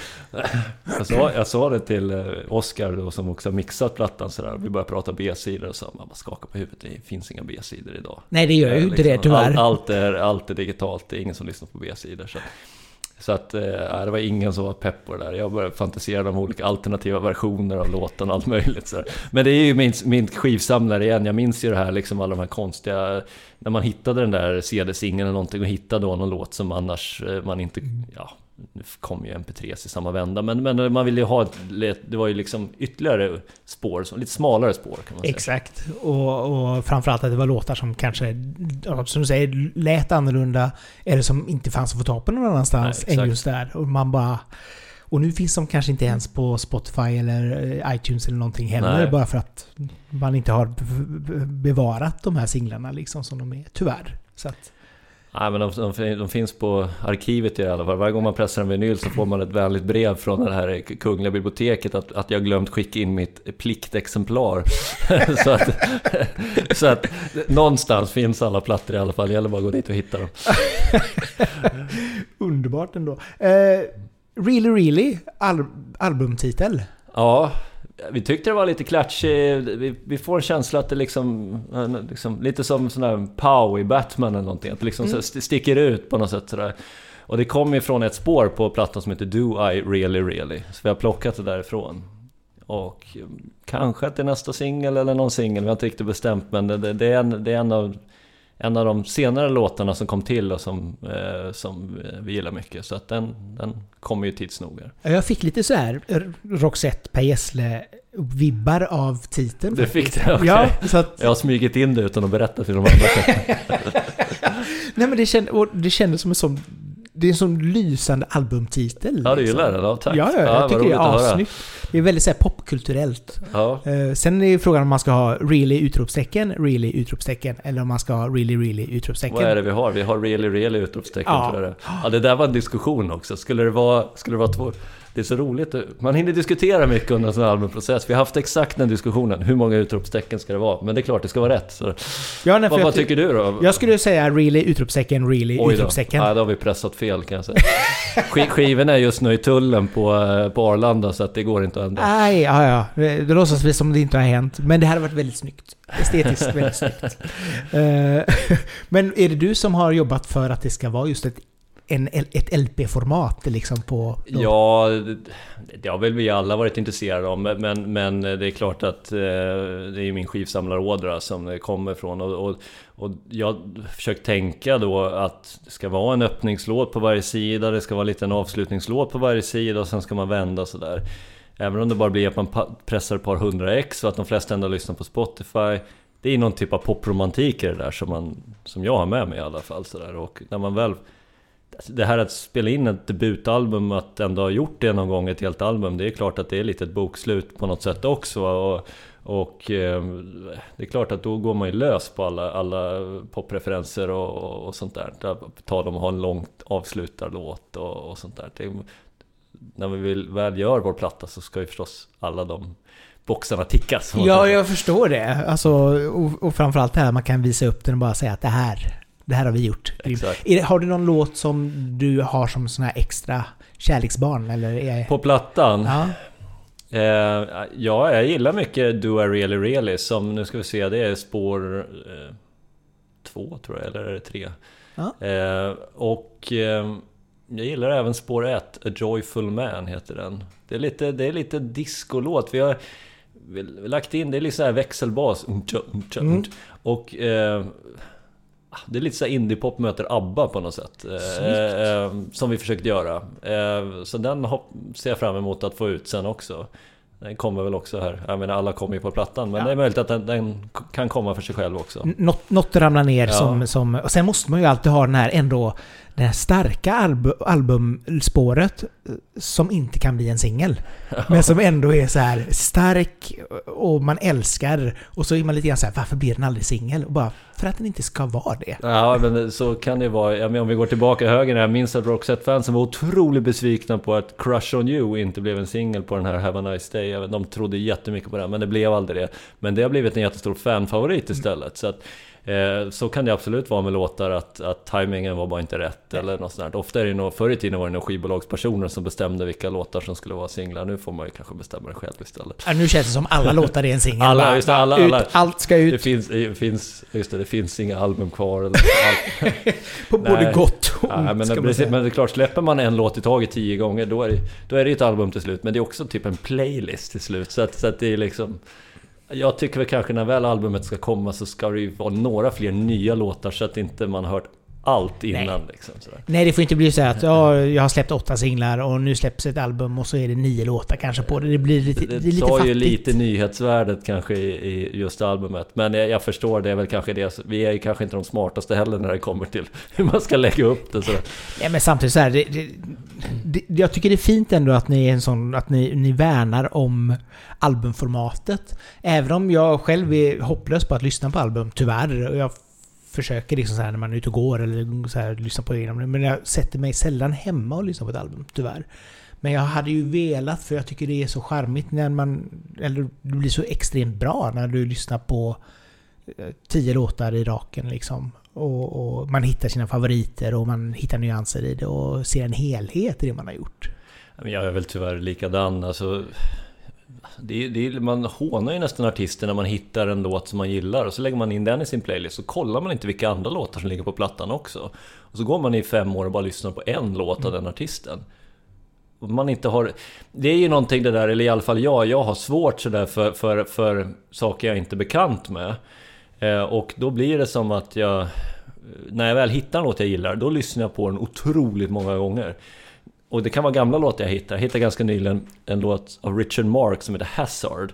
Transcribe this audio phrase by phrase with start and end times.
[0.98, 4.70] Jag sa, jag sa det till eh, Oskar som också har mixat plattan sådär Vi
[4.70, 8.22] började prata B-sidor och så man bara skakar på huvudet Det finns inga B-sidor idag
[8.28, 11.16] Nej det gör ju inte liksom, det tyvärr all, allt, är, allt är digitalt, det
[11.16, 12.38] är ingen som lyssnar på B-sidor så.
[13.22, 15.32] Så att, eh, det var ingen som var pepp på det där.
[15.32, 18.88] Jag började fantisera om olika alternativa versioner av låten och allt möjligt.
[18.88, 21.26] Så Men det är ju min, min skivsamlare igen.
[21.26, 23.22] Jag minns ju det här, liksom alla de här konstiga...
[23.58, 27.22] När man hittade den där CD-singeln eller någonting och hittade då någon låt som annars
[27.22, 27.80] eh, man inte...
[28.16, 28.30] Ja,
[28.72, 31.58] nu kom ju MP3 i samma vända, men, men man ville ju ha ett,
[32.10, 35.34] det var ju liksom ytterligare spår, lite smalare spår kan man säga.
[35.34, 35.86] Exakt.
[36.02, 38.36] Och, och framförallt att det var låtar som kanske,
[39.06, 40.72] som du säger, lät annorlunda.
[41.04, 43.76] Eller som inte fanns att få tag på någon annanstans Nej, än just där.
[43.76, 44.38] Och man bara...
[45.00, 48.98] Och nu finns de kanske inte ens på Spotify eller eh, iTunes eller någonting heller.
[48.98, 49.10] Nej.
[49.10, 49.66] Bara för att
[50.10, 50.74] man inte har
[51.46, 54.16] bevarat de här singlarna liksom som de är, tyvärr.
[54.34, 54.72] Så att,
[55.40, 57.96] Nej men de, de, de, finns på arkivet i alla fall.
[57.96, 60.80] Varje gång man pressar en vinyl så får man ett vänligt brev från det här
[60.80, 64.64] kungliga biblioteket att, att jag glömt skicka in mitt pliktexemplar.
[65.44, 65.68] så, att,
[66.76, 67.06] så att
[67.48, 69.28] någonstans finns alla plattor i alla fall.
[69.28, 70.28] Det gäller bara att gå dit och hitta dem.
[72.38, 73.12] Underbart ändå.
[73.12, 73.18] Uh,
[74.34, 75.64] really Really, al
[75.98, 76.82] albumtitel.
[77.14, 77.52] Ja,
[78.10, 81.58] vi tyckte det var lite klatschig, vi, vi får en känsla att det liksom,
[82.10, 85.22] liksom lite som sån där Pow i Batman eller någonting, att det liksom mm.
[85.22, 86.74] sticker ut på något sätt sådär.
[87.20, 90.80] Och det kommer ifrån ett spår på plattan som heter Do I Really Really, så
[90.82, 92.02] vi har plockat det därifrån.
[92.66, 96.06] Och mm, kanske att det är nästa singel eller någon singel, vi har inte riktigt
[96.06, 97.96] bestämt men det, det, det, är, en, det är en av
[98.62, 102.84] en av de senare låtarna som kom till och som, eh, som vi gillar mycket.
[102.84, 104.82] Så att den, den kommer ju tids nog.
[105.02, 106.00] Jag fick lite så här
[106.42, 109.74] Roxette Per Gessle vibbar av titeln.
[109.74, 110.34] Du fick det?
[110.34, 110.46] Okay.
[110.46, 111.14] Ja, så att...
[111.20, 113.52] Jag har smugit in det utan att berätta för de andra.
[114.94, 116.60] Nej men det, känd, det kändes som en sån
[117.12, 119.22] det är en sån lysande albumtitel.
[119.24, 119.82] Ja, du gillar liksom.
[119.82, 119.90] den?
[119.90, 120.16] Ja, tack.
[120.16, 121.50] Ja, ja, jag tycker det är assnyggt.
[121.92, 123.40] Det är väldigt så här, popkulturellt.
[123.52, 123.80] Ja.
[123.86, 127.88] Uh, sen är ju frågan om man ska ha really utropstecken, really utropstecken, eller om
[127.88, 129.36] man ska ha really, really utropstecken.
[129.36, 129.90] Vad är det vi har?
[129.90, 131.50] Vi har really, really utropstecken ja.
[131.50, 133.36] tror jag det Ja, det där var en diskussion också.
[133.36, 134.72] Skulle det vara, skulle det vara två...
[135.14, 135.74] Det är så roligt.
[135.98, 138.10] Man hinner diskutera mycket under en sån här albumprocess.
[138.10, 139.42] Vi har haft exakt den diskussionen.
[139.42, 140.84] Hur många utropstecken ska det vara?
[140.84, 141.72] Men det är klart, det ska vara rätt.
[141.72, 141.94] Så.
[142.44, 143.58] Ja, nej, vad, vad tycker du då?
[143.62, 145.72] Jag skulle säga really utropstecken, really Oj då.
[145.72, 146.22] utropstecken.
[146.22, 147.58] Ja, då har vi pressat fel kan jag säga.
[148.48, 151.80] Skivorna är just nu i tullen på, eh, på Arlanda så att det går inte
[151.80, 152.06] att ändra.
[152.06, 153.02] Nej, ja, ja.
[153.02, 154.58] Det låtsas vi som det inte har hänt.
[154.58, 155.76] Men det hade varit väldigt snyggt.
[156.00, 157.02] Estetiskt väldigt snyggt.
[157.72, 158.22] Eh,
[158.88, 161.36] men är det du som har jobbat för att det ska vara just ett
[161.86, 164.18] en, ett LP-format liksom på...
[164.26, 164.42] Då?
[164.42, 164.88] Ja,
[165.82, 169.18] det har väl vi alla varit intresserade av men, men det är klart att eh,
[169.18, 172.56] det är min skivsamlarådra som det kommer från och, och,
[172.86, 173.56] och jag
[173.96, 178.04] försökt tänka då att det ska vara en öppningslåt på varje sida, det ska vara
[178.04, 181.02] lite en avslutningslåt på varje sida och sen ska man vända sådär.
[181.56, 184.26] Även om det bara blir att man pressar ett par hundra ex och att de
[184.26, 185.78] flesta ändå lyssnar på Spotify
[186.22, 189.28] det är någon typ av popromantik i det där som, man, som jag har med
[189.28, 189.84] mig i alla fall.
[189.84, 190.94] Så Och när man väl
[191.86, 195.40] det här att spela in ett debutalbum, att ändå ha gjort det någon gång, ett
[195.40, 198.42] helt album, det är klart att det är lite ett bokslut på något sätt också.
[198.42, 198.88] Och,
[199.24, 200.02] och eh,
[200.76, 203.00] det är klart att då går man ju lös på alla, alla
[203.32, 205.12] popreferenser och, och sånt där.
[205.64, 208.50] Ta dem och ha en långt avslutad låt och, och sånt där.
[208.56, 208.72] Det,
[209.74, 212.74] när vi väl gör vår platta så ska ju förstås alla de
[213.26, 214.14] boxarna tickas.
[214.16, 215.44] Ja, jag förstår det.
[215.46, 215.70] Alltså,
[216.08, 218.48] och, och framförallt det här man kan visa upp den och bara säga att det
[218.48, 219.01] här
[219.32, 219.92] det här har vi gjort.
[220.44, 223.44] Det, har du någon låt som du har som sån här extra
[223.78, 224.50] kärleksbarn?
[224.50, 225.04] Eller är...
[225.04, 225.84] På plattan?
[225.84, 226.08] Ja.
[226.98, 230.98] Eh, ja, jag gillar mycket Do I Really Really som, nu ska vi se, det
[230.98, 232.34] är spår eh,
[233.22, 234.48] två tror jag, eller är det tre?
[234.94, 235.26] Ja.
[235.26, 236.96] Eh, och eh,
[237.46, 240.44] jag gillar även spår ett, A Joyful Man heter den.
[240.68, 242.48] Det är lite, det är lite discolåt.
[242.52, 242.76] Vi har,
[243.48, 245.46] vi lagt in, det är lite så här växelbas.
[246.16, 246.44] Mm.
[246.82, 247.64] Och eh,
[248.86, 251.04] det är lite så indiepop möter ABBA på något sätt.
[251.04, 253.16] Eh, eh, som vi försökte göra.
[253.42, 254.46] Eh, så den
[254.94, 256.66] ser jag fram emot att få ut sen också.
[257.18, 258.22] Den kommer väl också här.
[258.28, 259.50] Jag menar alla kommer ju på plattan.
[259.50, 259.66] Men ja.
[259.66, 262.02] det är möjligt att den, den, kan komma för sig själv också.
[262.16, 263.32] Något, något ramlar ner ja.
[263.32, 263.94] som, som...
[263.94, 265.74] Och sen måste man ju alltid ha den här ändå
[266.14, 270.80] det här starka album, albumspåret eh, som inte kan bli en singel.
[271.28, 273.32] Men som ändå är så här stark
[273.66, 274.98] och man älskar.
[275.04, 277.04] Och så är man lite grann så här, varför blir den aldrig singel?
[277.04, 278.76] Och bara, för att den inte ska vara det.
[278.82, 280.36] Ja, men så kan det vara.
[280.36, 284.14] Jag menar, om vi går tillbaka höger, jag minns att Roxette-fansen var otroligt besvikna på
[284.14, 287.28] att Crush On You inte blev en singel på den här Have A Nice Day.
[287.28, 289.28] De trodde jättemycket på den, men det blev aldrig det.
[289.58, 291.76] Men det har blivit en jättestor fanfavorit istället.
[291.76, 292.00] Så att,
[292.44, 296.14] Eh, så kan det absolut vara med låtar att, att tajmingen var bara inte rätt
[296.14, 296.78] eller något sånt där.
[296.78, 300.00] Ofta är det nog, förr i tiden var det nog skivbolagspersoner som bestämde vilka låtar
[300.00, 300.84] som skulle vara singlar.
[300.84, 302.62] Nu får man ju kanske bestämma det själv istället.
[302.66, 304.22] Ja, nu känns det som alla låtar är en singel.
[304.22, 305.26] Alla, just det, alla, ut, alla.
[305.32, 305.92] Allt ska ut.
[305.92, 308.62] Det finns, det finns, just det, det finns inga album kvar.
[308.62, 308.80] Eller
[310.10, 312.80] På både gott och ont, ja, men, det, precis, men det är klart, släpper man
[312.80, 314.38] en låt i taget tio gånger då är, det,
[314.68, 315.62] då är det ett album till slut.
[315.62, 317.50] Men det är också typ en playlist till slut.
[317.50, 318.58] Så att, så att det är liksom...
[319.32, 322.50] Jag tycker väl kanske när väl albumet ska komma så ska det ju vara några
[322.50, 324.48] fler nya låtar så att inte man har hört
[324.84, 325.66] allt innan.
[325.66, 326.20] Liksom, sådär.
[326.26, 329.14] Nej, det får inte bli så att ja, jag har släppt åtta singlar och nu
[329.14, 331.50] släpps ett album och så är det nio låtar kanske på det.
[331.50, 332.76] Det blir lite, Det, det är lite tar ju fattigt.
[332.76, 335.68] lite nyhetsvärdet kanske i, i just albumet.
[335.74, 337.38] Men jag, jag förstår, det är väl kanske det.
[337.46, 339.64] Vi är ju kanske inte de smartaste heller när det kommer till
[339.96, 341.02] hur man ska lägga upp det.
[341.02, 341.20] Sådär.
[341.60, 342.68] Nej, men samtidigt så här, det, det,
[343.44, 346.12] det, jag tycker det är fint ändå att ni är en sån, att ni, ni
[346.12, 347.14] värnar om
[347.58, 348.78] albumformatet.
[349.02, 352.30] Även om jag själv är hopplös på att lyssna på album, tyvärr.
[352.30, 352.50] Och jag
[353.12, 355.72] försöker liksom så här när man är ute och går eller så här, lyssnar på
[355.72, 355.92] det.
[355.92, 358.86] Men jag sätter mig sällan hemma och lyssnar på ett album, tyvärr.
[359.40, 362.48] Men jag hade ju velat, för jag tycker det är så charmigt när man...
[362.80, 365.56] Eller det blir så extremt bra när du lyssnar på
[366.36, 368.32] eh, tio låtar i raken liksom.
[368.52, 372.52] Och, och man hittar sina favoriter och man hittar nyanser i det och ser en
[372.52, 373.90] helhet i det man har gjort.
[374.44, 375.84] Jag är väl tyvärr likadan.
[375.84, 376.24] Alltså,
[377.42, 380.58] det, är- det, är- man hånar ju nästan artister när man hittar en låt som
[380.58, 383.06] man gillar och så lägger man in den i sin playlist så kollar man inte
[383.06, 384.90] vilka andra låtar som ligger på plattan också.
[385.16, 387.66] Och så går man i fem år och bara lyssnar på en låt av den
[387.66, 388.18] artisten.
[389.18, 389.92] Och man inte har...
[390.32, 393.06] Det är ju någonting det där, eller i alla fall jag, jag har svårt sådär
[393.06, 395.74] för, för, för saker jag inte är bekant med.
[396.38, 398.26] Eh, och då blir det som att jag...
[399.10, 402.16] När jag väl hittar en låt jag gillar, då lyssnar jag på den otroligt många
[402.16, 402.56] gånger.
[403.32, 404.54] Och det kan vara gamla låtar jag hittar.
[404.54, 407.92] Jag hittade ganska nyligen en låt av Richard Mark som heter Hazard.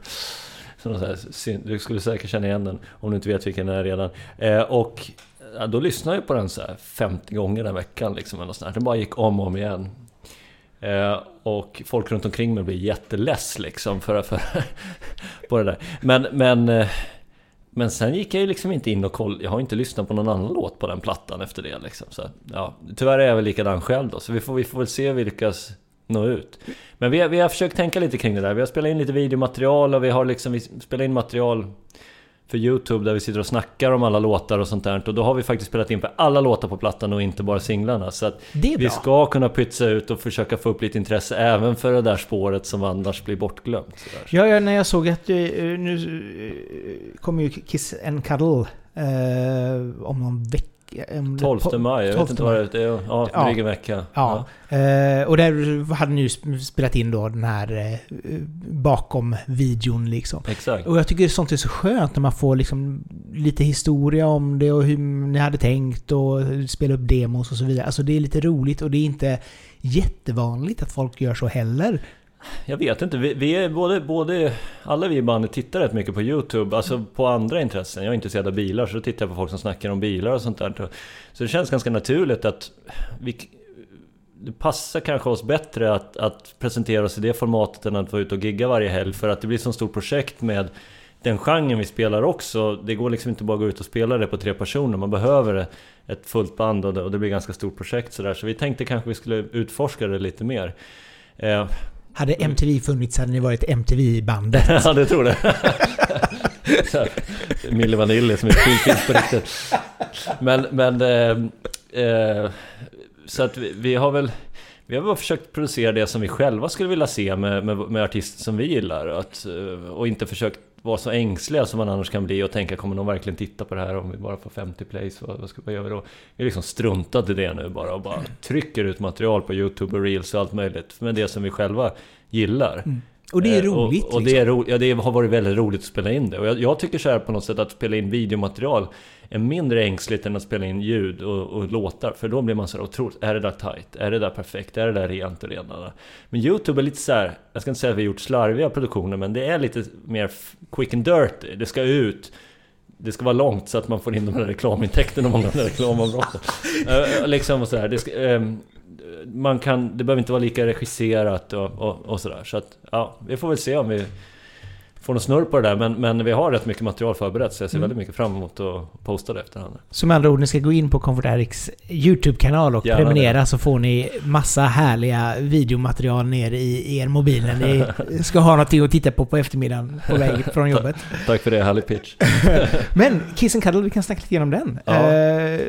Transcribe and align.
Så 0.82 0.92
här 0.92 1.58
Du 1.64 1.78
skulle 1.78 2.00
säkert 2.00 2.30
känna 2.30 2.46
igen 2.46 2.64
den 2.64 2.78
om 2.90 3.10
du 3.10 3.16
inte 3.16 3.28
vet 3.28 3.46
vilken 3.46 3.66
den 3.66 3.76
är 3.76 3.84
redan. 3.84 4.10
Eh, 4.38 4.60
och 4.60 5.10
ja, 5.58 5.66
då 5.66 5.80
lyssnade 5.80 6.16
jag 6.16 6.26
på 6.26 6.34
den 6.34 6.48
så 6.48 6.60
här 6.60 6.76
50 6.78 7.34
gånger 7.34 7.64
den 7.64 7.74
veckan. 7.74 8.14
Liksom, 8.14 8.40
eller 8.40 8.52
sånt 8.52 8.66
här. 8.66 8.74
Den 8.74 8.84
bara 8.84 8.96
gick 8.96 9.18
om 9.18 9.40
och 9.40 9.46
om 9.46 9.56
igen. 9.56 9.90
Eh, 10.80 11.22
och 11.42 11.82
folk 11.86 12.12
runt 12.12 12.24
omkring 12.24 12.54
mig 12.54 12.64
blir 12.64 12.76
jätteless 12.76 13.58
liksom 13.58 14.00
för, 14.00 14.22
för 14.22 14.40
på 15.48 15.58
det 15.58 15.64
där. 15.64 15.78
Men, 16.00 16.26
men, 16.32 16.68
eh, 16.68 16.88
men 17.78 17.90
sen 17.90 18.14
gick 18.14 18.34
jag 18.34 18.40
ju 18.40 18.46
liksom 18.46 18.72
inte 18.72 18.90
in 18.90 19.04
och 19.04 19.12
kollade. 19.12 19.44
Jag 19.44 19.50
har 19.50 19.60
inte 19.60 19.76
lyssnat 19.76 20.08
på 20.08 20.14
någon 20.14 20.28
annan 20.28 20.52
låt 20.52 20.78
på 20.78 20.86
den 20.86 21.00
plattan 21.00 21.40
efter 21.40 21.62
det 21.62 21.78
liksom. 21.78 22.06
Så, 22.10 22.22
ja, 22.52 22.74
tyvärr 22.96 23.18
är 23.18 23.26
jag 23.26 23.36
väl 23.36 23.44
likadan 23.44 23.80
själv 23.80 24.08
då. 24.08 24.20
Så 24.20 24.32
vi 24.32 24.40
får, 24.40 24.54
vi 24.54 24.64
får 24.64 24.78
väl 24.78 24.86
se 24.86 25.12
vilka 25.12 25.52
nå 26.06 26.26
ut. 26.26 26.58
Men 26.98 27.10
vi 27.10 27.28
vi 27.28 27.40
har 27.40 27.48
försökt 27.48 27.76
tänka 27.76 28.00
lite 28.00 28.18
kring 28.18 28.34
det 28.34 28.40
där. 28.40 28.54
Vi 28.54 28.60
har 28.60 28.66
spelat 28.66 28.90
in 28.90 28.98
lite 28.98 29.12
videomaterial 29.12 29.94
och 29.94 30.04
vi 30.04 30.10
har 30.10 30.24
liksom 30.24 30.52
vi 30.52 30.60
spelar 30.60 31.04
in 31.04 31.12
material 31.12 31.66
för 32.48 32.58
Youtube 32.58 33.04
där 33.04 33.14
vi 33.14 33.20
sitter 33.20 33.40
och 33.40 33.46
snackar 33.46 33.92
om 33.92 34.02
alla 34.02 34.18
låtar 34.18 34.58
och 34.58 34.68
sånt 34.68 34.84
där. 34.84 35.08
Och 35.08 35.14
då 35.14 35.22
har 35.22 35.34
vi 35.34 35.42
faktiskt 35.42 35.68
spelat 35.68 35.90
in 35.90 36.00
på 36.00 36.08
alla 36.16 36.40
låtar 36.40 36.68
på 36.68 36.76
plattan 36.76 37.12
och 37.12 37.22
inte 37.22 37.42
bara 37.42 37.60
singlarna. 37.60 38.10
Så 38.10 38.26
att 38.26 38.40
vi 38.52 38.90
ska 38.90 39.26
kunna 39.26 39.48
pytsa 39.48 39.86
ut 39.86 40.10
och 40.10 40.20
försöka 40.20 40.56
få 40.56 40.68
upp 40.68 40.82
lite 40.82 40.98
intresse 40.98 41.36
även 41.36 41.76
för 41.76 41.92
det 41.92 42.02
där 42.02 42.16
spåret 42.16 42.66
som 42.66 42.84
annars 42.84 43.24
blir 43.24 43.36
bortglömt. 43.36 43.94
Ja, 44.30 44.46
ja, 44.46 44.60
när 44.60 44.72
jag 44.72 44.86
såg 44.86 45.08
att 45.08 45.30
eh, 45.30 45.36
nu 45.36 45.94
eh, 47.14 47.20
kommer 47.20 47.42
ju 47.42 47.50
Kiss 47.50 47.94
and 48.06 48.24
Cuddle 48.24 48.66
eh, 48.94 50.02
om 50.02 50.20
någon 50.20 50.44
vecka. 50.44 50.77
Om 51.18 51.36
det- 51.36 51.42
12 51.44 51.60
på- 51.60 51.78
maj, 51.78 52.06
jag 52.06 52.14
12 52.14 52.24
vet 52.24 52.30
inte 52.30 52.42
vad 52.42 52.54
det 52.72 52.82
är. 52.82 52.86
Ja, 52.86 53.00
ja, 53.08 53.30
Ja. 53.32 53.44
dryg 53.44 53.58
en 53.58 53.64
vecka. 53.64 54.04
Ja, 54.14 54.44
eh, 54.68 55.22
och 55.28 55.36
där 55.36 55.94
hade 55.94 56.12
ni 56.12 56.20
ju 56.20 56.28
sp- 56.28 56.58
spelat 56.58 56.96
in 56.96 57.10
då 57.10 57.28
den 57.28 57.44
här 57.44 57.72
eh, 57.92 57.98
bakom 58.70 59.36
videon 59.46 60.10
liksom. 60.10 60.42
Exakt. 60.48 60.86
Och 60.86 60.98
jag 60.98 61.08
tycker 61.08 61.28
sånt 61.28 61.52
är 61.52 61.56
så 61.56 61.68
skönt 61.68 62.16
när 62.16 62.20
man 62.20 62.32
får 62.32 62.56
liksom 62.56 63.04
lite 63.32 63.64
historia 63.64 64.26
om 64.26 64.58
det 64.58 64.72
och 64.72 64.84
hur 64.84 64.98
ni 64.98 65.38
hade 65.38 65.58
tänkt 65.58 66.12
och 66.12 66.40
spela 66.68 66.94
upp 66.94 67.00
demos 67.08 67.50
och 67.52 67.56
så 67.56 67.64
vidare. 67.64 67.86
Alltså 67.86 68.02
det 68.02 68.16
är 68.16 68.20
lite 68.20 68.40
roligt 68.40 68.82
och 68.82 68.90
det 68.90 68.98
är 68.98 69.04
inte 69.04 69.38
jättevanligt 69.80 70.82
att 70.82 70.92
folk 70.92 71.20
gör 71.20 71.34
så 71.34 71.46
heller. 71.46 72.02
Jag 72.66 72.76
vet 72.76 73.02
inte, 73.02 73.18
vi, 73.18 73.34
vi 73.34 73.52
är 73.56 73.68
både, 73.68 74.00
både... 74.00 74.52
Alla 74.82 75.08
vi 75.08 75.16
i 75.16 75.22
bandet 75.22 75.52
tittar 75.52 75.80
rätt 75.80 75.92
mycket 75.92 76.14
på 76.14 76.22
YouTube, 76.22 76.76
alltså 76.76 77.04
på 77.14 77.26
andra 77.26 77.60
intressen. 77.60 78.04
Jag 78.04 78.10
är 78.10 78.14
intresserad 78.14 78.46
av 78.46 78.52
bilar, 78.52 78.86
så 78.86 78.94
då 78.94 79.00
tittar 79.00 79.26
jag 79.26 79.30
på 79.30 79.36
folk 79.36 79.50
som 79.50 79.58
snackar 79.58 79.90
om 79.90 80.00
bilar 80.00 80.30
och 80.30 80.42
sånt 80.42 80.58
där. 80.58 80.88
Så 81.32 81.44
det 81.44 81.48
känns 81.48 81.70
ganska 81.70 81.90
naturligt 81.90 82.44
att 82.44 82.70
vi... 83.20 83.36
Det 84.40 84.52
passar 84.52 85.00
kanske 85.00 85.30
oss 85.30 85.42
bättre 85.42 85.94
att, 85.94 86.16
att 86.16 86.54
presentera 86.58 87.04
oss 87.04 87.18
i 87.18 87.20
det 87.20 87.32
formatet 87.32 87.86
än 87.86 87.96
att 87.96 88.12
vara 88.12 88.22
ute 88.22 88.34
och 88.34 88.44
gigga 88.44 88.68
varje 88.68 88.88
helg. 88.88 89.12
För 89.12 89.28
att 89.28 89.40
det 89.40 89.46
blir 89.46 89.58
ett 89.58 89.62
så 89.62 89.72
stort 89.72 89.92
projekt 89.92 90.42
med 90.42 90.68
den 91.22 91.38
genren 91.38 91.78
vi 91.78 91.84
spelar 91.84 92.22
också. 92.22 92.76
Det 92.76 92.94
går 92.94 93.10
liksom 93.10 93.28
inte 93.28 93.44
bara 93.44 93.54
att 93.54 93.60
gå 93.60 93.68
ut 93.68 93.80
och 93.80 93.86
spela 93.86 94.18
det 94.18 94.26
på 94.26 94.36
tre 94.36 94.54
personer. 94.54 94.96
Man 94.96 95.10
behöver 95.10 95.66
ett 96.06 96.26
fullt 96.26 96.56
band 96.56 96.84
och 96.84 96.94
det, 96.94 97.02
och 97.02 97.10
det 97.10 97.18
blir 97.18 97.28
ett 97.28 97.34
ganska 97.34 97.52
stort 97.52 97.76
projekt 97.76 98.12
sådär. 98.12 98.34
Så 98.34 98.46
vi 98.46 98.54
tänkte 98.54 98.84
kanske 98.84 99.08
vi 99.08 99.14
skulle 99.14 99.36
utforska 99.36 100.06
det 100.06 100.18
lite 100.18 100.44
mer. 100.44 100.74
Eh, 101.36 101.66
hade 102.18 102.32
MTV 102.32 102.80
funnits 102.80 103.18
hade 103.18 103.32
ni 103.32 103.40
varit 103.40 103.64
MTV-bandet. 103.68 104.64
Ja, 104.84 104.92
det 104.92 105.06
tror 105.06 105.24
här, 105.24 107.08
Milli 107.70 107.96
Vanilli 107.96 108.36
som 108.36 108.50
finns, 108.50 108.82
finns 108.82 109.06
på 109.06 109.12
riktigt. 109.12 109.74
Men, 110.40 110.66
men... 110.70 111.00
Eh, 111.00 111.30
eh, 112.04 112.50
så 113.26 113.42
att 113.42 113.56
vi, 113.56 113.72
vi 113.76 113.94
har 113.94 114.10
väl... 114.10 114.30
Vi 114.86 114.96
har 114.96 115.02
väl 115.02 115.16
försökt 115.16 115.52
producera 115.52 115.92
det 115.92 116.06
som 116.06 116.20
vi 116.20 116.28
själva 116.28 116.68
skulle 116.68 116.88
vilja 116.88 117.06
se 117.06 117.36
med, 117.36 117.64
med, 117.64 117.76
med 117.76 118.02
artister 118.02 118.42
som 118.44 118.56
vi 118.56 118.66
gillar. 118.66 119.06
Att, 119.06 119.46
eh, 119.46 119.90
och 119.90 120.08
inte 120.08 120.26
försökt 120.26 120.60
vara 120.82 120.98
så 120.98 121.10
ängsliga 121.10 121.66
som 121.66 121.78
man 121.78 121.88
annars 121.88 122.10
kan 122.10 122.26
bli 122.26 122.42
och 122.42 122.50
tänka 122.50 122.76
kommer 122.76 122.96
någon 122.96 123.06
verkligen 123.06 123.36
titta 123.36 123.64
på 123.64 123.74
det 123.74 123.80
här 123.80 123.96
om 123.96 124.10
vi 124.10 124.16
bara 124.16 124.36
får 124.36 124.50
50 124.50 124.84
plays? 124.84 125.22
Vad, 125.22 125.40
vad, 125.40 125.50
ska, 125.50 125.62
vad 125.64 125.74
gör 125.74 125.82
vi 125.82 125.90
då? 125.90 126.04
Vi 126.36 126.44
liksom 126.44 126.62
struntat 126.62 127.30
i 127.30 127.34
det 127.34 127.54
nu 127.54 127.68
bara 127.68 127.94
och 127.94 128.00
bara 128.00 128.22
trycker 128.40 128.84
ut 128.84 129.00
material 129.00 129.42
på 129.42 129.54
YouTube 129.54 129.96
och 129.96 130.02
Reels 130.02 130.34
och 130.34 130.40
allt 130.40 130.52
möjligt. 130.52 131.00
Med 131.00 131.14
det 131.14 131.28
som 131.28 131.42
vi 131.42 131.50
själva 131.50 131.92
gillar. 132.30 132.84
Och 133.32 133.42
det 133.42 133.56
är 133.56 133.62
Eh, 133.62 133.62
roligt. 133.62 134.04
Och, 134.04 134.14
och 134.14 134.20
liksom. 134.20 134.24
det, 134.24 134.36
är 134.36 134.46
ro, 134.46 134.64
ja, 134.68 134.78
det 134.78 134.92
har 134.92 135.12
varit 135.12 135.30
väldigt 135.30 135.56
roligt 135.56 135.80
att 135.80 135.86
spela 135.86 136.12
in 136.12 136.30
det. 136.30 136.38
Och 136.38 136.46
jag, 136.46 136.60
jag 136.60 136.78
tycker 136.78 136.98
så 136.98 137.10
här 137.10 137.18
på 137.18 137.32
något 137.32 137.44
sätt 137.44 137.58
att 137.58 137.70
spela 137.70 137.96
in 137.96 138.10
videomaterial 138.10 138.86
är 139.30 139.38
mindre 139.38 139.84
ängsligt 139.84 140.26
än 140.26 140.36
att 140.36 140.42
spela 140.42 140.66
in 140.66 140.80
ljud 140.80 141.22
och, 141.22 141.46
och 141.46 141.72
låtar. 141.72 142.12
För 142.16 142.28
då 142.28 142.42
blir 142.42 142.54
man 142.54 142.68
så 142.68 142.76
här 142.76 142.84
otroligt, 142.84 143.16
är 143.20 143.34
det 143.34 143.40
där 143.40 143.50
tight? 143.50 143.96
Är 143.96 144.10
det 144.10 144.18
där 144.18 144.30
perfekt? 144.30 144.76
Är 144.76 144.86
det 144.86 144.92
där 144.92 145.08
rent 145.08 145.42
och 145.42 145.48
renare? 145.48 145.92
Men 146.30 146.40
YouTube 146.40 146.80
är 146.80 146.82
lite 146.82 146.96
så 146.96 147.12
här, 147.12 147.38
jag 147.52 147.62
ska 147.62 147.70
inte 147.70 147.80
säga 147.80 147.90
att 147.90 147.98
vi 147.98 148.02
har 148.02 148.06
gjort 148.06 148.20
slarviga 148.20 148.70
produktioner, 148.70 149.16
men 149.16 149.32
det 149.32 149.46
är 149.46 149.58
lite 149.58 149.84
mer 150.04 150.30
quick 150.72 150.94
and 150.94 151.04
dirty. 151.04 151.54
Det 151.56 151.66
ska 151.66 151.82
ut. 151.82 152.32
Det 152.86 153.12
ska 153.12 153.24
vara 153.24 153.32
långt 153.32 153.68
så 153.68 153.78
att 153.78 153.88
man 153.88 154.00
får 154.00 154.16
in 154.16 154.26
de 154.26 154.34
här 154.34 154.44
reklamintäkterna 154.44 155.28
här 155.28 155.50
reklamavbrotten. 155.64 156.40
Eh, 156.88 157.26
liksom 157.26 157.62
och 157.62 157.68
så 157.68 157.76
här, 157.76 157.88
det 157.88 157.98
ska, 157.98 158.12
ehm, 158.12 158.58
man 159.26 159.58
kan, 159.58 159.96
det 159.96 160.04
behöver 160.04 160.20
inte 160.20 160.32
vara 160.32 160.42
lika 160.42 160.66
regisserat 160.66 161.52
och, 161.52 161.78
och, 161.78 162.06
och 162.06 162.20
sådär. 162.20 162.44
Så 162.44 162.56
att, 162.56 162.78
ja, 162.92 163.16
vi 163.26 163.36
får 163.36 163.48
väl 163.48 163.58
se 163.58 163.76
om 163.76 163.88
vi 163.88 164.04
får 165.08 165.14
någon 165.14 165.20
snurr 165.20 165.44
på 165.44 165.60
det 165.60 165.68
där. 165.68 165.76
Men, 165.76 165.92
men 165.92 166.24
vi 166.24 166.32
har 166.32 166.50
rätt 166.52 166.66
mycket 166.66 166.82
material 166.82 167.14
förberett 167.14 167.52
så 167.52 167.62
jag 167.64 167.70
ser 167.70 167.76
Mm. 167.78 167.82
väldigt 167.88 167.98
mycket 167.98 168.14
fram 168.16 168.36
emot 168.36 168.60
att 168.60 169.04
posta 169.04 169.32
det 169.32 169.40
efterhand. 169.40 169.76
Så 169.90 170.06
med 170.06 170.14
andra 170.14 170.30
ord, 170.30 170.40
ni 170.40 170.46
ska 170.46 170.58
gå 170.58 170.72
in 170.72 170.90
på 170.90 171.00
Comfort 171.00 171.24
Addicts 171.26 171.70
YouTube-kanal 171.88 172.76
och 172.76 172.86
Gärna 172.86 172.96
prenumerera 172.98 173.46
så 173.46 173.58
får 173.58 173.78
ni 173.78 174.10
massa 174.24 174.62
härliga 174.62 175.34
videomaterial 175.40 176.26
ner 176.26 176.50
i, 176.50 176.56
i 176.86 176.98
er 176.98 177.08
mobil 177.08 177.42
när 177.46 177.54
ni 177.66 177.84
ska 178.22 178.38
ha 178.38 178.50
någonting 178.50 178.84
att 178.84 178.90
titta 178.90 179.10
på 179.10 179.24
på 179.26 179.36
eftermiddagen 179.36 180.00
på 180.08 180.16
väg 180.16 180.44
från 180.54 180.70
jobbet. 180.70 180.96
Tack 181.26 181.40
för 181.42 181.50
det, 181.50 181.64
härlig 181.64 181.86
pitch. 181.86 182.16
Men 182.94 183.20
Kiss 183.36 183.54
and 183.54 183.64
Cuddle, 183.64 183.80
vi 183.80 183.90
kan 183.90 184.02
snacka 184.02 184.20
lite 184.20 184.34
grann 184.34 184.42
om 184.42 184.50
den. 184.50 184.78
Ja. 184.84 184.92
Eh, 185.12 185.60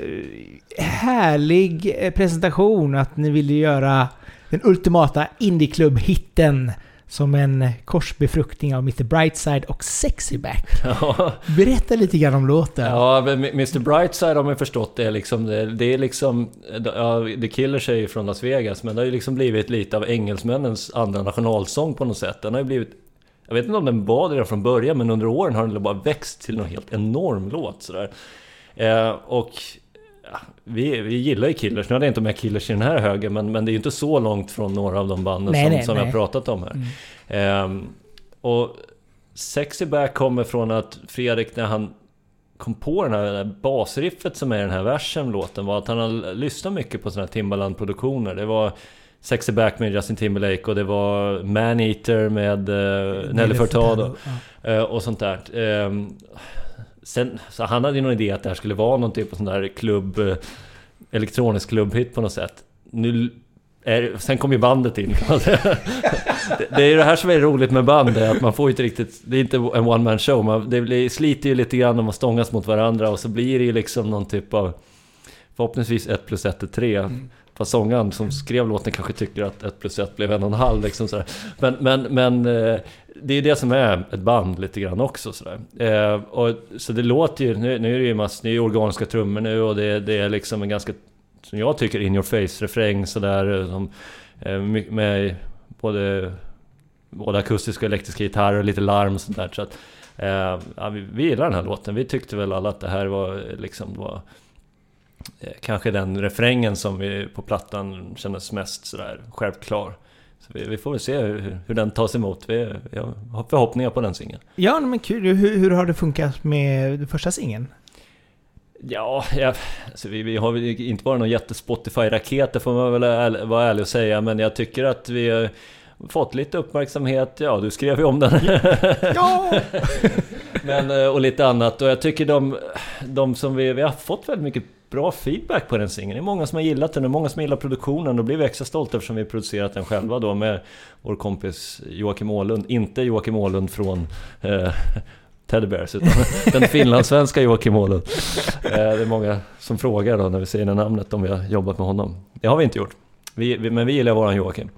härlig 0.78 1.96
eh, 2.00 2.12
presentation 2.12 2.96
att 2.96 3.18
ni 3.18 3.30
ville 3.30 3.54
göra 3.54 4.08
den 4.50 4.62
ultimata 4.64 5.28
indieklubb-hitten 5.40 6.72
som 7.10 7.36
en 7.36 7.70
korsbefruktning 7.86 8.76
av 8.76 8.80
Mr 8.80 9.04
Brightside 9.04 9.66
och 9.68 9.84
Sexyback. 9.84 10.66
Ja, 10.84 11.34
Berätta 11.58 11.96
lite 11.96 12.18
grann 12.18 12.34
om 12.34 12.48
låten. 12.48 12.86
ja 12.86 13.18
Mr 13.32 13.80
Brightside 13.80 14.36
har 14.36 14.44
man 14.44 14.56
förstått 14.56 14.96
det 14.96 15.04
är 15.04 15.12
liksom, 15.12 15.46
det, 15.46 15.66
det 15.66 15.94
är 15.94 15.98
liksom, 15.98 16.50
ja, 16.86 17.26
The 17.42 17.48
Killers 17.48 17.90
är 17.90 17.96
ju 17.96 18.08
från 18.08 18.26
Las 18.26 18.44
Vegas, 18.44 18.84
men 18.84 18.96
det 18.96 19.02
har 19.02 19.06
ju 19.06 19.12
liksom 19.12 19.36
blivit 19.36 19.70
lite 19.70 19.98
av 19.98 20.10
engelsmännens 20.10 20.92
andra 20.94 21.24
nationalsång 21.24 21.94
på 21.94 22.06
något 22.06 22.18
sätt. 22.18 22.42
Den 22.42 22.54
har 22.54 22.62
ju 22.62 22.66
blivit, 22.66 22.90
jag 23.48 23.54
vet 23.56 23.66
inte 23.66 23.78
om 23.78 23.86
den 23.86 24.06
var 24.06 24.30
det 24.30 24.36
redan 24.36 24.48
från 24.48 24.64
början, 24.64 24.98
men 24.98 25.10
under 25.10 25.28
åren 25.28 25.56
har 25.56 25.68
den 25.68 25.84
bara 25.84 25.94
växt 25.94 26.42
till 26.42 26.58
någon 26.58 26.68
helt 26.68 26.94
enorm 26.94 27.50
låt 27.50 27.84
sådär. 27.84 28.12
Eh, 28.76 29.10
och 29.10 29.52
ja, 30.32 30.40
vi, 30.64 31.02
vi 31.02 31.16
gillar 31.16 31.48
ju 31.48 31.54
Killers. 31.54 31.90
Nu 31.90 31.96
hade 31.96 32.06
jag 32.06 32.12
inte 32.12 32.22
med 32.22 32.38
Killers 32.38 32.70
i 32.70 32.74
den 32.74 32.82
här 32.82 32.98
högen, 33.00 33.34
men, 33.34 33.52
men 33.52 33.66
det 33.66 33.70
är 33.70 33.74
ju 33.74 33.78
inte 33.78 33.92
så 33.92 34.20
långt 34.20 34.52
från 34.52 34.74
några 34.74 35.00
av 35.00 35.08
de 35.08 35.24
banden 35.24 35.52
Nej, 35.52 35.64
som, 35.64 35.74
nej, 35.74 35.84
som 35.84 35.96
nej. 35.96 36.04
jag 36.04 36.14
pratat 36.14 36.48
om 36.48 36.64
här. 36.64 36.72
Mm. 36.72 36.86
Ehm, 37.28 37.88
och 38.42 38.76
Sexy 39.34 39.86
Back 39.86 40.14
kommer 40.14 40.44
från 40.44 40.72
att 40.72 41.00
Fredrik 41.08 41.56
när 41.56 41.66
han 41.66 41.94
kom 42.58 42.74
på 42.74 43.04
den 43.04 43.14
här, 43.14 43.34
här 43.34 43.44
basriffet 43.62 44.38
som 44.38 44.52
är 44.52 44.58
i 44.58 44.62
den 44.62 44.70
här 44.70 44.84
versen 44.84 45.32
låten 45.32 45.66
var 45.66 45.78
att 45.78 45.88
han 45.88 45.98
har 45.98 46.34
lyssnat 46.34 46.74
mycket 46.74 47.04
på 47.04 47.12
sådana 47.12 47.26
här 47.26 47.34
Timbaland-produktioner. 47.34 48.36
Det 48.36 48.46
var 48.46 48.72
Sexy 49.22 49.52
Back 49.52 49.80
med 49.80 49.92
Justin 49.92 50.16
Timberlake 50.16 50.64
och 50.64 50.76
det 50.76 50.84
var 50.84 51.44
Man 51.44 51.80
Eater 51.80 52.30
med 52.30 52.70
uh, 52.70 53.34
Nelly 53.34 53.56
Furtado 53.56 54.16
Ja. 54.64 54.72
eh, 54.72 54.82
och 54.82 55.04
sånt 55.04 55.20
där. 55.20 55.40
Ehm, 55.54 56.18
sen, 57.04 57.40
så 57.50 57.64
han 57.64 57.84
hade 57.84 57.98
ju 57.98 58.02
någon 58.02 58.14
idé 58.14 58.32
att 58.32 58.44
det 58.44 58.50
här 58.50 58.56
skulle 58.56 58.74
vara 58.74 58.98
någon 58.98 59.14
typ 59.14 59.34
av 59.34 59.38
sån 59.38 59.46
där 59.46 59.68
klubb... 59.68 60.20
eh, 60.20 60.36
elektronisk 61.12 61.70
klubbhit 61.70 62.16
på 62.16 62.22
något 62.22 62.34
sätt. 62.34 62.54
Nu 62.92 63.30
är, 63.84 64.18
sen 64.18 64.38
kom 64.38 64.52
ju 64.52 64.58
bandet 64.58 64.98
in 64.98 65.14
kan 65.14 65.28
man 65.30 65.40
säga. 65.40 65.60
det, 66.58 66.68
det 66.76 66.84
är 66.84 66.88
ju 66.88 66.96
det 66.96 67.04
här 67.04 67.16
som 67.16 67.30
är 67.30 67.40
roligt 67.40 67.72
med 67.72 67.86
band, 67.86 68.14
det 68.14 68.26
är 68.26 68.32
att 68.32 68.42
man 68.42 68.54
får 68.54 68.70
ju 68.70 68.72
inte 68.72 68.84
riktigt... 68.84 69.22
Det 69.24 69.38
är 69.38 69.42
inte 69.42 69.58
en 69.58 69.88
one 69.88 70.04
man 70.04 70.20
show, 70.20 70.46
man, 70.46 70.70
det 70.70 70.82
blir, 70.82 71.10
sliter 71.10 71.50
ju 71.50 71.56
lite 71.56 71.78
grann 71.78 72.00
om 72.00 72.06
man 72.06 72.14
stångas 72.14 72.52
mot 72.52 72.68
varandra 72.68 73.10
och 73.10 73.20
så 73.20 73.28
blir 73.28 73.60
det 73.60 73.66
ju 73.66 73.72
liksom 73.72 74.10
någon 74.10 74.26
typ 74.26 74.54
av... 74.54 74.74
Förhoppningsvis 75.56 76.08
1 76.08 76.26
plus 76.26 76.46
1 76.46 76.64
är 76.64 76.68
3. 76.68 76.96
Mm. 76.96 77.30
Fast 77.54 77.72
sångaren 77.72 78.12
som 78.12 78.32
skrev 78.32 78.68
låten 78.68 78.94
kanske 78.94 79.14
tycker 79.14 79.44
att 79.44 79.64
1 79.64 79.80
plus 79.80 80.00
1 80.00 80.16
blev 80.16 80.32
en 80.32 80.44
och 80.44 80.50
en 80.50 80.54
halv 80.54 80.84
liksom 80.84 81.08
sådär. 81.08 81.26
Men, 81.60 81.78
men, 81.80 82.02
men 82.02 82.46
eh, 82.46 82.80
det 83.22 83.34
är 83.34 83.42
det 83.42 83.56
som 83.56 83.72
är 83.72 84.04
ett 84.12 84.20
band 84.20 84.60
lite 84.60 84.80
grann 84.80 85.02
också 85.02 85.34
sådär. 85.34 85.60
Eh, 85.80 86.24
och, 86.24 86.56
så 86.78 86.94
det 86.94 87.04
låter 87.04 87.46
ju, 87.46 87.58
nu, 87.58 87.80
nu 87.80 87.96
är 87.96 88.00
det 88.00 88.06
ju 88.06 88.14
massor, 88.14 88.44
det 88.44 88.50
är 88.50 88.54
ju 88.54 88.60
organiska 88.60 89.06
trummor 89.06 89.42
nu 89.42 89.62
och 89.62 89.76
det, 89.76 90.00
det 90.00 90.18
är 90.18 90.30
liksom 90.30 90.62
en 90.62 90.70
ganska, 90.70 90.94
som 91.42 91.60
jag 91.60 91.78
tycker, 91.78 92.00
in 92.00 92.16
your 92.16 92.24
face-refräng 92.24 93.06
sådär. 93.06 93.66
Som, 93.66 93.92
eh, 94.40 94.60
med 94.92 95.36
både, 95.82 96.34
både 97.10 97.38
akustiska 97.38 97.86
och 97.86 97.90
elektriska 97.90 98.24
gitarrer 98.24 98.58
och 98.58 98.64
lite 98.64 98.82
larm 98.82 99.16
och 99.16 99.22
sådär. 99.22 99.50
Så 99.54 99.62
att, 99.62 99.78
eh, 100.18 100.60
ja, 100.76 100.90
vi, 100.90 101.00
vi 101.14 101.24
gillar 101.24 101.46
den 101.46 101.54
här 101.54 101.64
låten. 101.64 101.96
Vi 101.96 102.06
tyckte 102.06 102.36
väl 102.36 102.54
alla 102.54 102.70
att 102.70 102.80
det 102.80 102.90
här 102.90 103.06
var 103.06 103.44
liksom 103.58 103.94
var, 103.94 104.22
eh, 105.40 105.54
kanske 105.62 105.92
den 105.92 106.22
refrängen 106.22 106.76
som 106.76 106.98
vi 106.98 107.28
på 107.36 107.42
plattan 107.42 108.16
kändes 108.18 108.52
mest 108.52 108.86
sådär 108.86 109.22
självklar. 109.32 109.94
Så 110.40 110.52
vi, 110.54 110.64
vi 110.64 110.78
får 110.78 110.92
väl 110.92 111.00
se 111.00 111.18
hur, 111.18 111.60
hur 111.68 111.76
den 111.76 111.92
tas 111.92 112.16
emot. 112.16 112.44
Vi, 112.48 112.74
jag 112.92 113.14
har 113.32 113.44
förhoppningar 113.50 113.90
på 113.90 114.02
den 114.02 114.14
singeln. 114.14 114.42
Ja, 114.56 114.80
men 114.80 115.00
kul. 115.00 115.26
Hur, 115.26 115.58
hur 115.58 115.72
har 115.72 115.86
det 115.86 115.94
funkat 115.94 116.44
med 116.44 117.00
den 117.00 117.08
första 117.08 117.32
singeln? 117.32 117.68
Ja, 118.82 119.24
jag, 119.38 119.56
alltså 119.86 120.10
vi, 120.10 120.24
vi 120.24 120.38
har 120.38 120.52
väl 120.52 120.64
inte 120.64 121.04
varit 121.06 121.20
någon 121.20 121.30
jätte-Spotify-raket, 121.30 122.54
det 122.54 122.60
får 122.60 122.74
man 122.74 122.92
väl 122.92 123.04
äl- 123.04 123.46
vara 123.46 123.64
ärlig 123.66 123.82
och 123.82 123.88
säga. 123.88 124.22
Men 124.22 124.40
jag 124.40 124.56
tycker 124.56 124.84
att 124.84 125.10
vi 125.10 125.30
har 125.30 125.50
fått 126.10 126.36
lite 126.36 126.58
uppmärksamhet. 126.58 127.36
Ja, 127.40 127.58
du 127.60 127.72
skrev 127.72 128.00
ju 128.00 128.06
om 128.06 128.20
den. 128.20 128.40
Ja! 129.16 129.60
Men, 130.64 130.92
eh, 130.92 131.08
och 131.08 131.22
lite 131.22 131.48
annat. 131.48 131.82
Och 131.82 131.88
jag 131.90 132.02
tycker 132.02 132.26
de, 132.26 132.58
de 133.06 133.36
som 133.36 133.56
vi, 133.56 133.74
vi 133.74 133.82
har 133.82 133.92
fått 133.92 134.30
väldigt 134.30 134.44
mycket 134.44 134.64
bra 134.90 135.12
feedback 135.12 135.68
på 135.68 135.78
den 135.78 135.90
singeln. 135.90 136.14
Det 136.14 136.20
är 136.20 136.22
många 136.22 136.48
som 136.48 136.56
har 136.56 136.64
gillat 136.64 136.94
den 136.94 137.06
och 137.06 137.12
många 137.12 137.30
som 137.30 137.42
gillar 137.42 137.58
produktionen. 137.58 138.16
Då 138.16 138.24
blir 138.24 138.38
vi 138.38 138.46
extra 138.46 138.66
stolta 138.66 138.98
eftersom 138.98 139.16
vi 139.16 139.22
har 139.22 139.30
producerat 139.30 139.74
den 139.74 139.86
själva 139.86 140.20
då 140.20 140.34
med 140.34 140.60
vår 141.02 141.16
kompis 141.16 141.82
Joakim 141.90 142.30
Åhlund. 142.30 142.66
Inte 142.68 143.02
Joakim 143.02 143.36
Åhlund 143.36 143.70
från 143.70 144.08
eh, 144.42 144.74
Teddy 145.48 145.68
Bears 145.68 145.96
utan 145.96 146.10
den 146.60 146.68
finlandssvenska 146.70 147.42
Joakim 147.42 147.76
Åhlund. 147.76 148.04
Eh, 148.64 148.72
det 148.72 149.02
är 149.02 149.06
många 149.06 149.40
som 149.60 149.78
frågar 149.78 150.18
då 150.18 150.30
när 150.30 150.40
vi 150.40 150.46
säger 150.46 150.66
det 150.66 150.74
namnet 150.74 151.14
om 151.14 151.22
vi 151.22 151.30
har 151.30 151.44
jobbat 151.44 151.78
med 151.78 151.88
honom. 151.88 152.16
Det 152.34 152.48
har 152.48 152.58
vi 152.58 152.64
inte 152.64 152.78
gjort. 152.78 152.96
Vi, 153.36 153.58
vi, 153.58 153.70
men 153.70 153.88
vi 153.88 153.94
gillar 153.94 154.14
våran 154.14 154.36
Joakim. 154.36 154.70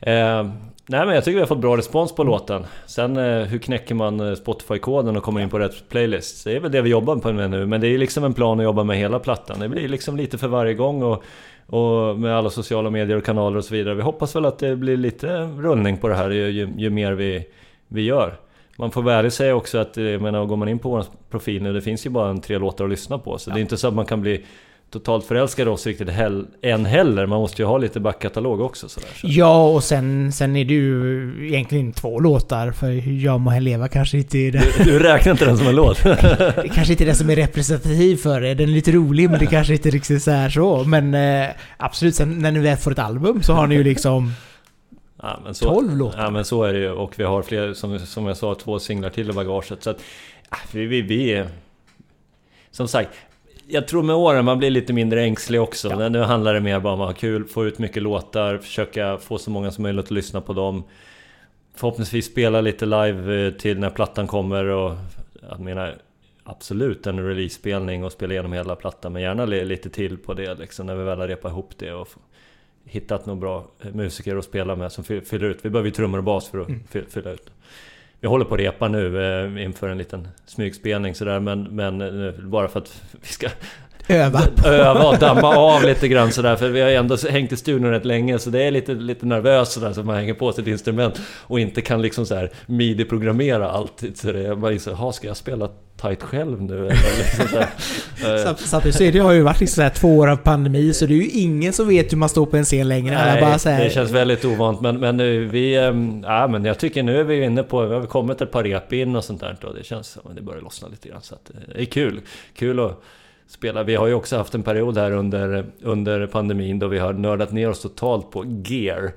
Eh, 0.00 0.48
nej 0.86 1.06
men 1.06 1.14
jag 1.14 1.24
tycker 1.24 1.34
vi 1.34 1.40
har 1.40 1.46
fått 1.46 1.58
bra 1.58 1.76
respons 1.76 2.14
på 2.14 2.24
låten. 2.24 2.64
Sen 2.86 3.16
eh, 3.16 3.42
hur 3.42 3.58
knäcker 3.58 3.94
man 3.94 4.20
eh, 4.20 4.34
Spotify-koden 4.34 5.16
och 5.16 5.22
kommer 5.22 5.40
in 5.40 5.50
på 5.50 5.58
rätt 5.58 5.88
playlist? 5.88 6.44
Det 6.44 6.56
är 6.56 6.60
väl 6.60 6.72
det 6.72 6.82
vi 6.82 6.90
jobbar 6.90 7.16
på 7.16 7.32
med 7.32 7.50
nu. 7.50 7.66
Men 7.66 7.80
det 7.80 7.88
är 7.88 7.98
liksom 7.98 8.24
en 8.24 8.34
plan 8.34 8.60
att 8.60 8.64
jobba 8.64 8.84
med 8.84 8.96
hela 8.96 9.18
plattan. 9.18 9.60
Det 9.60 9.68
blir 9.68 9.88
liksom 9.88 10.16
lite 10.16 10.38
för 10.38 10.48
varje 10.48 10.74
gång 10.74 11.02
och, 11.02 11.24
och 11.66 12.18
med 12.18 12.36
alla 12.36 12.50
sociala 12.50 12.90
medier 12.90 13.16
och 13.16 13.24
kanaler 13.24 13.56
och 13.56 13.64
så 13.64 13.74
vidare. 13.74 13.94
Vi 13.94 14.02
hoppas 14.02 14.36
väl 14.36 14.44
att 14.44 14.58
det 14.58 14.76
blir 14.76 14.96
lite 14.96 15.28
rullning 15.42 15.98
på 15.98 16.08
det 16.08 16.14
här 16.14 16.30
ju, 16.30 16.50
ju, 16.50 16.68
ju 16.76 16.90
mer 16.90 17.12
vi, 17.12 17.46
vi 17.88 18.02
gör. 18.02 18.34
Man 18.76 18.90
får 18.90 19.02
väl 19.02 19.30
säga 19.30 19.54
också 19.54 19.78
att, 19.78 19.98
eh, 19.98 20.04
jag 20.04 20.22
menar, 20.22 20.44
går 20.44 20.56
man 20.56 20.68
in 20.68 20.78
på 20.78 20.88
vår 20.88 21.04
profil 21.30 21.62
nu, 21.62 21.72
det 21.72 21.82
finns 21.82 22.06
ju 22.06 22.10
bara 22.10 22.30
en 22.30 22.40
tre 22.40 22.58
låtar 22.58 22.84
att 22.84 22.90
lyssna 22.90 23.18
på. 23.18 23.38
Så 23.38 23.50
det 23.50 23.58
är 23.58 23.60
inte 23.60 23.76
så 23.76 23.88
att 23.88 23.94
man 23.94 24.06
kan 24.06 24.20
bli 24.20 24.44
totalt 24.92 25.26
förälskad 25.26 25.68
i 25.68 25.70
oss 25.70 25.86
riktigt 25.86 26.08
hell, 26.08 26.46
än 26.62 26.84
heller. 26.84 27.26
Man 27.26 27.40
måste 27.40 27.62
ju 27.62 27.66
ha 27.66 27.78
lite 27.78 28.00
backkatalog 28.00 28.60
också 28.60 28.88
sådär. 28.88 29.08
Så. 29.14 29.26
Ja, 29.30 29.68
och 29.68 29.84
sen, 29.84 30.32
sen 30.32 30.56
är 30.56 30.64
det 30.64 30.74
ju 30.74 31.46
egentligen 31.48 31.92
två 31.92 32.20
låtar. 32.20 32.70
För 32.72 32.90
Jag 33.24 33.40
må 33.40 33.58
leva 33.58 33.88
kanske 33.88 34.18
inte 34.18 34.38
är 34.38 34.52
det. 34.52 34.62
Du, 34.78 34.84
du 34.84 34.98
räknar 34.98 35.32
inte 35.32 35.44
den 35.44 35.58
som 35.58 35.66
en 35.66 35.74
låt? 35.74 36.02
Det 36.02 36.70
kanske 36.74 36.92
inte 36.92 37.04
är 37.04 37.06
det 37.06 37.14
som 37.14 37.30
är 37.30 37.36
representativ 37.36 38.16
för 38.16 38.40
det. 38.40 38.54
Den 38.54 38.68
är 38.68 38.72
lite 38.72 38.92
rolig 38.92 39.30
men 39.30 39.38
det 39.38 39.46
kanske 39.46 39.72
inte 39.72 39.90
riktigt 39.90 40.22
så 40.22 40.30
här 40.30 40.50
så. 40.50 40.84
Men 40.84 41.14
eh, 41.14 41.48
absolut, 41.76 42.14
sen 42.14 42.38
när 42.38 42.50
ni 42.50 42.58
väl 42.58 42.76
får 42.76 42.90
ett 42.90 42.98
album 42.98 43.42
så 43.42 43.52
har 43.52 43.66
ni 43.66 43.74
ju 43.74 43.84
liksom 43.84 44.32
Ja, 45.22 45.40
men 45.44 45.54
så, 45.54 45.64
12 45.64 45.96
låtar. 45.96 46.22
Ja 46.22 46.30
men 46.30 46.44
så 46.44 46.64
är 46.64 46.72
det 46.72 46.78
ju 46.78 46.90
och 46.90 47.12
vi 47.16 47.24
har 47.24 47.42
fler, 47.42 47.74
som, 47.74 47.98
som 47.98 48.26
jag 48.26 48.36
sa, 48.36 48.54
två 48.54 48.78
singlar 48.78 49.10
till 49.10 49.30
i 49.30 49.32
bagaget. 49.32 49.82
Så 49.82 49.90
att, 49.90 50.02
ja, 50.50 50.56
vi, 50.72 50.86
vi, 50.86 51.02
vi 51.02 51.32
är... 51.32 51.48
Som 52.70 52.88
sagt, 52.88 53.10
jag 53.66 53.88
tror 53.88 54.02
med 54.02 54.16
åren 54.16 54.44
man 54.44 54.58
blir 54.58 54.70
lite 54.70 54.92
mindre 54.92 55.22
ängslig 55.22 55.60
också. 55.60 55.88
Ja. 55.90 56.08
Nu 56.08 56.18
handlar 56.20 56.54
det 56.54 56.60
mer 56.60 56.80
bara 56.80 56.92
om 56.94 57.00
att 57.00 57.06
ha 57.08 57.14
kul, 57.14 57.44
få 57.44 57.66
ut 57.66 57.78
mycket 57.78 58.02
låtar, 58.02 58.58
försöka 58.58 59.18
få 59.18 59.38
så 59.38 59.50
många 59.50 59.70
som 59.70 59.82
möjligt 59.82 60.04
att 60.04 60.10
lyssna 60.10 60.40
på 60.40 60.52
dem. 60.52 60.84
Förhoppningsvis 61.74 62.26
spela 62.26 62.60
lite 62.60 62.86
live 62.86 63.46
eh, 63.46 63.52
till 63.52 63.78
när 63.78 63.90
plattan 63.90 64.26
kommer 64.26 64.64
och... 64.64 64.94
Jag 65.50 65.60
menar, 65.60 65.94
absolut 66.44 67.06
en 67.06 67.26
release-spelning 67.28 68.04
och 68.04 68.12
spela 68.12 68.32
igenom 68.32 68.52
hela 68.52 68.76
plattan. 68.76 69.12
Men 69.12 69.22
gärna 69.22 69.44
li- 69.44 69.64
lite 69.64 69.90
till 69.90 70.18
på 70.18 70.34
det 70.34 70.54
liksom, 70.58 70.86
när 70.86 70.94
vi 70.96 71.04
väl 71.04 71.18
har 71.20 71.28
repat 71.28 71.52
ihop 71.52 71.70
det 71.78 71.92
och 71.92 72.08
hittat 72.84 73.26
några 73.26 73.40
bra 73.40 73.64
eh, 73.80 73.92
musiker 73.94 74.36
att 74.36 74.44
spela 74.44 74.76
med 74.76 74.92
som 74.92 75.04
fy- 75.04 75.20
fyller 75.20 75.46
ut. 75.46 75.58
Vi 75.62 75.70
behöver 75.70 75.88
ju 75.88 75.94
trummor 75.94 76.18
och 76.18 76.24
bas 76.24 76.48
för 76.48 76.58
att 76.60 76.68
Mm. 76.68 76.80
fy- 76.90 77.04
fylla 77.10 77.30
ut. 77.30 77.50
Vi 78.22 78.28
håller 78.28 78.44
på 78.44 78.54
att 78.54 78.60
repa 78.60 78.88
nu 78.88 79.24
eh, 79.24 79.64
inför 79.64 79.88
en 79.88 79.98
liten 79.98 80.28
smygspelning 80.46 81.14
sådär 81.14 81.40
men, 81.40 81.62
men 81.62 82.00
eh, 82.00 82.32
bara 82.32 82.68
för 82.68 82.80
att 82.80 83.02
vi 83.20 83.26
ska 83.26 83.48
öva. 84.12 84.42
öva 84.66 85.08
och 85.08 85.18
damma 85.18 85.56
av 85.56 85.82
lite 85.82 86.08
grann 86.08 86.32
sådär 86.32 86.56
för 86.56 86.68
vi 86.68 86.80
har 86.80 86.88
ju 86.88 86.94
ändå 86.94 87.16
hängt 87.30 87.52
i 87.52 87.56
studion 87.56 87.90
rätt 87.90 88.04
länge 88.04 88.38
så 88.38 88.50
det 88.50 88.62
är 88.62 88.70
lite, 88.70 88.94
lite 88.94 89.26
nervöst 89.26 89.72
sådär 89.72 89.92
så 89.92 90.02
man 90.02 90.16
hänger 90.16 90.34
på 90.34 90.52
sitt 90.52 90.66
instrument 90.66 91.20
och 91.40 91.60
inte 91.60 91.80
kan 91.80 92.02
liksom 92.02 92.26
såhär 92.26 92.50
midi-programmera 92.66 93.70
alltid 93.70 94.18
så 94.18 94.32
det 94.32 94.46
är 94.46 94.54
bara 94.54 94.78
så 94.78 94.90
jaha 94.90 95.12
ska 95.12 95.26
jag 95.26 95.36
spela 95.36 95.68
tight 96.02 96.22
själv 96.22 96.62
nu 96.62 96.74
eller 96.74 97.18
liksom 97.18 97.48
så 97.48 98.54
Samtidigt 98.56 99.00
är 99.00 99.12
det 99.12 99.18
har 99.18 99.32
ju 99.32 99.42
varit 99.42 99.60
liksom 99.60 99.74
så 99.74 99.82
här 99.82 99.90
två 99.90 100.18
år 100.18 100.28
av 100.28 100.36
pandemi 100.36 100.92
så 100.92 101.06
det 101.06 101.14
är 101.14 101.16
ju 101.16 101.28
ingen 101.28 101.72
som 101.72 101.88
vet 101.88 102.12
hur 102.12 102.16
man 102.16 102.28
står 102.28 102.46
på 102.46 102.56
en 102.56 102.64
scen 102.64 102.88
längre. 102.88 103.18
Alla 103.18 103.40
bara 103.40 103.58
så 103.58 103.68
här, 103.68 103.84
det 103.84 103.90
känns 103.90 104.10
väldigt 104.10 104.44
ovant 104.44 104.80
men, 104.80 105.00
men 105.00 105.16
nu, 105.16 105.44
vi... 105.44 105.76
ehm, 105.76 106.24
Ja 106.26 106.48
men 106.48 106.64
jag 106.64 106.78
tycker 106.78 107.02
nu 107.02 107.20
är 107.20 107.24
vi 107.24 107.44
inne 107.44 107.62
på... 107.62 107.86
Vi 107.86 107.94
har 107.94 108.06
kommit 108.06 108.40
ett 108.40 108.50
par 108.50 108.64
rep 108.64 108.92
in 108.92 109.16
och 109.16 109.24
sånt 109.24 109.40
där 109.40 109.56
och 109.62 109.74
det 109.74 109.84
känns 109.84 110.08
som 110.08 110.22
att 110.30 110.36
det 110.36 110.42
börjar 110.42 110.60
lossna 110.60 110.88
lite 110.88 111.08
grann 111.08 111.22
så 111.22 111.34
att 111.34 111.50
eh, 111.50 111.56
det 111.74 111.82
är 111.82 111.84
kul. 111.84 112.20
Kul 112.56 112.80
att 112.80 113.02
spela. 113.52 113.82
Vi 113.82 113.94
har 113.94 114.06
ju 114.06 114.14
också 114.14 114.36
haft 114.36 114.54
en 114.54 114.62
period 114.62 114.98
här 114.98 115.10
under, 115.10 115.66
under 115.80 116.26
pandemin 116.26 116.78
då 116.78 116.86
vi 116.88 116.98
har 116.98 117.12
nördat 117.12 117.52
ner 117.52 117.68
oss 117.68 117.82
totalt 117.82 118.30
på 118.30 118.62
gear. 118.64 119.12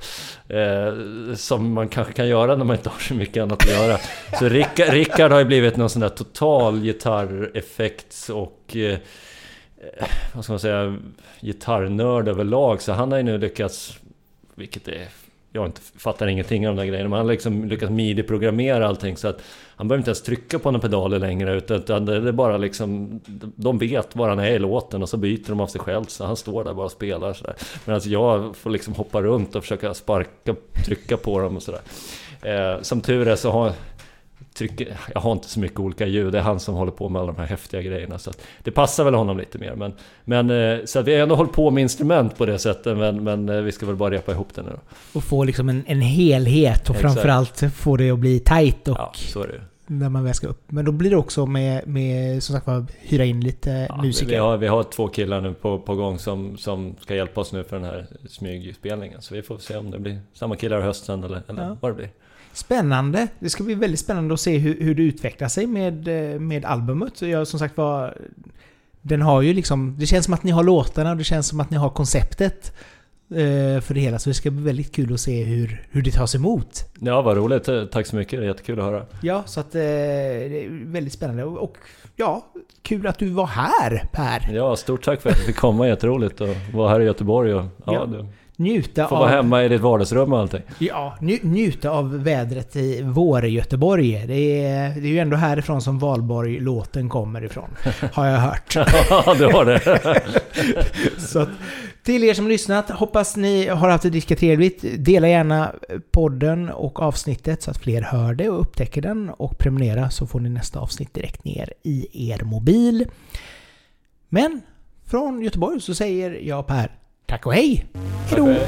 Eh, 0.48 0.94
som 1.36 1.74
man 1.74 1.88
kanske 1.88 2.14
kan 2.14 2.28
göra 2.28 2.56
när 2.56 2.66
man 2.66 2.76
inte 2.76 2.90
har 2.90 3.00
så 3.00 3.14
mycket 3.14 3.44
annat 3.44 3.64
att 3.64 3.72
göra. 3.72 3.98
Så 4.40 4.50
Rickard, 4.50 4.90
Rickard 4.90 5.32
har 5.32 5.40
ju 5.40 5.46
blivit 5.46 5.78
någon 5.78 5.90
sån 5.90 6.00
där 6.00 6.10
total 6.10 6.80
gitarreffekts 6.80 8.30
och... 8.30 8.76
Eh, 8.76 8.92
eh, 8.92 10.08
vad 10.34 10.44
ska 10.44 10.54
man 10.54 10.60
säga, 10.60 10.98
gitarrnörd 11.42 12.28
överlag. 12.28 12.82
Så 12.82 12.94
han 12.94 13.12
har 13.12 13.18
ju 13.18 13.24
nu 13.24 13.38
lyckats, 13.38 14.00
vilket 14.56 14.88
är, 14.88 15.08
jag 15.56 15.66
inte, 15.66 15.82
fattar 15.98 16.28
ingenting 16.28 16.68
av 16.68 16.76
de 16.76 16.82
där 16.82 16.88
grejerna, 16.88 17.10
men 17.10 17.18
han 17.18 17.26
har 17.26 17.34
liksom 17.34 17.66
lyckats 17.66 17.92
midi-programmera 17.92 18.88
allting 18.88 19.18
så 19.18 19.28
att 19.28 19.42
han 19.76 19.88
behöver 19.88 20.00
inte 20.00 20.10
ens 20.10 20.22
trycka 20.22 20.60
på 20.60 20.72
några 20.72 20.82
pedaler 20.82 21.20
längre 21.20 21.56
utan, 21.56 22.06
det 22.06 22.16
är 22.16 22.32
bara 22.32 22.58
liksom, 22.58 23.22
de 23.56 23.78
vet 23.78 24.16
var 24.16 24.30
han 24.30 24.40
är 24.40 24.52
i 24.52 24.60
låten 24.60 25.02
och 25.02 25.10
så 25.10 25.18
byter 25.18 25.48
de 25.48 25.60
av 25.60 25.68
sig 25.68 25.82
själv 25.82 26.06
så 26.06 26.26
han 26.26 26.36
står 26.36 26.64
där 26.64 26.74
bara 26.74 26.86
och 26.86 26.92
spelar 26.92 27.34
sådär. 27.34 27.56
Medan 27.86 28.02
jag 28.06 28.56
får 28.56 28.70
liksom 28.70 28.94
hoppa 28.94 29.22
runt 29.22 29.56
och 29.56 29.64
försöka 29.64 29.94
sparka, 29.94 30.56
trycka 30.86 31.18
på 31.18 31.40
dem 31.40 31.56
och 31.56 31.64
sådär. 31.64 31.82
Eh, 32.42 32.82
som 32.82 33.02
tur 33.02 33.28
är 33.28 33.36
så 33.36 33.52
har 33.52 33.72
trycker, 34.58 34.98
jag 35.14 35.22
har 35.22 35.32
inte 35.32 35.50
så 35.50 35.60
mycket 35.60 35.80
olika 35.80 36.06
ljud, 36.08 36.32
det 36.34 36.38
är 36.38 36.42
han 36.44 36.60
som 36.60 36.76
håller 36.76 36.92
på 36.92 37.10
med 37.10 37.22
alla 37.22 37.32
de 37.32 37.40
här 37.42 37.48
häftiga 37.48 37.82
grejerna. 37.82 38.20
Så 38.20 38.32
det 38.64 38.72
passar 38.72 39.04
väl 39.04 39.14
honom 39.14 39.38
lite 39.38 39.58
mer. 39.58 39.76
Men, 39.76 39.94
men, 40.26 40.50
eh, 40.50 40.86
så 40.86 41.00
att 41.00 41.08
vi 41.08 41.14
har 41.16 41.22
ändå 41.24 41.36
hållit 41.36 41.54
på 41.54 41.72
med 41.72 41.82
instrument 41.82 42.38
på 42.38 42.46
det 42.46 42.60
sättet, 42.60 42.98
men, 42.98 43.24
men 43.24 43.50
eh, 43.50 43.62
vi 43.62 43.72
ska 43.72 43.86
väl 43.86 43.96
bara 43.96 44.12
repa 44.12 44.32
ihop 44.32 44.48
det 44.56 44.62
nu 44.62 44.70
då. 44.70 44.80
och 45.20 45.24
få 45.24 45.44
liksom 45.44 45.70
en, 45.70 45.84
en 45.88 46.02
helhet 46.02 46.90
och 46.90 46.96
Exakt. 46.96 47.02
framförallt 47.14 47.64
få 47.76 47.98
det 47.98 48.12
att 48.12 48.20
bli 48.20 48.40
tight 48.40 48.88
och 48.88 48.96
Ja, 49.00 49.12
så 49.16 49.44
är 49.44 49.48
det 49.48 49.62
när 49.88 50.10
man 50.10 50.24
väl 50.24 50.34
ska 50.34 50.48
upp. 50.48 50.64
Men 50.68 50.86
då 50.86 50.92
blir 50.92 51.10
det 51.10 51.18
också 51.18 51.46
med, 51.46 51.88
med 51.88 52.44
som 52.44 52.56
sagt 52.56 52.68
var, 52.68 52.86
hyra 53.02 53.26
in 53.26 53.42
lite 53.42 53.86
Ja, 53.90 54.02
musiker. 54.02 54.32
vi, 54.32 54.36
har, 54.38 54.58
vi 54.58 54.68
har 54.68 54.84
två 54.84 55.08
killar 55.08 55.42
nu 55.42 55.54
på, 55.54 55.80
på 55.80 55.96
gång 55.96 56.20
som, 56.20 56.58
som 56.58 56.96
ska 57.02 57.16
hjälpa 57.16 57.42
oss 57.42 57.54
nu 57.54 57.64
för 57.64 57.76
den 57.76 57.86
här 57.86 58.06
smygspelningen. 58.30 59.22
Så 59.22 59.36
vi 59.36 59.42
får 59.42 59.58
se 59.58 59.78
om 59.78 59.92
det 59.92 60.00
blir 60.00 60.20
samma 60.34 60.56
killar 60.56 60.80
i 60.80 60.82
hösten 60.82 61.24
eller, 61.24 61.42
eller 61.48 61.64
Ja. 61.64 61.78
vad 61.82 61.92
det 61.92 61.96
blir. 61.96 62.10
Spännande! 62.56 63.28
Det 63.40 63.50
ska 63.50 63.64
bli 63.64 63.76
väldigt 63.76 64.00
spännande 64.00 64.34
att 64.34 64.40
se 64.40 64.58
hur, 64.58 64.80
hur 64.80 64.96
det 64.96 65.04
utvecklar 65.04 65.48
sig 65.48 65.68
med, 65.68 66.08
eh, 66.34 66.40
med 66.40 66.66
albumet. 66.66 67.22
Jag 67.22 67.48
som 67.48 67.60
sagt 67.60 67.78
var... 67.78 68.18
Den 69.02 69.22
har 69.22 69.42
ju 69.42 69.54
liksom... 69.54 69.96
Det 70.00 70.06
känns 70.06 70.26
som 70.26 70.34
att 70.34 70.44
ni 70.44 70.52
har 70.52 70.64
låtarna 70.64 71.12
och 71.12 71.18
det 71.18 71.24
känns 71.24 71.48
som 71.48 71.60
att 71.60 71.70
ni 71.70 71.78
har 71.78 71.90
konceptet 71.90 72.74
eh, 73.30 73.82
för 73.82 73.94
det 73.94 74.00
hela. 74.00 74.20
Så 74.20 74.30
det 74.30 74.34
ska 74.34 74.52
bli 74.52 74.64
väldigt 74.64 74.96
kul 74.96 75.14
att 75.14 75.20
se 75.20 75.44
hur, 75.44 75.86
hur 75.92 76.02
det 76.02 76.12
tas 76.12 76.36
emot. 76.36 76.86
Ja, 77.00 77.22
vad 77.22 77.38
roligt. 77.38 77.70
Tack 77.92 78.08
så 78.08 78.16
mycket. 78.16 78.40
Det 78.40 78.46
är 78.46 78.48
jättekul 78.48 78.80
att 78.80 78.86
höra. 78.86 79.06
Ja, 79.22 79.44
så 79.46 79.60
att 79.60 79.76
eh, 79.76 79.82
det 79.82 80.66
är 80.66 80.70
väldigt 80.86 81.14
spännande. 81.14 81.44
Och, 81.44 81.78
ja, 82.16 82.46
kul 82.82 83.08
att 83.08 83.20
du 83.20 83.30
var 83.30 83.48
här 83.48 84.10
Per! 84.12 84.54
Ja, 84.54 84.76
stort 84.76 85.04
tack 85.04 85.22
för 85.22 85.30
att 85.30 85.38
jag 85.38 85.46
fick 85.46 85.56
komma. 85.56 85.88
Jätteroligt 85.88 86.42
att 86.42 86.74
vara 86.74 86.90
här 86.90 87.00
i 87.00 87.04
Göteborg 87.06 87.54
och 87.54 87.66
ja, 87.86 88.08
Ja. 88.12 88.26
Njuta 88.58 89.08
får 89.08 89.16
av... 89.16 89.22
vara 89.22 89.32
hemma 89.32 89.64
i 89.64 89.70
ditt 89.70 89.82
vardagsrum 89.82 90.34
och 90.34 90.40
allting. 90.40 90.62
Ja, 90.80 91.18
nj, 91.22 91.40
njuta 91.44 91.90
av 91.90 92.24
vädret 92.24 92.76
i 92.76 93.02
Vår-Göteborg. 93.02 94.24
Det 94.28 94.66
är, 94.66 94.90
det 94.90 95.08
är 95.08 95.12
ju 95.12 95.20
ändå 95.20 95.38
härifrån 95.38 95.82
som 95.82 96.00
Valborg-låten 96.00 97.10
kommer 97.10 97.44
ifrån. 97.44 97.70
Har 98.14 98.26
jag 98.26 98.40
hört. 98.40 98.76
Ja, 99.10 99.36
du 99.38 99.46
har 99.46 99.66
det. 99.66 100.22
Så 101.18 101.40
att, 101.40 101.50
till 102.04 102.24
er 102.24 102.34
som 102.34 102.48
lyssnat, 102.48 102.90
hoppas 102.90 103.36
ni 103.36 103.68
har 103.68 103.90
haft 103.90 104.04
det 104.04 104.10
lika 104.10 104.36
trevligt. 104.36 104.86
Dela 104.98 105.28
gärna 105.28 105.72
podden 106.12 106.70
och 106.70 107.00
avsnittet 107.00 107.64
så 107.64 107.72
att 107.72 107.78
fler 107.78 108.02
hör 108.02 108.34
det 108.34 108.50
och 108.50 108.62
upptäcker 108.62 109.02
den. 109.02 109.30
Och 109.30 109.58
prenumerera 109.58 110.10
så 110.10 110.28
får 110.28 110.40
ni 110.40 110.50
nästa 110.50 110.80
avsnitt 110.80 111.14
direkt 111.14 111.46
ner 111.46 111.74
i 111.84 112.30
er 112.32 112.44
mobil. 112.44 113.06
Men 114.30 114.62
från 115.06 115.42
Göteborg 115.42 115.82
så 115.82 115.96
säger 115.96 116.40
jag 116.42 116.68
Per, 116.68 116.92
tack 117.26 117.46
och 117.46 117.54
hej! 117.54 117.86
Tack 118.30 118.30
Hejdå! 118.30 118.46
och 118.46 118.54
hej. 118.54 118.68